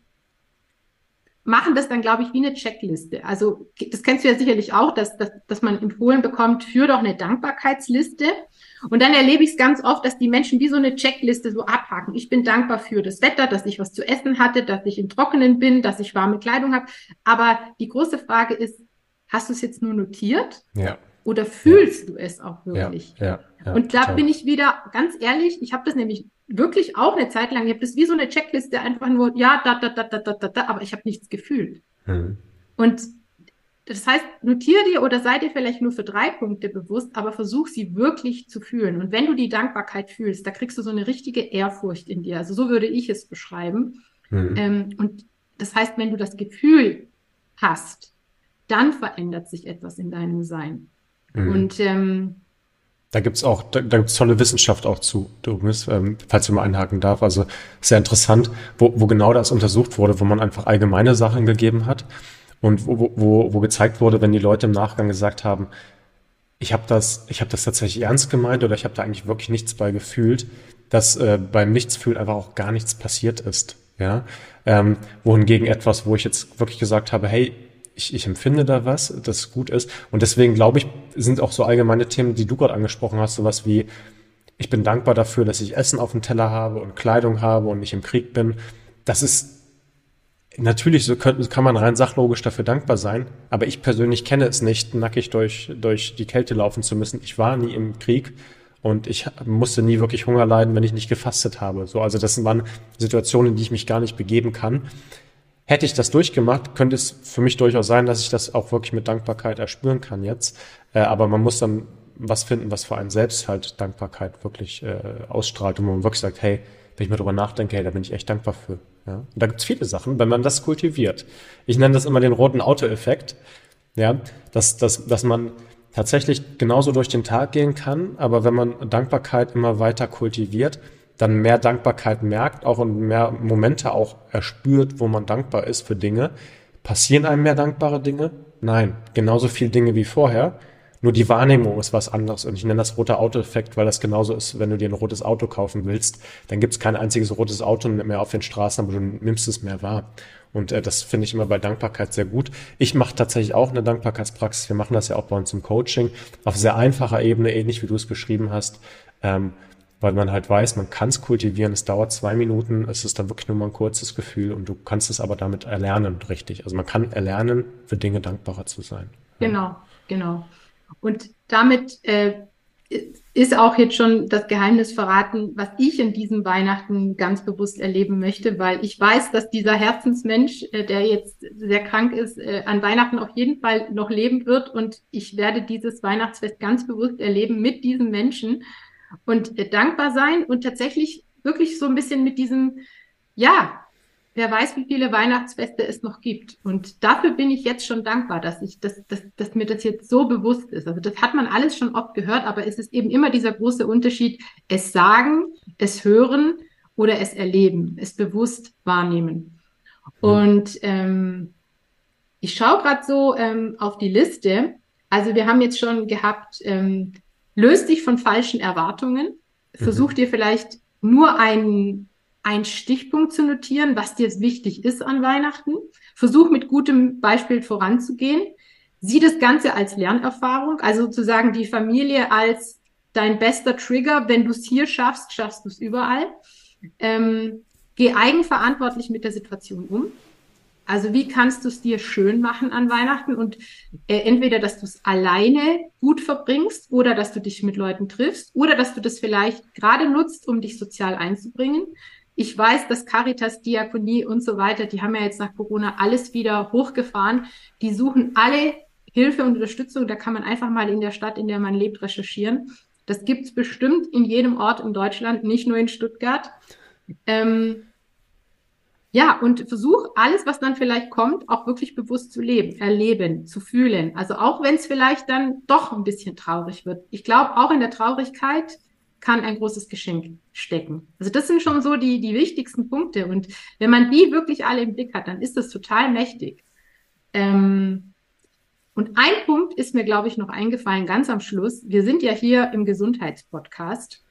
machen 1.44 1.74
das 1.74 1.88
dann, 1.88 2.02
glaube 2.02 2.22
ich, 2.22 2.32
wie 2.32 2.44
eine 2.44 2.54
Checkliste. 2.54 3.24
Also 3.24 3.68
das 3.90 4.02
kennst 4.02 4.24
du 4.24 4.28
ja 4.28 4.38
sicherlich 4.38 4.72
auch, 4.72 4.94
dass, 4.94 5.16
dass, 5.16 5.30
dass 5.48 5.62
man 5.62 5.80
empfohlen 5.82 6.22
bekommt, 6.22 6.62
für 6.62 6.86
doch 6.86 6.98
eine 6.98 7.16
Dankbarkeitsliste. 7.16 8.26
Und 8.90 9.02
dann 9.02 9.12
erlebe 9.12 9.42
ich 9.42 9.50
es 9.50 9.56
ganz 9.56 9.82
oft, 9.82 10.04
dass 10.04 10.18
die 10.18 10.28
Menschen 10.28 10.60
wie 10.60 10.68
so 10.68 10.76
eine 10.76 10.94
Checkliste 10.94 11.50
so 11.50 11.66
abhaken. 11.66 12.14
Ich 12.14 12.28
bin 12.28 12.44
dankbar 12.44 12.78
für 12.78 13.02
das 13.02 13.22
Wetter, 13.22 13.48
dass 13.48 13.66
ich 13.66 13.80
was 13.80 13.92
zu 13.92 14.06
essen 14.06 14.38
hatte, 14.38 14.64
dass 14.64 14.86
ich 14.86 14.98
im 14.98 15.08
Trockenen 15.08 15.58
bin, 15.58 15.82
dass 15.82 15.98
ich 15.98 16.14
warme 16.14 16.38
Kleidung 16.38 16.74
habe. 16.74 16.86
Aber 17.24 17.58
die 17.80 17.88
große 17.88 18.18
Frage 18.18 18.54
ist, 18.54 18.80
hast 19.28 19.48
du 19.48 19.52
es 19.52 19.62
jetzt 19.62 19.82
nur 19.82 19.94
notiert? 19.94 20.62
Ja. 20.74 20.98
Oder 21.24 21.44
fühlst 21.44 22.08
ja. 22.08 22.14
du 22.14 22.20
es 22.20 22.40
auch 22.40 22.64
wirklich? 22.66 23.14
Ja, 23.18 23.26
ja, 23.26 23.40
ja 23.64 23.72
Und 23.74 23.94
da 23.94 24.00
total. 24.00 24.16
bin 24.16 24.28
ich 24.28 24.44
wieder 24.44 24.82
ganz 24.92 25.16
ehrlich, 25.20 25.60
ich 25.60 25.72
habe 25.72 25.84
das 25.86 25.94
nämlich 25.94 26.26
wirklich 26.56 26.96
auch 26.96 27.16
eine 27.16 27.28
Zeit 27.28 27.52
lang, 27.52 27.64
ich 27.64 27.70
habe 27.70 27.80
das 27.80 27.96
wie 27.96 28.06
so 28.06 28.12
eine 28.12 28.28
Checkliste 28.28 28.80
einfach 28.80 29.08
nur, 29.08 29.36
ja, 29.36 29.60
da, 29.64 29.78
da, 29.78 29.88
da, 29.88 30.04
da, 30.04 30.18
da, 30.18 30.32
da, 30.32 30.48
da 30.48 30.66
aber 30.68 30.82
ich 30.82 30.92
habe 30.92 31.02
nichts 31.04 31.28
gefühlt. 31.28 31.82
Mhm. 32.06 32.38
Und 32.76 33.02
das 33.84 34.06
heißt, 34.06 34.24
notiere 34.42 34.84
dir 34.84 35.02
oder 35.02 35.20
sei 35.20 35.38
dir 35.38 35.50
vielleicht 35.50 35.82
nur 35.82 35.90
für 35.90 36.04
drei 36.04 36.30
Punkte 36.30 36.68
bewusst, 36.68 37.16
aber 37.16 37.32
versuch 37.32 37.66
sie 37.66 37.96
wirklich 37.96 38.48
zu 38.48 38.60
fühlen. 38.60 39.00
Und 39.00 39.10
wenn 39.10 39.26
du 39.26 39.34
die 39.34 39.48
Dankbarkeit 39.48 40.10
fühlst, 40.10 40.46
da 40.46 40.52
kriegst 40.52 40.78
du 40.78 40.82
so 40.82 40.90
eine 40.90 41.06
richtige 41.06 41.40
Ehrfurcht 41.40 42.08
in 42.08 42.22
dir. 42.22 42.38
Also 42.38 42.54
so 42.54 42.68
würde 42.68 42.86
ich 42.86 43.08
es 43.08 43.26
beschreiben. 43.26 44.04
Mhm. 44.30 44.54
Ähm, 44.56 44.88
und 44.98 45.26
das 45.58 45.74
heißt, 45.74 45.98
wenn 45.98 46.10
du 46.10 46.16
das 46.16 46.36
Gefühl 46.36 47.08
hast, 47.56 48.14
dann 48.68 48.92
verändert 48.92 49.48
sich 49.48 49.66
etwas 49.66 49.98
in 49.98 50.10
deinem 50.10 50.44
Sein. 50.44 50.88
Mhm. 51.34 51.48
Und 51.48 51.80
ähm, 51.80 52.41
da 53.12 53.20
gibt's 53.20 53.44
auch, 53.44 53.62
da, 53.62 53.80
da 53.82 53.98
gibt's 53.98 54.14
tolle 54.14 54.38
Wissenschaft 54.38 54.86
auch 54.86 54.98
zu, 54.98 55.30
Doris, 55.42 55.86
ähm, 55.86 56.16
falls 56.28 56.46
du 56.46 56.54
mal 56.54 56.62
einhaken 56.62 57.00
darf. 57.00 57.22
Also 57.22 57.44
sehr 57.80 57.98
interessant, 57.98 58.50
wo, 58.78 58.92
wo 58.96 59.06
genau 59.06 59.34
das 59.34 59.52
untersucht 59.52 59.98
wurde, 59.98 60.18
wo 60.18 60.24
man 60.24 60.40
einfach 60.40 60.66
allgemeine 60.66 61.14
Sachen 61.14 61.44
gegeben 61.46 61.84
hat 61.86 62.06
und 62.62 62.86
wo, 62.86 63.12
wo, 63.14 63.52
wo 63.52 63.60
gezeigt 63.60 64.00
wurde, 64.00 64.22
wenn 64.22 64.32
die 64.32 64.38
Leute 64.38 64.66
im 64.66 64.72
Nachgang 64.72 65.08
gesagt 65.08 65.44
haben, 65.44 65.68
ich 66.58 66.72
habe 66.72 66.84
das, 66.86 67.26
ich 67.28 67.40
habe 67.40 67.50
das 67.50 67.64
tatsächlich 67.64 68.02
ernst 68.02 68.30
gemeint 68.30 68.64
oder 68.64 68.74
ich 68.74 68.84
habe 68.84 68.94
da 68.94 69.02
eigentlich 69.02 69.26
wirklich 69.26 69.50
nichts 69.50 69.74
bei 69.74 69.90
gefühlt, 69.90 70.46
dass 70.88 71.16
äh, 71.16 71.38
beim 71.38 71.72
Nichtsfühlen 71.72 72.16
einfach 72.18 72.34
auch 72.34 72.54
gar 72.54 72.72
nichts 72.72 72.94
passiert 72.94 73.40
ist. 73.40 73.76
Ja, 73.98 74.24
ähm, 74.64 74.96
wohingegen 75.22 75.66
etwas, 75.66 76.06
wo 76.06 76.16
ich 76.16 76.24
jetzt 76.24 76.58
wirklich 76.58 76.78
gesagt 76.78 77.12
habe, 77.12 77.28
hey, 77.28 77.52
ich, 77.94 78.14
ich 78.14 78.26
empfinde 78.26 78.64
da 78.64 78.84
was, 78.84 79.14
das 79.22 79.52
gut 79.52 79.70
ist. 79.70 79.90
Und 80.10 80.22
deswegen 80.22 80.54
glaube 80.54 80.78
ich, 80.78 80.86
sind 81.14 81.40
auch 81.40 81.52
so 81.52 81.64
allgemeine 81.64 82.08
Themen, 82.08 82.34
die 82.34 82.46
du 82.46 82.56
gerade 82.56 82.74
angesprochen 82.74 83.18
hast, 83.18 83.34
sowas 83.34 83.66
wie, 83.66 83.86
ich 84.58 84.70
bin 84.70 84.84
dankbar 84.84 85.14
dafür, 85.14 85.44
dass 85.44 85.60
ich 85.60 85.76
Essen 85.76 85.98
auf 85.98 86.12
dem 86.12 86.22
Teller 86.22 86.50
habe 86.50 86.80
und 86.80 86.96
Kleidung 86.96 87.40
habe 87.40 87.68
und 87.68 87.80
nicht 87.80 87.92
im 87.92 88.02
Krieg 88.02 88.32
bin. 88.32 88.56
Das 89.04 89.22
ist 89.22 89.62
Natürlich 90.58 91.06
so 91.06 91.16
kann, 91.16 91.48
kann 91.48 91.64
man 91.64 91.78
rein 91.78 91.96
sachlogisch 91.96 92.42
dafür 92.42 92.64
dankbar 92.64 92.98
sein, 92.98 93.26
aber 93.48 93.66
ich 93.66 93.80
persönlich 93.80 94.24
kenne 94.24 94.44
es 94.44 94.60
nicht, 94.60 94.94
nackig 94.94 95.30
durch, 95.30 95.72
durch 95.80 96.14
die 96.14 96.26
Kälte 96.26 96.52
laufen 96.52 96.82
zu 96.82 96.94
müssen. 96.94 97.20
Ich 97.22 97.38
war 97.38 97.56
nie 97.56 97.72
im 97.72 97.98
Krieg 97.98 98.34
und 98.82 99.06
ich 99.06 99.26
musste 99.46 99.80
nie 99.80 99.98
wirklich 99.98 100.26
Hunger 100.26 100.44
leiden, 100.44 100.74
wenn 100.74 100.82
ich 100.82 100.92
nicht 100.92 101.08
gefastet 101.08 101.62
habe. 101.62 101.86
So, 101.86 102.02
also 102.02 102.18
das 102.18 102.44
waren 102.44 102.64
Situationen, 102.98 103.52
in 103.52 103.56
die 103.56 103.62
ich 103.62 103.70
mich 103.70 103.86
gar 103.86 104.00
nicht 104.00 104.18
begeben 104.18 104.52
kann. 104.52 104.82
Hätte 105.72 105.86
ich 105.86 105.94
das 105.94 106.10
durchgemacht, 106.10 106.74
könnte 106.74 106.96
es 106.96 107.16
für 107.22 107.40
mich 107.40 107.56
durchaus 107.56 107.86
sein, 107.86 108.04
dass 108.04 108.20
ich 108.20 108.28
das 108.28 108.54
auch 108.54 108.72
wirklich 108.72 108.92
mit 108.92 109.08
Dankbarkeit 109.08 109.58
erspüren 109.58 110.02
kann 110.02 110.22
jetzt. 110.22 110.58
Äh, 110.92 110.98
aber 110.98 111.28
man 111.28 111.40
muss 111.40 111.60
dann 111.60 111.86
was 112.14 112.44
finden, 112.44 112.70
was 112.70 112.84
für 112.84 112.98
einen 112.98 113.08
selbst 113.08 113.48
halt 113.48 113.80
Dankbarkeit 113.80 114.44
wirklich 114.44 114.82
äh, 114.82 114.98
ausstrahlt 115.30 115.78
und 115.78 115.86
man 115.86 116.02
wirklich 116.02 116.20
sagt, 116.20 116.42
hey, 116.42 116.60
wenn 116.98 117.04
ich 117.04 117.08
mal 117.08 117.16
drüber 117.16 117.32
nachdenke, 117.32 117.74
hey, 117.76 117.84
da 117.84 117.90
bin 117.90 118.02
ich 118.02 118.12
echt 118.12 118.28
dankbar 118.28 118.52
für. 118.52 118.80
Ja? 119.06 119.14
Und 119.14 119.26
da 119.34 119.46
gibt's 119.46 119.64
viele 119.64 119.86
Sachen, 119.86 120.18
wenn 120.18 120.28
man 120.28 120.42
das 120.42 120.62
kultiviert. 120.62 121.24
Ich 121.64 121.78
nenne 121.78 121.94
das 121.94 122.04
immer 122.04 122.20
den 122.20 122.32
roten 122.32 122.60
Auto-Effekt. 122.60 123.34
Ja, 123.94 124.20
dass, 124.52 124.76
dass, 124.76 125.06
dass 125.06 125.24
man 125.24 125.52
tatsächlich 125.94 126.58
genauso 126.58 126.92
durch 126.92 127.08
den 127.08 127.24
Tag 127.24 127.52
gehen 127.52 127.74
kann, 127.74 128.18
aber 128.18 128.44
wenn 128.44 128.52
man 128.52 128.90
Dankbarkeit 128.90 129.54
immer 129.54 129.78
weiter 129.78 130.06
kultiviert, 130.06 130.80
dann 131.22 131.36
mehr 131.36 131.58
Dankbarkeit 131.58 132.24
merkt, 132.24 132.66
auch 132.66 132.78
und 132.78 132.98
mehr 132.98 133.30
Momente 133.30 133.92
auch 133.92 134.16
erspürt, 134.32 134.98
wo 134.98 135.06
man 135.06 135.24
dankbar 135.24 135.68
ist 135.68 135.86
für 135.86 135.94
Dinge. 135.94 136.30
Passieren 136.82 137.26
einem 137.26 137.44
mehr 137.44 137.54
dankbare 137.54 138.00
Dinge? 138.00 138.32
Nein, 138.60 138.96
genauso 139.14 139.46
viel 139.46 139.68
Dinge 139.68 139.94
wie 139.94 140.04
vorher. 140.04 140.58
Nur 141.00 141.12
die 141.12 141.28
Wahrnehmung 141.28 141.78
ist 141.78 141.92
was 141.92 142.08
anderes. 142.08 142.44
Und 142.44 142.54
ich 142.54 142.64
nenne 142.64 142.78
das 142.78 142.98
roter 142.98 143.20
Auto-Effekt, 143.20 143.76
weil 143.76 143.86
das 143.86 144.00
genauso 144.00 144.34
ist, 144.34 144.58
wenn 144.58 144.70
du 144.70 144.78
dir 144.78 144.88
ein 144.88 144.94
rotes 144.94 145.22
Auto 145.22 145.46
kaufen 145.46 145.84
willst, 145.84 146.20
dann 146.48 146.58
gibt 146.58 146.72
es 146.72 146.80
kein 146.80 146.96
einziges 146.96 147.38
rotes 147.38 147.62
Auto 147.62 147.88
mehr 147.88 148.20
auf 148.20 148.32
den 148.32 148.42
Straßen, 148.42 148.84
aber 148.84 148.94
du 148.94 149.00
nimmst 149.00 149.46
es 149.46 149.62
mehr 149.62 149.80
wahr. 149.80 150.10
Und 150.52 150.72
äh, 150.72 150.82
das 150.82 151.04
finde 151.04 151.24
ich 151.24 151.34
immer 151.34 151.46
bei 151.46 151.58
Dankbarkeit 151.58 152.12
sehr 152.12 152.24
gut. 152.24 152.50
Ich 152.78 152.96
mache 152.96 153.14
tatsächlich 153.14 153.54
auch 153.54 153.70
eine 153.70 153.84
Dankbarkeitspraxis. 153.84 154.68
Wir 154.68 154.74
machen 154.74 154.94
das 154.94 155.06
ja 155.06 155.14
auch 155.14 155.26
bei 155.26 155.36
uns 155.36 155.52
im 155.52 155.62
Coaching 155.62 156.10
auf 156.42 156.56
sehr 156.56 156.74
einfacher 156.74 157.22
Ebene, 157.22 157.54
ähnlich 157.54 157.80
wie 157.80 157.86
du 157.86 157.94
es 157.94 158.06
beschrieben 158.06 158.50
hast. 158.50 158.80
Ähm, 159.22 159.52
weil 160.02 160.12
man 160.12 160.30
halt 160.30 160.50
weiß, 160.50 160.76
man 160.76 160.90
kann 160.90 161.08
es 161.08 161.20
kultivieren, 161.20 161.72
es 161.72 161.84
dauert 161.84 162.12
zwei 162.12 162.34
Minuten, 162.34 162.86
es 162.88 163.04
ist 163.04 163.18
dann 163.18 163.30
wirklich 163.30 163.48
nur 163.48 163.56
mal 163.56 163.66
ein 163.66 163.72
kurzes 163.72 164.14
Gefühl 164.14 164.52
und 164.52 164.68
du 164.68 164.74
kannst 164.74 165.10
es 165.10 165.20
aber 165.20 165.36
damit 165.36 165.64
erlernen, 165.64 166.18
richtig. 166.28 166.64
Also 166.64 166.76
man 166.76 166.86
kann 166.86 167.12
erlernen, 167.12 167.64
für 167.86 167.96
Dinge 167.96 168.20
dankbarer 168.20 168.66
zu 168.66 168.82
sein. 168.82 169.10
Genau, 169.38 169.76
genau. 170.08 170.46
Und 171.00 171.30
damit 171.48 171.98
äh, 172.02 172.34
ist 173.34 173.56
auch 173.56 173.78
jetzt 173.78 173.94
schon 173.96 174.28
das 174.28 174.46
Geheimnis 174.46 174.92
verraten, 174.92 175.52
was 175.54 175.68
ich 175.78 175.98
in 175.98 176.12
diesem 176.12 176.44
Weihnachten 176.44 177.16
ganz 177.16 177.44
bewusst 177.44 177.80
erleben 177.80 178.18
möchte, 178.18 178.58
weil 178.58 178.84
ich 178.84 179.00
weiß, 179.00 179.30
dass 179.30 179.50
dieser 179.50 179.74
Herzensmensch, 179.74 180.64
äh, 180.72 180.84
der 180.84 181.06
jetzt 181.06 181.40
sehr 181.56 181.84
krank 181.84 182.12
ist, 182.12 182.38
äh, 182.38 182.62
an 182.66 182.82
Weihnachten 182.82 183.18
auf 183.18 183.30
jeden 183.34 183.60
Fall 183.60 183.90
noch 183.92 184.10
leben 184.10 184.46
wird 184.46 184.68
und 184.68 185.00
ich 185.10 185.36
werde 185.36 185.62
dieses 185.62 186.02
Weihnachtsfest 186.02 186.60
ganz 186.60 186.86
bewusst 186.86 187.20
erleben 187.20 187.60
mit 187.60 187.84
diesem 187.84 188.10
Menschen 188.10 188.64
und 189.24 189.58
äh, 189.58 189.68
dankbar 189.68 190.12
sein 190.12 190.44
und 190.44 190.62
tatsächlich 190.62 191.24
wirklich 191.42 191.78
so 191.78 191.86
ein 191.86 191.94
bisschen 191.94 192.24
mit 192.24 192.38
diesem, 192.38 192.78
ja, 193.34 193.82
wer 194.34 194.50
weiß, 194.50 194.76
wie 194.76 194.84
viele 194.84 195.12
Weihnachtsfeste 195.12 195.86
es 195.86 196.02
noch 196.02 196.20
gibt. 196.20 196.56
Und 196.62 197.04
dafür 197.04 197.32
bin 197.32 197.50
ich 197.50 197.64
jetzt 197.64 197.86
schon 197.86 198.04
dankbar, 198.04 198.40
dass 198.40 198.62
ich, 198.62 198.80
dass, 198.80 199.06
dass, 199.06 199.22
dass 199.36 199.54
mir 199.54 199.66
das 199.66 199.84
jetzt 199.84 200.08
so 200.08 200.26
bewusst 200.26 200.70
ist. 200.72 200.88
Also 200.88 201.00
das 201.00 201.20
hat 201.20 201.34
man 201.34 201.46
alles 201.46 201.76
schon 201.76 201.94
oft 201.94 202.14
gehört, 202.14 202.44
aber 202.44 202.66
es 202.66 202.78
ist 202.78 202.92
eben 202.92 203.10
immer 203.10 203.30
dieser 203.30 203.52
große 203.52 203.86
Unterschied, 203.86 204.42
es 204.68 204.92
sagen, 204.92 205.52
es 205.78 206.04
hören 206.04 206.54
oder 206.96 207.20
es 207.20 207.34
erleben, 207.34 207.96
es 207.98 208.14
bewusst 208.14 208.74
wahrnehmen. 208.84 209.60
Und 210.20 210.78
ähm, 210.82 211.54
ich 212.40 212.54
schaue 212.54 212.82
gerade 212.82 213.04
so 213.06 213.36
ähm, 213.36 213.76
auf 213.78 213.98
die 213.98 214.08
Liste. 214.08 214.74
Also 215.10 215.34
wir 215.34 215.46
haben 215.46 215.60
jetzt 215.60 215.78
schon 215.78 216.06
gehabt, 216.06 216.58
ähm, 216.62 217.12
löst 217.54 217.88
dich 217.88 218.02
von 218.02 218.18
falschen 218.18 218.60
Erwartungen. 218.60 219.38
Versuch 219.74 220.10
mhm. 220.10 220.14
dir 220.14 220.28
vielleicht 220.28 220.78
nur 221.00 221.38
einen, 221.38 222.08
einen 222.42 222.64
Stichpunkt 222.64 223.32
zu 223.32 223.42
notieren, 223.42 223.96
was 223.96 224.14
dir 224.14 224.28
wichtig 224.40 224.84
ist 224.84 225.02
an 225.02 225.22
Weihnachten. 225.22 225.74
Versuch 226.14 226.50
mit 226.50 226.68
gutem 226.68 227.20
Beispiel 227.20 227.62
voranzugehen. 227.62 228.54
Sieh 229.00 229.20
das 229.20 229.38
Ganze 229.38 229.74
als 229.74 229.96
Lernerfahrung, 229.96 230.80
also 230.80 231.02
sozusagen 231.02 231.52
die 231.52 231.66
Familie 231.66 232.30
als 232.30 232.80
dein 233.12 233.38
bester 233.38 233.76
Trigger. 233.76 234.28
Wenn 234.28 234.44
du 234.44 234.50
es 234.50 234.64
hier 234.64 234.86
schaffst, 234.86 235.32
schaffst 235.32 235.64
du 235.64 235.68
es 235.68 235.80
überall. 235.80 236.26
Ähm, 236.98 237.64
geh 237.96 238.14
eigenverantwortlich 238.14 239.10
mit 239.10 239.24
der 239.24 239.32
Situation 239.32 239.86
um. 239.88 240.12
Also 240.92 241.14
wie 241.14 241.26
kannst 241.26 241.64
du 241.64 241.68
es 241.68 241.80
dir 241.80 241.98
schön 241.98 242.42
machen 242.42 242.70
an 242.70 242.90
Weihnachten 242.90 243.34
und 243.34 243.56
äh, 244.08 244.18
entweder, 244.24 244.58
dass 244.58 244.78
du 244.78 244.84
es 244.84 245.02
alleine 245.06 245.86
gut 246.02 246.20
verbringst 246.20 246.92
oder 246.92 247.14
dass 247.14 247.32
du 247.32 247.40
dich 247.40 247.62
mit 247.62 247.78
Leuten 247.78 248.10
triffst 248.10 248.50
oder 248.52 248.76
dass 248.76 248.94
du 248.94 249.00
das 249.00 249.18
vielleicht 249.18 249.74
gerade 249.74 250.10
nutzt, 250.10 250.46
um 250.46 250.60
dich 250.60 250.78
sozial 250.78 251.14
einzubringen. 251.14 251.86
Ich 252.34 252.58
weiß, 252.58 252.88
dass 252.88 253.06
Caritas, 253.06 253.62
Diakonie 253.62 254.26
und 254.26 254.44
so 254.44 254.58
weiter, 254.58 254.84
die 254.84 255.00
haben 255.00 255.14
ja 255.14 255.22
jetzt 255.22 255.40
nach 255.40 255.54
Corona 255.56 255.94
alles 255.96 256.34
wieder 256.34 256.72
hochgefahren. 256.72 257.46
Die 257.80 257.94
suchen 257.94 258.32
alle 258.34 258.74
Hilfe 259.10 259.44
und 259.44 259.54
Unterstützung. 259.54 260.06
Da 260.06 260.14
kann 260.14 260.34
man 260.34 260.42
einfach 260.42 260.68
mal 260.68 260.90
in 260.90 261.00
der 261.00 261.10
Stadt, 261.10 261.38
in 261.38 261.48
der 261.48 261.58
man 261.58 261.72
lebt, 261.72 262.02
recherchieren. 262.02 262.70
Das 263.06 263.24
gibt's 263.24 263.54
bestimmt 263.54 264.08
in 264.08 264.26
jedem 264.26 264.58
Ort 264.58 264.80
in 264.80 264.92
Deutschland, 264.92 265.42
nicht 265.42 265.66
nur 265.66 265.78
in 265.78 265.88
Stuttgart. 265.88 266.50
Ähm, 267.26 267.84
ja, 269.14 269.38
und 269.40 269.68
versuch 269.68 270.06
alles, 270.14 270.46
was 270.46 270.58
dann 270.58 270.74
vielleicht 270.74 271.10
kommt, 271.10 271.46
auch 271.50 271.66
wirklich 271.66 271.94
bewusst 271.94 272.32
zu 272.32 272.40
leben, 272.40 272.80
erleben, 272.80 273.46
zu 273.46 273.60
fühlen. 273.60 274.16
Also 274.16 274.34
auch 274.36 274.62
wenn 274.62 274.76
es 274.76 274.86
vielleicht 274.86 275.28
dann 275.28 275.62
doch 275.66 275.92
ein 275.92 276.02
bisschen 276.02 276.34
traurig 276.34 276.86
wird. 276.86 277.04
Ich 277.10 277.22
glaube, 277.22 277.58
auch 277.58 277.70
in 277.70 277.80
der 277.80 277.90
Traurigkeit 277.90 278.78
kann 279.20 279.40
ein 279.40 279.58
großes 279.58 279.90
Geschenk 279.90 280.38
stecken. 280.52 281.08
Also 281.18 281.30
das 281.30 281.46
sind 281.46 281.60
schon 281.60 281.82
so 281.82 281.96
die, 281.96 282.22
die 282.22 282.34
wichtigsten 282.34 282.88
Punkte. 282.88 283.26
Und 283.26 283.48
wenn 283.78 283.90
man 283.90 284.10
die 284.10 284.32
wirklich 284.32 284.64
alle 284.64 284.80
im 284.80 284.94
Blick 284.94 285.12
hat, 285.12 285.28
dann 285.28 285.42
ist 285.42 285.58
das 285.58 285.68
total 285.68 286.10
mächtig. 286.10 286.64
Ähm, 287.34 288.14
und 288.94 289.10
ein 289.16 289.44
Punkt 289.44 289.74
ist 289.74 289.94
mir, 289.94 290.04
glaube 290.04 290.28
ich, 290.28 290.38
noch 290.38 290.48
eingefallen, 290.48 291.04
ganz 291.04 291.28
am 291.28 291.40
Schluss. 291.40 291.82
Wir 291.86 292.02
sind 292.02 292.22
ja 292.22 292.32
hier 292.32 292.72
im 292.72 292.86
Gesundheitspodcast. 292.86 294.24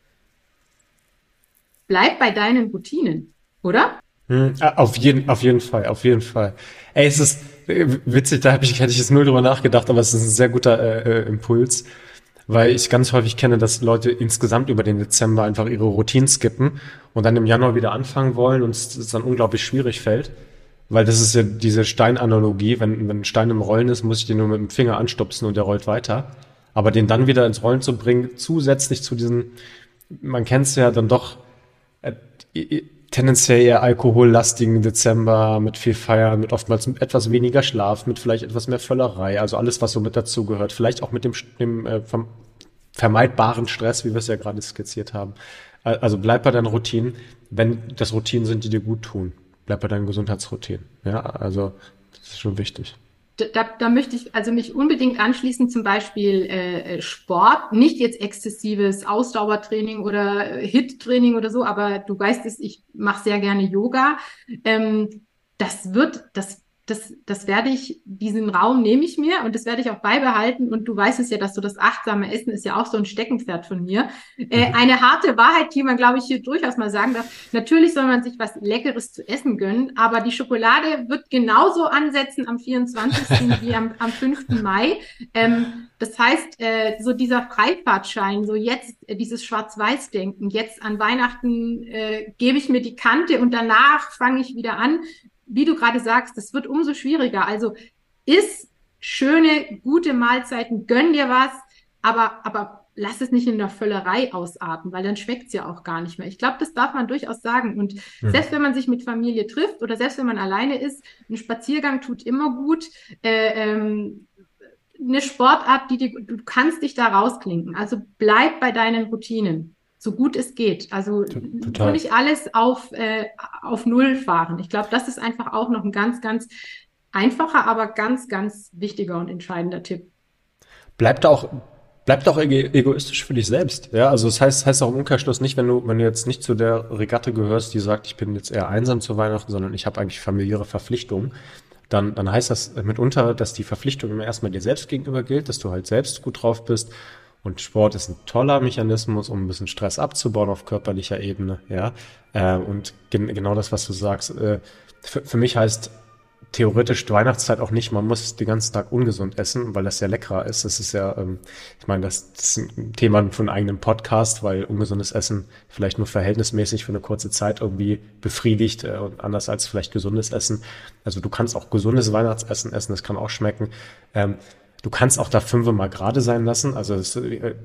Bleib 1.87 2.17
bei 2.17 2.31
deinen 2.31 2.71
Routinen, 2.71 3.35
oder? 3.61 3.99
Hm, 4.27 4.53
auf 4.61 4.97
jeden, 4.97 5.29
auf 5.29 5.43
jeden 5.43 5.59
Fall, 5.59 5.85
auf 5.85 6.03
jeden 6.03 6.21
Fall. 6.21 6.53
Ey, 6.93 7.07
es 7.07 7.19
ist 7.19 7.39
äh, 7.67 7.85
witzig, 8.05 8.41
da 8.41 8.53
hab 8.53 8.63
ich, 8.63 8.79
hätte 8.79 8.91
ich 8.91 8.97
jetzt 8.97 9.11
null 9.11 9.25
drüber 9.25 9.41
nachgedacht, 9.41 9.89
aber 9.89 9.99
es 9.99 10.13
ist 10.13 10.23
ein 10.23 10.29
sehr 10.29 10.49
guter 10.49 10.79
äh, 10.79 11.21
äh, 11.21 11.27
Impuls, 11.27 11.85
weil 12.47 12.71
ich 12.71 12.89
ganz 12.89 13.13
häufig 13.13 13.37
kenne, 13.37 13.57
dass 13.57 13.81
Leute 13.81 14.11
insgesamt 14.11 14.69
über 14.69 14.83
den 14.83 14.99
Dezember 14.99 15.43
einfach 15.43 15.67
ihre 15.67 15.85
Routinen 15.85 16.27
skippen 16.27 16.79
und 17.13 17.25
dann 17.25 17.35
im 17.35 17.45
Januar 17.45 17.75
wieder 17.75 17.91
anfangen 17.91 18.35
wollen 18.35 18.61
und 18.61 18.71
es 18.71 19.07
dann 19.09 19.21
unglaublich 19.21 19.63
schwierig 19.63 20.01
fällt. 20.01 20.31
Weil 20.89 21.05
das 21.05 21.21
ist 21.21 21.33
ja 21.35 21.43
diese 21.43 21.85
Steinanalogie, 21.85 22.81
wenn, 22.81 23.07
wenn 23.07 23.21
ein 23.21 23.25
Stein 23.25 23.49
im 23.49 23.61
Rollen 23.61 23.87
ist, 23.87 24.03
muss 24.03 24.19
ich 24.19 24.25
den 24.25 24.37
nur 24.37 24.49
mit 24.49 24.59
dem 24.59 24.69
Finger 24.69 24.97
anstupsen 24.97 25.47
und 25.47 25.55
der 25.55 25.63
rollt 25.63 25.87
weiter. 25.87 26.35
Aber 26.73 26.91
den 26.91 27.07
dann 27.07 27.27
wieder 27.27 27.45
ins 27.45 27.63
Rollen 27.63 27.81
zu 27.81 27.97
bringen, 27.97 28.31
zusätzlich 28.35 29.01
zu 29.01 29.15
diesen, 29.15 29.51
man 30.21 30.43
kennt 30.43 30.65
es 30.65 30.75
ja 30.75 30.91
dann 30.91 31.07
doch, 31.07 31.37
äh, 32.01 32.11
tendenziell 33.11 33.61
eher 33.61 33.83
alkohollastigen 33.83 34.81
Dezember 34.81 35.59
mit 35.59 35.77
viel 35.77 35.93
Feiern, 35.93 36.39
mit 36.39 36.53
oftmals 36.53 36.87
etwas 36.87 37.29
weniger 37.31 37.61
Schlaf, 37.61 38.07
mit 38.07 38.17
vielleicht 38.17 38.43
etwas 38.43 38.67
mehr 38.67 38.79
Völlerei, 38.79 39.39
also 39.39 39.57
alles, 39.57 39.81
was 39.81 39.91
so 39.91 39.99
mit 39.99 40.15
dazu 40.15 40.45
gehört. 40.45 40.71
Vielleicht 40.71 41.03
auch 41.03 41.11
mit 41.11 41.23
dem, 41.23 41.33
dem 41.59 41.85
äh, 41.85 42.01
vermeidbaren 42.93 43.67
Stress, 43.67 44.05
wie 44.05 44.11
wir 44.11 44.17
es 44.17 44.27
ja 44.27 44.37
gerade 44.37 44.61
skizziert 44.61 45.13
haben. 45.13 45.33
Also 45.83 46.17
bleib 46.17 46.43
bei 46.43 46.51
deinen 46.51 46.67
Routinen, 46.67 47.15
wenn 47.49 47.81
das 47.95 48.13
Routinen 48.13 48.45
sind, 48.45 48.63
die 48.63 48.69
dir 48.69 48.81
gut 48.81 49.01
tun. 49.01 49.33
Bleib 49.65 49.81
bei 49.81 49.87
deinen 49.87 50.05
Gesundheitsroutinen. 50.05 50.85
Ja, 51.03 51.21
also 51.21 51.73
das 52.11 52.33
ist 52.33 52.39
schon 52.39 52.57
wichtig 52.57 52.95
da, 53.45 53.63
da 53.77 53.89
möchte 53.89 54.15
ich 54.15 54.33
also 54.35 54.51
mich 54.51 54.75
unbedingt 54.75 55.19
anschließen, 55.19 55.69
zum 55.69 55.83
Beispiel 55.83 56.45
äh, 56.45 57.01
Sport, 57.01 57.73
nicht 57.73 57.97
jetzt 57.97 58.21
exzessives 58.21 59.05
Ausdauertraining 59.05 60.03
oder 60.03 60.57
Hit-Training 60.57 61.35
oder 61.35 61.49
so, 61.49 61.63
aber 61.63 61.99
du 61.99 62.17
weißt 62.17 62.45
es, 62.45 62.59
ich 62.59 62.83
mache 62.93 63.23
sehr 63.23 63.39
gerne 63.39 63.63
Yoga. 63.63 64.17
Ähm, 64.63 65.25
das 65.57 65.93
wird, 65.93 66.23
das 66.33 66.60
das, 66.87 67.13
das 67.25 67.47
werde 67.47 67.69
ich, 67.69 68.01
diesen 68.05 68.49
Raum 68.49 68.81
nehme 68.81 69.03
ich 69.03 69.17
mir 69.17 69.43
und 69.45 69.53
das 69.53 69.65
werde 69.65 69.81
ich 69.81 69.91
auch 69.91 69.99
beibehalten. 69.99 70.73
Und 70.73 70.85
du 70.85 70.95
weißt 70.95 71.19
es 71.19 71.29
ja, 71.29 71.37
dass 71.37 71.53
so 71.53 71.61
das 71.61 71.77
achtsame 71.77 72.33
Essen 72.33 72.51
ist 72.51 72.65
ja 72.65 72.75
auch 72.75 72.87
so 72.87 72.97
ein 72.97 73.05
Steckenpferd 73.05 73.65
von 73.65 73.83
mir. 73.83 74.09
Äh, 74.37 74.69
mhm. 74.69 74.75
eine 74.75 75.01
harte 75.01 75.37
Wahrheit, 75.37 75.73
die 75.75 75.83
man, 75.83 75.97
glaube 75.97 76.17
ich, 76.17 76.25
hier 76.25 76.41
durchaus 76.41 76.77
mal 76.77 76.89
sagen 76.89 77.13
darf. 77.13 77.49
Natürlich 77.53 77.93
soll 77.93 78.05
man 78.05 78.23
sich 78.23 78.33
was 78.39 78.55
Leckeres 78.61 79.13
zu 79.13 79.27
essen 79.27 79.57
gönnen, 79.57 79.93
aber 79.95 80.21
die 80.21 80.31
Schokolade 80.31 81.05
wird 81.07 81.29
genauso 81.29 81.85
ansetzen 81.85 82.47
am 82.47 82.57
24. 82.57 83.29
wie 83.61 83.75
am, 83.75 83.93
am 83.99 84.11
5. 84.11 84.49
Mai. 84.61 84.97
Ähm, 85.33 85.87
das 85.99 86.17
heißt, 86.17 86.59
äh, 86.59 86.97
so 86.99 87.13
dieser 87.13 87.43
Freifahrtschein, 87.43 88.43
so 88.45 88.55
jetzt 88.55 88.95
äh, 89.07 89.15
dieses 89.15 89.45
Schwarz-Weiß-Denken, 89.45 90.49
jetzt 90.49 90.81
an 90.81 90.97
Weihnachten 90.97 91.83
äh, 91.83 92.33
gebe 92.39 92.57
ich 92.57 92.69
mir 92.69 92.81
die 92.81 92.95
Kante 92.95 93.39
und 93.39 93.53
danach 93.53 94.11
fange 94.11 94.41
ich 94.41 94.55
wieder 94.55 94.77
an 94.77 95.01
wie 95.51 95.65
du 95.65 95.75
gerade 95.75 95.99
sagst, 95.99 96.37
das 96.37 96.53
wird 96.53 96.67
umso 96.67 96.93
schwieriger. 96.93 97.45
Also 97.45 97.75
ist 98.25 98.69
schöne, 98.99 99.79
gute 99.83 100.13
Mahlzeiten, 100.13 100.87
gönn 100.87 101.13
dir 101.13 101.27
was, 101.29 101.51
aber, 102.01 102.45
aber 102.45 102.87
lass 102.95 103.21
es 103.21 103.31
nicht 103.31 103.47
in 103.47 103.57
der 103.57 103.69
Völlerei 103.69 104.33
ausarten, 104.33 104.91
weil 104.91 105.03
dann 105.03 105.17
schmeckt 105.17 105.47
es 105.47 105.53
ja 105.53 105.69
auch 105.69 105.83
gar 105.83 106.01
nicht 106.01 106.19
mehr. 106.19 106.27
Ich 106.27 106.37
glaube, 106.37 106.57
das 106.59 106.73
darf 106.73 106.93
man 106.93 107.07
durchaus 107.07 107.41
sagen. 107.41 107.77
Und 107.79 107.95
mhm. 108.21 108.31
selbst 108.31 108.51
wenn 108.51 108.61
man 108.61 108.73
sich 108.73 108.87
mit 108.87 109.03
Familie 109.03 109.47
trifft 109.47 109.81
oder 109.81 109.97
selbst 109.97 110.17
wenn 110.17 110.25
man 110.25 110.37
alleine 110.37 110.81
ist, 110.81 111.03
ein 111.29 111.37
Spaziergang 111.37 112.01
tut 112.01 112.23
immer 112.23 112.55
gut. 112.55 112.85
Äh, 113.23 113.71
ähm, 113.71 114.27
eine 114.99 115.21
Sportart, 115.21 115.89
die, 115.89 115.97
die 115.97 116.13
du 116.25 116.37
kannst 116.45 116.83
dich 116.83 116.93
da 116.93 117.07
rausklinken. 117.07 117.75
Also 117.75 118.01
bleib 118.17 118.59
bei 118.59 118.71
deinen 118.71 119.05
Routinen 119.05 119.75
so 120.03 120.13
gut 120.13 120.35
es 120.35 120.55
geht. 120.55 120.91
Also 120.91 121.25
Total. 121.25 121.91
nicht 121.91 122.11
alles 122.11 122.51
auf, 122.55 122.91
äh, 122.91 123.25
auf 123.61 123.85
Null 123.85 124.15
fahren. 124.15 124.57
Ich 124.57 124.67
glaube, 124.67 124.87
das 124.89 125.07
ist 125.07 125.19
einfach 125.19 125.53
auch 125.53 125.69
noch 125.69 125.83
ein 125.83 125.91
ganz, 125.91 126.21
ganz 126.21 126.47
einfacher, 127.11 127.67
aber 127.67 127.85
ganz, 127.85 128.27
ganz 128.27 128.71
wichtiger 128.73 129.19
und 129.19 129.29
entscheidender 129.29 129.83
Tipp. 129.83 130.07
Bleibt 130.97 131.23
auch, 131.23 131.49
bleibt 132.07 132.27
auch 132.27 132.39
egoistisch 132.39 133.23
für 133.23 133.35
dich 133.35 133.45
selbst. 133.45 133.91
Ja, 133.93 134.09
also 134.09 134.27
das 134.27 134.41
heißt, 134.41 134.65
heißt 134.65 134.81
auch 134.81 134.89
im 134.89 134.95
Umkehrschluss 134.95 135.39
nicht, 135.39 135.55
wenn 135.55 135.67
du, 135.67 135.87
wenn 135.87 135.99
du 135.99 136.03
jetzt 136.03 136.25
nicht 136.25 136.41
zu 136.41 136.55
der 136.55 136.89
Regatte 136.89 137.31
gehörst, 137.31 137.75
die 137.75 137.79
sagt, 137.79 138.07
ich 138.07 138.15
bin 138.15 138.33
jetzt 138.33 138.49
eher 138.49 138.69
einsam 138.69 139.01
zu 139.01 139.17
Weihnachten, 139.17 139.51
sondern 139.51 139.75
ich 139.75 139.85
habe 139.85 140.01
eigentlich 140.01 140.19
familiäre 140.19 140.65
Verpflichtungen 140.65 141.31
dann, 141.89 142.15
dann 142.15 142.31
heißt 142.31 142.49
das 142.49 142.73
mitunter, 142.75 143.33
dass 143.33 143.53
die 143.53 143.63
Verpflichtung 143.63 144.09
immer 144.09 144.23
erstmal 144.23 144.51
dir 144.51 144.61
selbst 144.61 144.87
gegenüber 144.87 145.23
gilt, 145.23 145.49
dass 145.49 145.59
du 145.59 145.69
halt 145.69 145.85
selbst 145.85 146.21
gut 146.21 146.41
drauf 146.41 146.65
bist. 146.65 146.91
Und 147.43 147.59
Sport 147.59 147.95
ist 147.95 148.09
ein 148.09 148.17
toller 148.25 148.59
Mechanismus, 148.59 149.29
um 149.29 149.43
ein 149.43 149.47
bisschen 149.47 149.67
Stress 149.67 149.97
abzubauen 149.97 150.49
auf 150.49 150.65
körperlicher 150.65 151.19
Ebene, 151.19 151.59
ja. 151.69 151.93
Äh, 152.33 152.57
und 152.57 152.93
gen 153.09 153.27
genau 153.33 153.55
das, 153.55 153.71
was 153.71 153.85
du 153.85 153.93
sagst, 153.93 154.37
äh, 154.37 154.59
für, 155.03 155.37
mich 155.37 155.57
heißt 155.57 155.89
theoretisch 156.51 157.09
Weihnachtszeit 157.09 157.59
auch 157.59 157.71
nicht, 157.71 157.91
man 157.91 158.05
muss 158.05 158.35
den 158.35 158.45
ganzen 158.45 158.73
Tag 158.73 158.91
ungesund 158.91 159.39
essen, 159.39 159.73
weil 159.73 159.83
das 159.83 159.99
ja 159.99 160.07
leckerer 160.07 160.45
ist. 160.45 160.65
Das 160.65 160.79
ist 160.79 160.91
ja, 160.91 161.17
ähm, 161.17 161.39
ich 161.79 161.87
meine, 161.87 162.03
das, 162.03 162.33
das 162.33 162.57
ist 162.57 162.77
ein 162.77 162.93
Thema 162.93 163.27
von 163.31 163.47
einem 163.47 163.55
eigenen 163.55 163.77
Podcast, 163.79 164.43
weil 164.43 164.65
ungesundes 164.65 165.11
Essen 165.11 165.45
vielleicht 165.69 165.97
nur 165.97 166.07
verhältnismäßig 166.07 166.85
für 166.85 166.91
eine 166.91 166.99
kurze 166.99 167.29
Zeit 167.29 167.61
irgendwie 167.61 167.99
befriedigt 168.19 168.83
äh, 168.83 168.97
und 168.97 169.21
anders 169.21 169.49
als 169.49 169.65
vielleicht 169.65 169.91
gesundes 169.93 170.31
Essen. 170.31 170.63
Also 171.03 171.21
du 171.21 171.29
kannst 171.29 171.55
auch 171.55 171.69
gesundes 171.69 172.11
Weihnachtsessen 172.11 172.73
essen, 172.73 172.91
das 172.91 173.03
kann 173.03 173.17
auch 173.17 173.29
schmecken. 173.29 173.69
Ähm, 174.13 174.35
Du 174.83 174.89
kannst 174.89 175.19
auch 175.19 175.29
da 175.29 175.41
fünfmal 175.41 175.89
gerade 175.89 176.21
sein 176.21 176.43
lassen. 176.43 176.75
Also 176.75 176.95
es, 176.95 177.19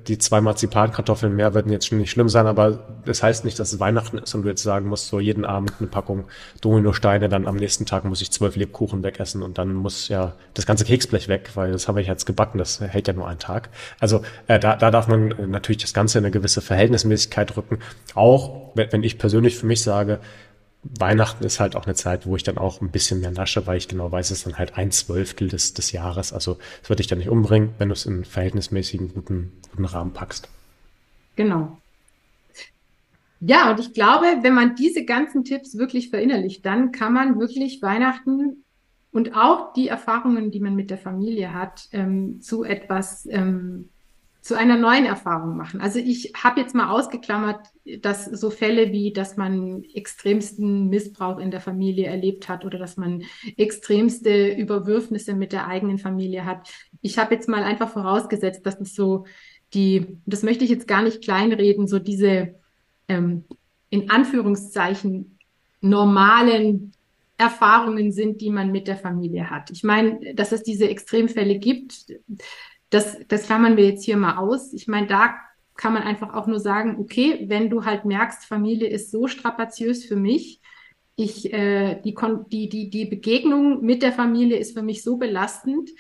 die 0.07 0.19
zwei 0.19 0.43
Marzipankartoffeln 0.43 1.35
mehr 1.35 1.55
würden 1.55 1.73
jetzt 1.73 1.87
schon 1.87 1.97
nicht 1.97 2.11
schlimm 2.11 2.29
sein, 2.29 2.47
aber 2.47 3.01
das 3.07 3.23
heißt 3.23 3.47
nicht, 3.47 3.59
dass 3.59 3.73
es 3.73 3.81
Weihnachten 3.81 4.19
ist 4.19 4.35
und 4.35 4.43
du 4.43 4.49
jetzt 4.51 4.63
sagen 4.63 4.89
musst, 4.89 5.09
so 5.09 5.19
jeden 5.19 5.47
Abend 5.47 5.73
eine 5.79 5.89
Packung 5.89 6.25
Dominosteine, 6.61 7.31
dann 7.31 7.47
am 7.47 7.57
nächsten 7.57 7.87
Tag 7.87 8.05
muss 8.05 8.21
ich 8.21 8.31
zwölf 8.31 8.57
Lebkuchen 8.57 9.03
wegessen 9.03 9.43
und 9.43 9.57
dann 9.57 9.73
muss 9.73 10.09
ja 10.09 10.35
das 10.53 10.67
ganze 10.67 10.85
Keksblech 10.85 11.29
weg, 11.29 11.53
weil 11.55 11.73
das 11.73 11.89
habe 11.89 12.03
ich 12.03 12.07
jetzt 12.07 12.27
gebacken, 12.27 12.59
das 12.59 12.81
hält 12.81 13.09
ja 13.09 13.15
nur 13.15 13.27
einen 13.27 13.39
Tag. 13.39 13.71
Also 13.99 14.21
äh, 14.47 14.59
da, 14.59 14.77
da 14.77 14.91
darf 14.91 15.09
man 15.09 15.35
natürlich 15.51 15.81
das 15.81 15.95
Ganze 15.95 16.19
in 16.19 16.25
eine 16.25 16.33
gewisse 16.33 16.61
Verhältnismäßigkeit 16.61 17.57
drücken. 17.57 17.79
Auch 18.15 18.73
wenn 18.75 19.03
ich 19.03 19.17
persönlich 19.17 19.57
für 19.57 19.65
mich 19.65 19.83
sage, 19.83 20.21
Weihnachten 20.99 21.45
ist 21.45 21.61
halt 21.61 21.77
auch 21.77 21.87
eine 21.87 21.95
Zeit, 21.95 22.27
wo 22.27 22.37
ich 22.37 22.43
dann 22.43 22.59
auch 22.59 22.81
ein 22.81 22.91
bisschen 22.91 23.21
mehr 23.21 23.31
nasche, 23.31 23.67
weil 23.67 23.79
ich 23.79 23.89
genau 23.89 24.11
weiß, 24.11 24.31
es 24.31 24.39
ist 24.39 24.47
dann 24.47 24.59
halt 24.59 24.77
ein 24.77 24.91
Zwölftel 24.91 25.49
des, 25.49 25.75
des 25.75 25.93
Jahres. 25.93 26.33
Also 26.33 26.59
es 26.83 26.89
wird 26.89 26.99
dich 26.99 27.07
dann 27.07 27.19
nicht 27.19 27.29
umbringen, 27.29 27.71
wenn 27.79 27.89
du 27.89 27.95
es 27.95 28.07
in 28.07 28.25
verhältnismäßigen 28.25 29.15
guten, 29.15 29.53
guten 29.71 29.85
Rahmen 29.85 30.13
packst. 30.13 30.49
Genau. 31.37 31.79
Ja, 33.41 33.71
und 33.71 33.81
ich 33.81 33.93
glaube, 33.93 34.27
wenn 34.43 34.55
man 34.55 34.75
diese 34.77 35.05
ganzen 35.05 35.45
Tipps 35.45 35.77
wirklich 35.77 36.11
verinnerlicht, 36.11 36.65
dann 36.65 36.91
kann 36.93 37.13
man 37.13 37.39
wirklich 37.39 37.83
Weihnachten 37.83 38.65
und 39.13 39.37
auch 39.37 39.73
die 39.75 39.89
Erfahrungen, 39.89 40.51
die 40.51 40.61
man 40.61 40.75
mit 40.75 40.91
der 40.91 40.99
Familie 40.99 41.55
hat, 41.55 41.89
ähm, 41.93 42.41
zu 42.41 42.65
etwas 42.65 43.27
ähm, 43.31 43.91
zu 44.47 44.55
einer 44.57 44.77
neuen 44.77 45.07
Erfahrung 45.07 45.57
machen. 45.57 45.81
Also 45.81 45.99
ich 45.99 46.33
habe 46.37 46.61
jetzt 46.61 46.73
mal 46.73 46.91
ausgeklammert, 46.91 47.67
dass 47.99 48.27
so 48.27 48.51
Fälle 48.51 48.93
wie, 48.93 49.13
dass 49.13 49.37
man 49.37 49.83
extremsten 49.93 50.89
Missbrauch 50.89 51.39
in 51.39 51.51
der 51.51 51.61
Familie 51.61 52.07
erlebt 52.07 52.49
hat 52.49 52.65
oder 52.65 52.79
dass 52.79 52.97
man 52.97 53.25
extremste 53.57 54.53
Überwürfnisse 54.53 55.35
mit 55.35 55.53
der 55.53 55.67
eigenen 55.67 55.99
Familie 55.99 56.45
hat. 56.45 56.71
Ich 57.03 57.19
habe 57.19 57.35
jetzt 57.35 57.49
mal 57.49 57.65
einfach 57.65 57.91
vorausgesetzt, 57.91 58.65
dass 58.65 58.81
es 58.81 58.95
so 58.95 59.25
die, 59.75 60.07
das 60.27 60.45
möchte 60.45 60.63
ich 60.63 60.71
jetzt 60.71 60.87
gar 60.87 61.03
nicht 61.03 61.25
kleinreden, 61.25 61.89
so 61.89 61.99
diese 61.99 62.55
ähm, 63.09 63.43
in 63.91 64.11
Anführungszeichen 64.11 65.41
normalen 65.81 66.93
Erfahrungen 67.37 68.13
sind, 68.13 68.41
die 68.41 68.51
man 68.51 68.71
mit 68.71 68.87
der 68.87 68.97
Familie 68.97 69.51
hat. 69.51 69.73
Ich 69.73 69.83
meine, 69.83 70.37
dass 70.37 70.53
es 70.53 70.63
diese 70.63 70.89
Extremfälle 70.89 71.59
gibt, 71.59 72.07
das, 72.97 73.19
das 73.29 73.45
klammern 73.45 73.77
wir 73.77 73.85
jetzt 73.85 74.05
hier 74.05 74.17
mal 74.17 74.39
aus. 74.39 74.73
Ich 74.73 74.89
meine, 74.89 75.07
da 75.07 75.35
kann 75.77 75.93
man 75.93 76.03
einfach 76.03 76.33
auch 76.33 76.47
nur 76.47 76.61
sagen, 76.61 76.97
okay, 76.99 77.45
wenn 77.49 77.69
du 77.69 77.85
halt 77.85 78.07
merkst, 78.07 78.47
Familie 78.47 78.89
ist 78.89 79.11
so 79.11 79.29
strapaziös 79.29 80.07
für 80.07 80.17
mich, 80.17 80.63
ich, 81.15 81.53
äh, 81.53 82.01
die, 82.03 82.15
die, 82.49 82.69
die, 82.69 82.91
die 82.91 83.05
Begegnung 83.05 83.83
mit 83.83 84.03
der 84.03 84.13
Familie 84.13 84.57
ist 84.59 84.77
für 84.77 84.83
mich 84.83 85.03
so 85.03 85.19
belastend. 85.19 85.91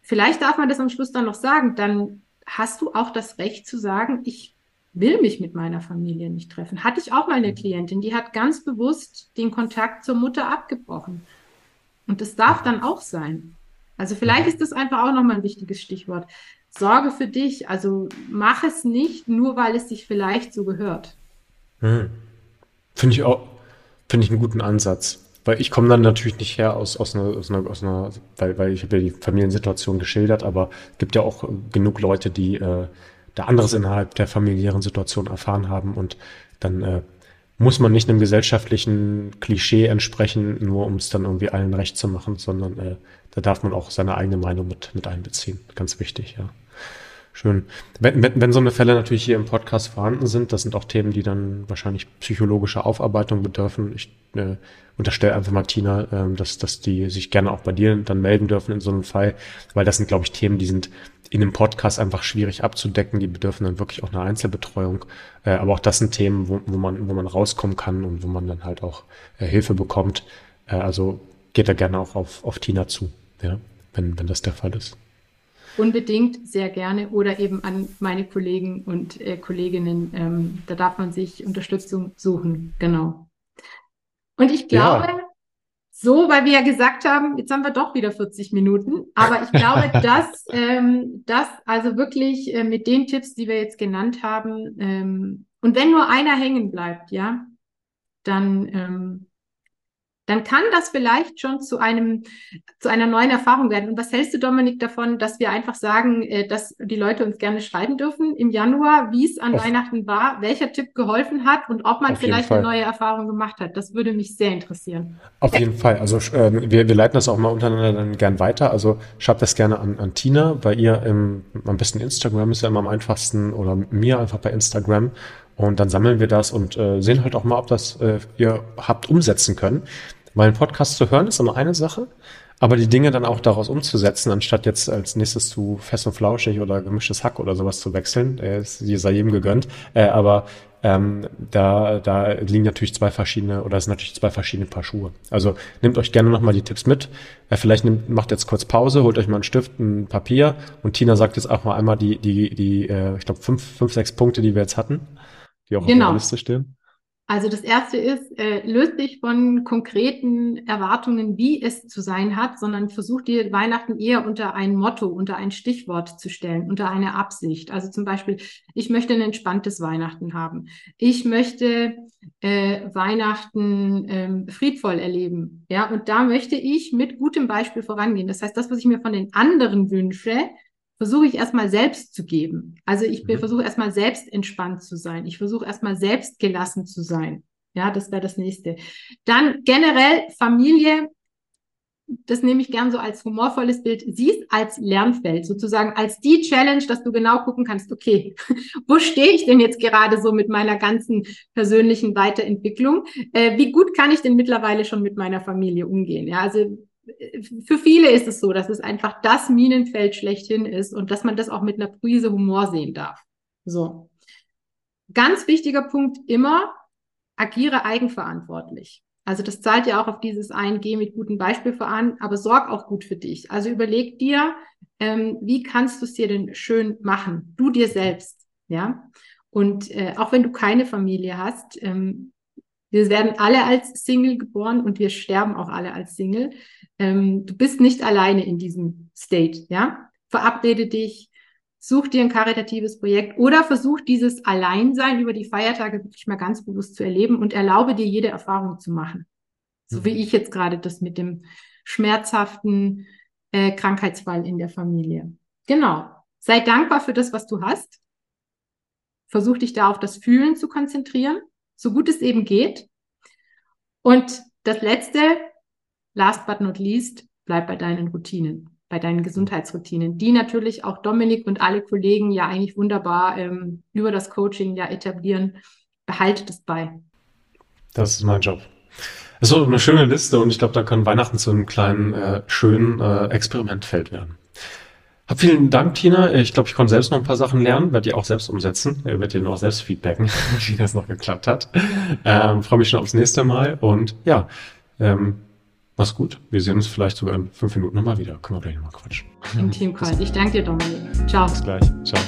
Vielleicht 0.00 0.40
darf 0.40 0.56
man 0.56 0.70
das 0.70 0.80
am 0.80 0.88
Schluss 0.88 1.12
dann 1.12 1.26
noch 1.26 1.34
sagen, 1.34 1.74
dann 1.74 2.22
hast 2.46 2.80
du 2.80 2.92
auch 2.94 3.10
das 3.10 3.38
Recht 3.38 3.66
zu 3.66 3.78
sagen, 3.78 4.20
ich 4.24 4.54
will 4.94 5.20
mich 5.20 5.40
mit 5.40 5.54
meiner 5.54 5.82
Familie 5.82 6.30
nicht 6.30 6.50
treffen. 6.50 6.82
Hatte 6.82 7.00
ich 7.00 7.12
auch 7.12 7.28
mal 7.28 7.34
eine 7.34 7.54
Klientin, 7.54 8.00
die 8.00 8.14
hat 8.14 8.32
ganz 8.32 8.64
bewusst 8.64 9.36
den 9.36 9.50
Kontakt 9.50 10.04
zur 10.04 10.14
Mutter 10.14 10.50
abgebrochen. 10.50 11.26
Und 12.06 12.22
das 12.22 12.36
darf 12.36 12.62
dann 12.62 12.82
auch 12.82 13.02
sein. 13.02 13.55
Also 13.96 14.14
vielleicht 14.14 14.42
mhm. 14.42 14.48
ist 14.48 14.60
das 14.60 14.72
einfach 14.72 15.04
auch 15.04 15.12
nochmal 15.12 15.36
ein 15.36 15.42
wichtiges 15.42 15.80
Stichwort. 15.80 16.26
Sorge 16.70 17.10
für 17.10 17.26
dich, 17.26 17.68
also 17.68 18.08
mach 18.30 18.62
es 18.62 18.84
nicht, 18.84 19.28
nur 19.28 19.56
weil 19.56 19.74
es 19.76 19.88
sich 19.88 20.06
vielleicht 20.06 20.52
so 20.52 20.64
gehört. 20.64 21.16
Hm. 21.80 22.10
Finde 22.94 23.14
ich 23.14 23.22
auch, 23.22 23.46
finde 24.08 24.24
ich 24.24 24.30
einen 24.30 24.40
guten 24.40 24.60
Ansatz. 24.60 25.22
Weil 25.44 25.60
ich 25.60 25.70
komme 25.70 25.88
dann 25.88 26.00
natürlich 26.00 26.38
nicht 26.38 26.58
her 26.58 26.76
aus, 26.76 26.96
aus, 26.96 27.14
einer, 27.14 27.36
aus, 27.36 27.50
einer, 27.50 27.70
aus 27.70 27.82
einer, 27.82 28.10
weil, 28.36 28.58
weil 28.58 28.72
ich 28.72 28.82
habe 28.82 28.96
ja 28.96 29.02
die 29.04 29.10
Familiensituation 29.10 30.00
geschildert, 30.00 30.42
aber 30.42 30.70
es 30.92 30.98
gibt 30.98 31.14
ja 31.14 31.22
auch 31.22 31.48
genug 31.70 32.00
Leute, 32.00 32.30
die 32.30 32.56
äh, 32.56 32.88
da 33.36 33.44
anderes 33.44 33.72
innerhalb 33.72 34.16
der 34.16 34.26
familiären 34.26 34.82
Situation 34.82 35.28
erfahren 35.28 35.68
haben 35.68 35.94
und 35.94 36.16
dann 36.58 36.82
äh, 36.82 37.02
muss 37.58 37.78
man 37.78 37.92
nicht 37.92 38.08
einem 38.08 38.18
gesellschaftlichen 38.18 39.32
Klischee 39.40 39.86
entsprechen, 39.86 40.62
nur 40.64 40.86
um 40.86 40.96
es 40.96 41.08
dann 41.08 41.24
irgendwie 41.24 41.50
allen 41.50 41.72
recht 41.72 41.96
zu 41.96 42.08
machen, 42.08 42.36
sondern 42.36 42.78
äh, 42.78 42.96
da 43.30 43.40
darf 43.40 43.62
man 43.62 43.72
auch 43.72 43.90
seine 43.90 44.16
eigene 44.16 44.36
Meinung 44.36 44.68
mit, 44.68 44.90
mit 44.94 45.06
einbeziehen. 45.06 45.60
Ganz 45.74 45.98
wichtig, 46.00 46.36
ja. 46.38 46.50
Schön. 47.36 47.66
Wenn, 48.00 48.22
wenn, 48.22 48.40
wenn 48.40 48.50
so 48.50 48.60
eine 48.60 48.70
Fälle 48.70 48.94
natürlich 48.94 49.26
hier 49.26 49.36
im 49.36 49.44
Podcast 49.44 49.88
vorhanden 49.88 50.26
sind, 50.26 50.54
das 50.54 50.62
sind 50.62 50.74
auch 50.74 50.84
Themen, 50.84 51.12
die 51.12 51.22
dann 51.22 51.68
wahrscheinlich 51.68 52.06
psychologische 52.18 52.86
Aufarbeitung 52.86 53.42
bedürfen. 53.42 53.92
Ich 53.94 54.10
äh, 54.36 54.56
unterstelle 54.96 55.34
einfach 55.34 55.52
Martina, 55.52 56.04
äh, 56.04 56.34
dass, 56.34 56.56
dass 56.56 56.80
die 56.80 57.10
sich 57.10 57.30
gerne 57.30 57.50
auch 57.50 57.60
bei 57.60 57.72
dir 57.72 57.94
dann 57.94 58.22
melden 58.22 58.48
dürfen 58.48 58.72
in 58.72 58.80
so 58.80 58.90
einem 58.90 59.02
Fall, 59.02 59.34
weil 59.74 59.84
das 59.84 59.98
sind, 59.98 60.08
glaube 60.08 60.24
ich, 60.24 60.32
Themen, 60.32 60.56
die 60.56 60.64
sind 60.64 60.88
in 61.28 61.42
einem 61.42 61.52
Podcast 61.52 62.00
einfach 62.00 62.22
schwierig 62.22 62.64
abzudecken. 62.64 63.20
Die 63.20 63.26
bedürfen 63.26 63.66
dann 63.66 63.78
wirklich 63.78 64.02
auch 64.02 64.14
eine 64.14 64.22
Einzelbetreuung. 64.22 65.04
Äh, 65.44 65.50
aber 65.50 65.74
auch 65.74 65.80
das 65.80 65.98
sind 65.98 66.12
Themen, 66.12 66.48
wo, 66.48 66.62
wo, 66.64 66.78
man, 66.78 67.06
wo 67.06 67.12
man 67.12 67.26
rauskommen 67.26 67.76
kann 67.76 68.04
und 68.04 68.22
wo 68.22 68.28
man 68.28 68.46
dann 68.46 68.64
halt 68.64 68.82
auch 68.82 69.04
äh, 69.38 69.44
Hilfe 69.44 69.74
bekommt. 69.74 70.24
Äh, 70.66 70.76
also 70.76 71.20
geht 71.52 71.68
da 71.68 71.74
gerne 71.74 71.98
auch 71.98 72.14
auf, 72.14 72.42
auf 72.44 72.60
Tina 72.60 72.88
zu 72.88 73.12
ja, 73.42 73.58
wenn, 73.92 74.18
wenn 74.18 74.26
das 74.26 74.40
der 74.40 74.54
Fall 74.54 74.74
ist. 74.74 74.96
Unbedingt, 75.78 76.48
sehr 76.48 76.68
gerne 76.70 77.08
oder 77.10 77.38
eben 77.38 77.62
an 77.64 77.88
meine 78.00 78.24
Kollegen 78.24 78.82
und 78.84 79.20
äh, 79.20 79.36
Kolleginnen. 79.36 80.12
Ähm, 80.14 80.62
da 80.66 80.74
darf 80.74 80.98
man 80.98 81.12
sich 81.12 81.44
Unterstützung 81.46 82.12
suchen, 82.16 82.74
genau. 82.78 83.28
Und 84.38 84.50
ich 84.50 84.68
glaube, 84.68 85.06
ja. 85.08 85.20
so, 85.90 86.28
weil 86.28 86.44
wir 86.44 86.52
ja 86.52 86.62
gesagt 86.62 87.04
haben, 87.04 87.38
jetzt 87.38 87.50
haben 87.50 87.64
wir 87.64 87.72
doch 87.72 87.94
wieder 87.94 88.12
40 88.12 88.52
Minuten, 88.52 89.06
aber 89.14 89.42
ich 89.42 89.52
glaube, 89.52 89.90
dass 90.02 90.44
ähm, 90.50 91.24
das 91.26 91.48
also 91.64 91.96
wirklich 91.96 92.54
äh, 92.54 92.64
mit 92.64 92.86
den 92.86 93.06
Tipps, 93.06 93.34
die 93.34 93.48
wir 93.48 93.56
jetzt 93.56 93.78
genannt 93.78 94.22
haben, 94.22 94.76
ähm, 94.78 95.46
und 95.60 95.74
wenn 95.74 95.90
nur 95.90 96.08
einer 96.08 96.36
hängen 96.36 96.70
bleibt, 96.70 97.10
ja, 97.10 97.44
dann 98.22 98.68
ähm, 98.72 99.26
dann 100.26 100.42
kann 100.44 100.62
das 100.72 100.88
vielleicht 100.88 101.40
schon 101.40 101.60
zu 101.60 101.78
einem, 101.78 102.24
zu 102.80 102.88
einer 102.88 103.06
neuen 103.06 103.30
Erfahrung 103.30 103.70
werden. 103.70 103.90
Und 103.90 103.98
was 103.98 104.12
hältst 104.12 104.34
du, 104.34 104.38
Dominik, 104.38 104.80
davon, 104.80 105.18
dass 105.18 105.38
wir 105.38 105.50
einfach 105.50 105.74
sagen, 105.74 106.22
äh, 106.22 106.46
dass 106.46 106.74
die 106.78 106.96
Leute 106.96 107.24
uns 107.24 107.38
gerne 107.38 107.60
schreiben 107.60 107.96
dürfen 107.96 108.34
im 108.36 108.50
Januar, 108.50 109.12
wie 109.12 109.24
es 109.24 109.38
an 109.38 109.54
auf, 109.54 109.64
Weihnachten 109.64 110.06
war, 110.06 110.38
welcher 110.40 110.72
Tipp 110.72 110.94
geholfen 110.94 111.46
hat 111.46 111.68
und 111.68 111.84
ob 111.84 112.00
man 112.00 112.16
vielleicht 112.16 112.50
eine 112.50 112.62
neue 112.62 112.82
Erfahrung 112.82 113.28
gemacht 113.28 113.60
hat? 113.60 113.76
Das 113.76 113.94
würde 113.94 114.12
mich 114.12 114.36
sehr 114.36 114.50
interessieren. 114.50 115.18
Auf 115.40 115.56
jeden 115.56 115.74
Fall. 115.74 115.98
Also 115.98 116.16
äh, 116.36 116.70
wir, 116.70 116.88
wir 116.88 116.94
leiten 116.94 117.14
das 117.14 117.28
auch 117.28 117.38
mal 117.38 117.50
untereinander 117.50 117.92
dann 117.92 118.16
gern 118.16 118.40
weiter. 118.40 118.72
Also 118.72 118.98
schreibt 119.18 119.42
das 119.42 119.54
gerne 119.54 119.78
an, 119.78 119.98
an 119.98 120.14
Tina, 120.14 120.54
bei 120.54 120.74
ihr 120.74 121.02
im, 121.04 121.44
am 121.64 121.76
besten 121.76 122.00
Instagram 122.00 122.50
ist 122.50 122.62
ja 122.62 122.68
immer 122.68 122.80
am 122.80 122.88
einfachsten 122.88 123.52
oder 123.52 123.76
mir 123.76 124.18
einfach 124.18 124.38
bei 124.38 124.50
Instagram. 124.50 125.12
Und 125.56 125.80
dann 125.80 125.88
sammeln 125.88 126.20
wir 126.20 126.26
das 126.26 126.50
und 126.50 126.76
äh, 126.76 127.00
sehen 127.00 127.24
halt 127.24 127.34
auch 127.34 127.44
mal, 127.44 127.58
ob 127.58 127.66
das 127.66 127.96
äh, 128.00 128.18
ihr 128.36 128.62
habt 128.76 129.08
umsetzen 129.08 129.56
können. 129.56 129.84
Weil 130.36 130.48
ein 130.48 130.54
Podcast 130.54 130.98
zu 130.98 131.10
hören 131.10 131.26
ist 131.26 131.40
immer 131.40 131.56
eine 131.56 131.74
Sache, 131.74 132.08
aber 132.60 132.76
die 132.76 132.88
Dinge 132.88 133.10
dann 133.10 133.24
auch 133.24 133.40
daraus 133.40 133.70
umzusetzen, 133.70 134.30
anstatt 134.30 134.66
jetzt 134.66 134.88
als 134.90 135.16
nächstes 135.16 135.48
zu 135.48 135.78
fest 135.80 136.06
und 136.06 136.12
flauschig 136.12 136.60
oder 136.60 136.82
gemischtes 136.82 137.24
Hack 137.24 137.40
oder 137.40 137.56
sowas 137.56 137.80
zu 137.80 137.94
wechseln, 137.94 138.38
äh, 138.38 138.60
ist 138.60 138.78
sei 138.78 139.10
jedem 139.12 139.32
gegönnt. 139.32 139.66
Äh, 139.94 140.08
aber 140.08 140.44
ähm, 140.82 141.26
da, 141.50 142.00
da 142.00 142.32
liegen 142.32 142.64
natürlich 142.64 142.94
zwei 142.94 143.10
verschiedene 143.10 143.64
oder 143.64 143.78
es 143.78 143.84
sind 143.84 143.92
natürlich 143.92 144.14
zwei 144.14 144.30
verschiedene 144.30 144.68
Paar 144.68 144.84
Schuhe. 144.84 145.12
Also 145.30 145.54
nehmt 145.80 145.96
euch 145.96 146.12
gerne 146.12 146.28
nochmal 146.28 146.52
die 146.52 146.62
Tipps 146.62 146.84
mit. 146.84 147.08
Äh, 147.48 147.56
vielleicht 147.56 147.86
nehmt, 147.86 148.10
macht 148.10 148.30
jetzt 148.30 148.46
kurz 148.46 148.66
Pause, 148.66 149.04
holt 149.04 149.16
euch 149.16 149.28
mal 149.28 149.36
einen 149.36 149.42
Stift, 149.42 149.78
ein 149.78 150.06
Papier 150.06 150.54
und 150.82 150.92
Tina 150.92 151.16
sagt 151.16 151.36
jetzt 151.36 151.50
auch 151.50 151.64
mal 151.64 151.76
einmal 151.76 151.96
die, 151.96 152.18
die, 152.18 152.54
die, 152.54 152.90
äh, 152.90 153.16
ich 153.16 153.24
glaube, 153.24 153.40
fünf, 153.40 153.64
fünf, 153.64 153.94
sechs 153.94 154.12
Punkte, 154.12 154.42
die 154.42 154.54
wir 154.54 154.60
jetzt 154.62 154.76
hatten, 154.76 155.00
die 155.70 155.76
auch 155.78 155.86
genau. 155.86 156.06
auf 156.06 156.10
der 156.10 156.14
Liste 156.14 156.36
stehen. 156.36 156.75
Also 157.28 157.48
das 157.48 157.62
erste 157.62 157.96
ist, 157.96 158.38
äh, 158.38 158.64
löst 158.64 159.00
dich 159.00 159.18
von 159.18 159.64
konkreten 159.64 160.64
Erwartungen, 160.68 161.36
wie 161.36 161.60
es 161.60 161.88
zu 161.88 162.00
sein 162.00 162.36
hat, 162.36 162.60
sondern 162.60 162.88
versuch 162.88 163.22
dir 163.22 163.50
Weihnachten 163.50 163.98
eher 163.98 164.24
unter 164.24 164.54
ein 164.54 164.76
Motto, 164.76 165.08
unter 165.08 165.36
ein 165.36 165.50
Stichwort 165.50 166.20
zu 166.20 166.28
stellen, 166.28 166.70
unter 166.70 166.88
eine 166.88 167.14
Absicht. 167.14 167.72
Also 167.72 167.90
zum 167.90 168.04
Beispiel, 168.04 168.36
ich 168.74 168.90
möchte 168.90 169.14
ein 169.14 169.20
entspanntes 169.20 169.80
Weihnachten 169.80 170.34
haben. 170.34 170.68
Ich 170.98 171.24
möchte 171.24 171.96
äh, 172.40 172.94
Weihnachten 172.94 174.06
ähm, 174.08 174.48
friedvoll 174.48 175.00
erleben. 175.00 175.66
Ja, 175.68 175.90
und 175.90 176.08
da 176.08 176.22
möchte 176.22 176.54
ich 176.54 176.92
mit 176.92 177.18
gutem 177.18 177.48
Beispiel 177.48 177.82
vorangehen. 177.82 178.28
Das 178.28 178.40
heißt, 178.40 178.56
das, 178.56 178.70
was 178.70 178.78
ich 178.78 178.84
mir 178.84 179.00
von 179.00 179.12
den 179.12 179.34
anderen 179.34 179.90
wünsche, 179.90 180.38
versuche 180.98 181.26
ich 181.26 181.34
erstmal 181.34 181.68
selbst 181.68 182.14
zu 182.14 182.24
geben. 182.24 182.76
Also 182.84 183.04
ich 183.04 183.26
mhm. 183.26 183.38
versuche 183.38 183.62
erstmal 183.62 183.92
selbst 183.92 184.32
entspannt 184.32 184.82
zu 184.82 184.96
sein. 184.96 185.26
Ich 185.26 185.38
versuche 185.38 185.66
erstmal 185.66 185.96
selbst 185.96 186.38
gelassen 186.38 186.86
zu 186.86 187.02
sein. 187.02 187.44
Ja, 187.74 187.90
das 187.90 188.10
wäre 188.10 188.22
das 188.22 188.38
nächste. 188.38 188.76
Dann 189.26 189.62
generell 189.64 190.22
Familie, 190.38 191.10
das 192.06 192.42
nehme 192.42 192.62
ich 192.62 192.70
gern 192.70 192.90
so 192.90 192.98
als 192.98 193.22
humorvolles 193.24 193.82
Bild, 193.82 194.02
siehst 194.06 194.44
als 194.48 194.78
Lernfeld, 194.78 195.44
sozusagen 195.44 195.92
als 195.94 196.18
die 196.20 196.40
Challenge, 196.40 196.84
dass 196.86 197.02
du 197.02 197.12
genau 197.12 197.44
gucken 197.44 197.64
kannst, 197.66 197.92
okay, 197.92 198.34
wo 198.86 198.98
stehe 198.98 199.32
ich 199.32 199.44
denn 199.44 199.60
jetzt 199.60 199.78
gerade 199.78 200.22
so 200.22 200.32
mit 200.32 200.48
meiner 200.48 200.76
ganzen 200.76 201.24
persönlichen 201.54 202.14
Weiterentwicklung? 202.14 203.04
Äh, 203.34 203.58
wie 203.58 203.72
gut 203.72 203.94
kann 203.94 204.10
ich 204.10 204.20
denn 204.22 204.36
mittlerweile 204.36 204.86
schon 204.86 205.02
mit 205.02 205.18
meiner 205.18 205.42
Familie 205.42 205.86
umgehen? 205.86 206.26
Ja, 206.26 206.40
also 206.40 206.78
für 207.64 207.78
viele 207.78 208.10
ist 208.10 208.26
es 208.26 208.40
so, 208.40 208.52
dass 208.52 208.68
es 208.68 208.80
einfach 208.80 209.20
das 209.22 209.48
Minenfeld 209.48 210.14
schlechthin 210.14 210.66
ist 210.66 210.92
und 210.92 211.10
dass 211.10 211.24
man 211.24 211.36
das 211.36 211.48
auch 211.48 211.62
mit 211.62 211.76
einer 211.76 211.88
Prise 211.88 212.32
Humor 212.32 212.68
sehen 212.68 212.94
darf. 212.94 213.22
So. 213.64 214.10
Ganz 215.12 215.46
wichtiger 215.46 215.82
Punkt 215.82 216.18
immer, 216.26 216.74
agiere 217.36 217.84
eigenverantwortlich. 217.84 219.02
Also 219.24 219.42
das 219.42 219.60
zahlt 219.60 219.86
ja 219.86 220.00
auch 220.00 220.08
auf 220.08 220.20
dieses 220.20 220.50
ein, 220.50 220.80
geh 220.80 220.96
mit 220.96 221.14
gutem 221.14 221.38
Beispiel 221.38 221.72
voran, 221.72 222.16
aber 222.20 222.36
sorg 222.36 222.70
auch 222.70 222.86
gut 222.86 223.04
für 223.04 223.16
dich. 223.16 223.50
Also 223.50 223.68
überleg 223.68 224.18
dir, 224.18 224.54
ähm, 225.00 225.38
wie 225.42 225.62
kannst 225.62 226.00
du 226.00 226.06
es 226.06 226.14
dir 226.14 226.28
denn 226.28 226.54
schön 226.54 226.96
machen? 227.00 227.52
Du 227.56 227.70
dir 227.70 227.88
selbst, 227.88 228.46
ja. 228.68 229.10
Und 229.50 229.90
äh, 229.90 230.14
auch 230.16 230.32
wenn 230.32 230.42
du 230.42 230.52
keine 230.52 230.86
Familie 230.86 231.38
hast, 231.38 231.82
ähm, 231.82 232.32
wir 232.90 233.08
werden 233.10 233.34
alle 233.38 233.64
als 233.64 234.04
Single 234.04 234.38
geboren 234.38 234.80
und 234.80 234.98
wir 234.98 235.10
sterben 235.10 235.56
auch 235.56 235.68
alle 235.68 235.92
als 235.92 236.14
Single. 236.14 236.50
Ähm, 236.98 237.46
du 237.46 237.54
bist 237.56 237.80
nicht 237.80 238.02
alleine 238.02 238.44
in 238.44 238.58
diesem 238.58 239.10
State, 239.16 239.66
ja? 239.68 240.10
Verabrede 240.28 240.86
dich, 240.86 241.30
such 241.78 242.08
dir 242.08 242.22
ein 242.22 242.28
karitatives 242.28 242.98
Projekt 242.98 243.38
oder 243.38 243.62
versuch 243.62 244.00
dieses 244.00 244.44
Alleinsein 244.44 245.20
über 245.20 245.32
die 245.32 245.44
Feiertage 245.44 246.02
wirklich 246.02 246.26
mal 246.26 246.36
ganz 246.36 246.64
bewusst 246.64 246.96
zu 246.96 247.04
erleben 247.04 247.36
und 247.36 247.52
erlaube 247.52 247.94
dir 247.94 248.06
jede 248.06 248.28
Erfahrung 248.28 248.80
zu 248.80 248.90
machen. 248.90 249.26
So 249.86 250.04
wie 250.04 250.12
mhm. 250.12 250.18
ich 250.18 250.32
jetzt 250.32 250.50
gerade 250.50 250.78
das 250.78 251.00
mit 251.00 251.16
dem 251.16 251.44
schmerzhaften 251.84 253.06
äh, 253.52 253.72
Krankheitsfall 253.72 254.46
in 254.46 254.58
der 254.58 254.68
Familie. 254.68 255.32
Genau. 255.66 256.10
Sei 256.38 256.60
dankbar 256.60 257.00
für 257.00 257.12
das, 257.12 257.32
was 257.32 257.46
du 257.46 257.62
hast. 257.62 258.00
Versuch 259.28 259.58
dich 259.58 259.72
da 259.72 259.90
auf 259.90 259.98
das 259.98 260.16
Fühlen 260.16 260.56
zu 260.56 260.68
konzentrieren, 260.68 261.40
so 261.74 261.92
gut 261.92 262.08
es 262.08 262.20
eben 262.20 262.44
geht. 262.44 262.88
Und 264.02 264.42
das 264.62 264.82
Letzte, 264.82 265.20
last 266.16 266.46
but 266.46 266.60
not 266.60 266.78
least, 266.78 267.24
bleib 267.44 267.68
bei 267.68 267.76
deinen 267.76 268.08
Routinen, 268.08 268.70
bei 268.88 268.98
deinen 268.98 269.22
Gesundheitsroutinen, 269.22 270.18
die 270.18 270.32
natürlich 270.32 270.84
auch 270.84 271.02
Dominik 271.02 271.46
und 271.46 271.60
alle 271.60 271.82
Kollegen 271.82 272.32
ja 272.32 272.48
eigentlich 272.48 272.76
wunderbar 272.76 273.38
ähm, 273.38 273.82
über 273.92 274.10
das 274.10 274.30
Coaching 274.30 274.76
ja 274.76 274.86
etablieren. 274.86 275.58
Behalte 276.06 276.44
das 276.44 276.60
bei. 276.62 276.98
Das 277.94 278.12
ist 278.12 278.24
mein 278.24 278.40
Job. 278.40 278.60
Das 279.40 279.50
ist 279.50 279.56
eine 279.56 279.78
schöne 279.78 280.06
Liste 280.06 280.40
und 280.40 280.50
ich 280.50 280.58
glaube, 280.58 280.72
da 280.72 280.82
kann 280.82 281.04
Weihnachten 281.04 281.38
zu 281.38 281.50
einem 281.50 281.66
kleinen, 281.66 282.14
äh, 282.14 282.42
schönen 282.46 283.00
äh, 283.00 283.26
Experimentfeld 283.26 284.10
werden. 284.10 284.38
Hab 285.28 285.40
vielen 285.40 285.70
Dank, 285.70 285.94
Tina. 285.96 286.32
Ich 286.34 286.54
glaube, 286.54 286.68
ich 286.68 286.74
konnte 286.74 286.90
selbst 286.90 287.10
noch 287.10 287.18
ein 287.18 287.24
paar 287.24 287.36
Sachen 287.36 287.60
lernen, 287.60 287.92
werde 287.92 288.08
die 288.08 288.14
auch 288.14 288.24
selbst 288.24 288.48
umsetzen. 288.48 289.00
Ich 289.00 289.04
werde 289.04 289.28
dir 289.28 289.40
noch 289.42 289.56
selbst 289.56 289.82
feedbacken, 289.82 290.30
wie 290.66 290.76
das 290.76 290.94
noch 290.94 291.08
geklappt 291.08 291.46
hat. 291.46 291.68
Ähm, 292.24 292.62
Freue 292.62 292.78
mich 292.78 292.88
schon 292.88 293.00
aufs 293.00 293.12
nächste 293.12 293.44
Mal 293.44 293.76
und 293.80 294.14
ja, 294.24 294.48
ähm, 295.00 295.40
Mach's 295.96 296.14
gut. 296.14 296.40
Wir 296.50 296.60
sehen 296.60 296.74
uns 296.74 296.86
vielleicht 296.86 297.16
sogar 297.16 297.34
in 297.34 297.50
fünf 297.50 297.74
Minuten 297.76 297.96
nochmal 297.96 298.18
wieder. 298.18 298.36
Können 298.38 298.58
wir 298.58 298.62
gleich 298.62 298.74
nochmal 298.76 298.92
quatschen. 298.92 299.26
Im 299.58 299.70
Teamcall. 299.70 300.20
Ich 300.20 300.30
danke 300.30 300.52
dir, 300.52 300.64
Dominik. 300.64 301.28
Ciao. 301.28 301.46
Bis 301.46 301.62
gleich. 301.62 301.82
Ciao. 302.04 302.20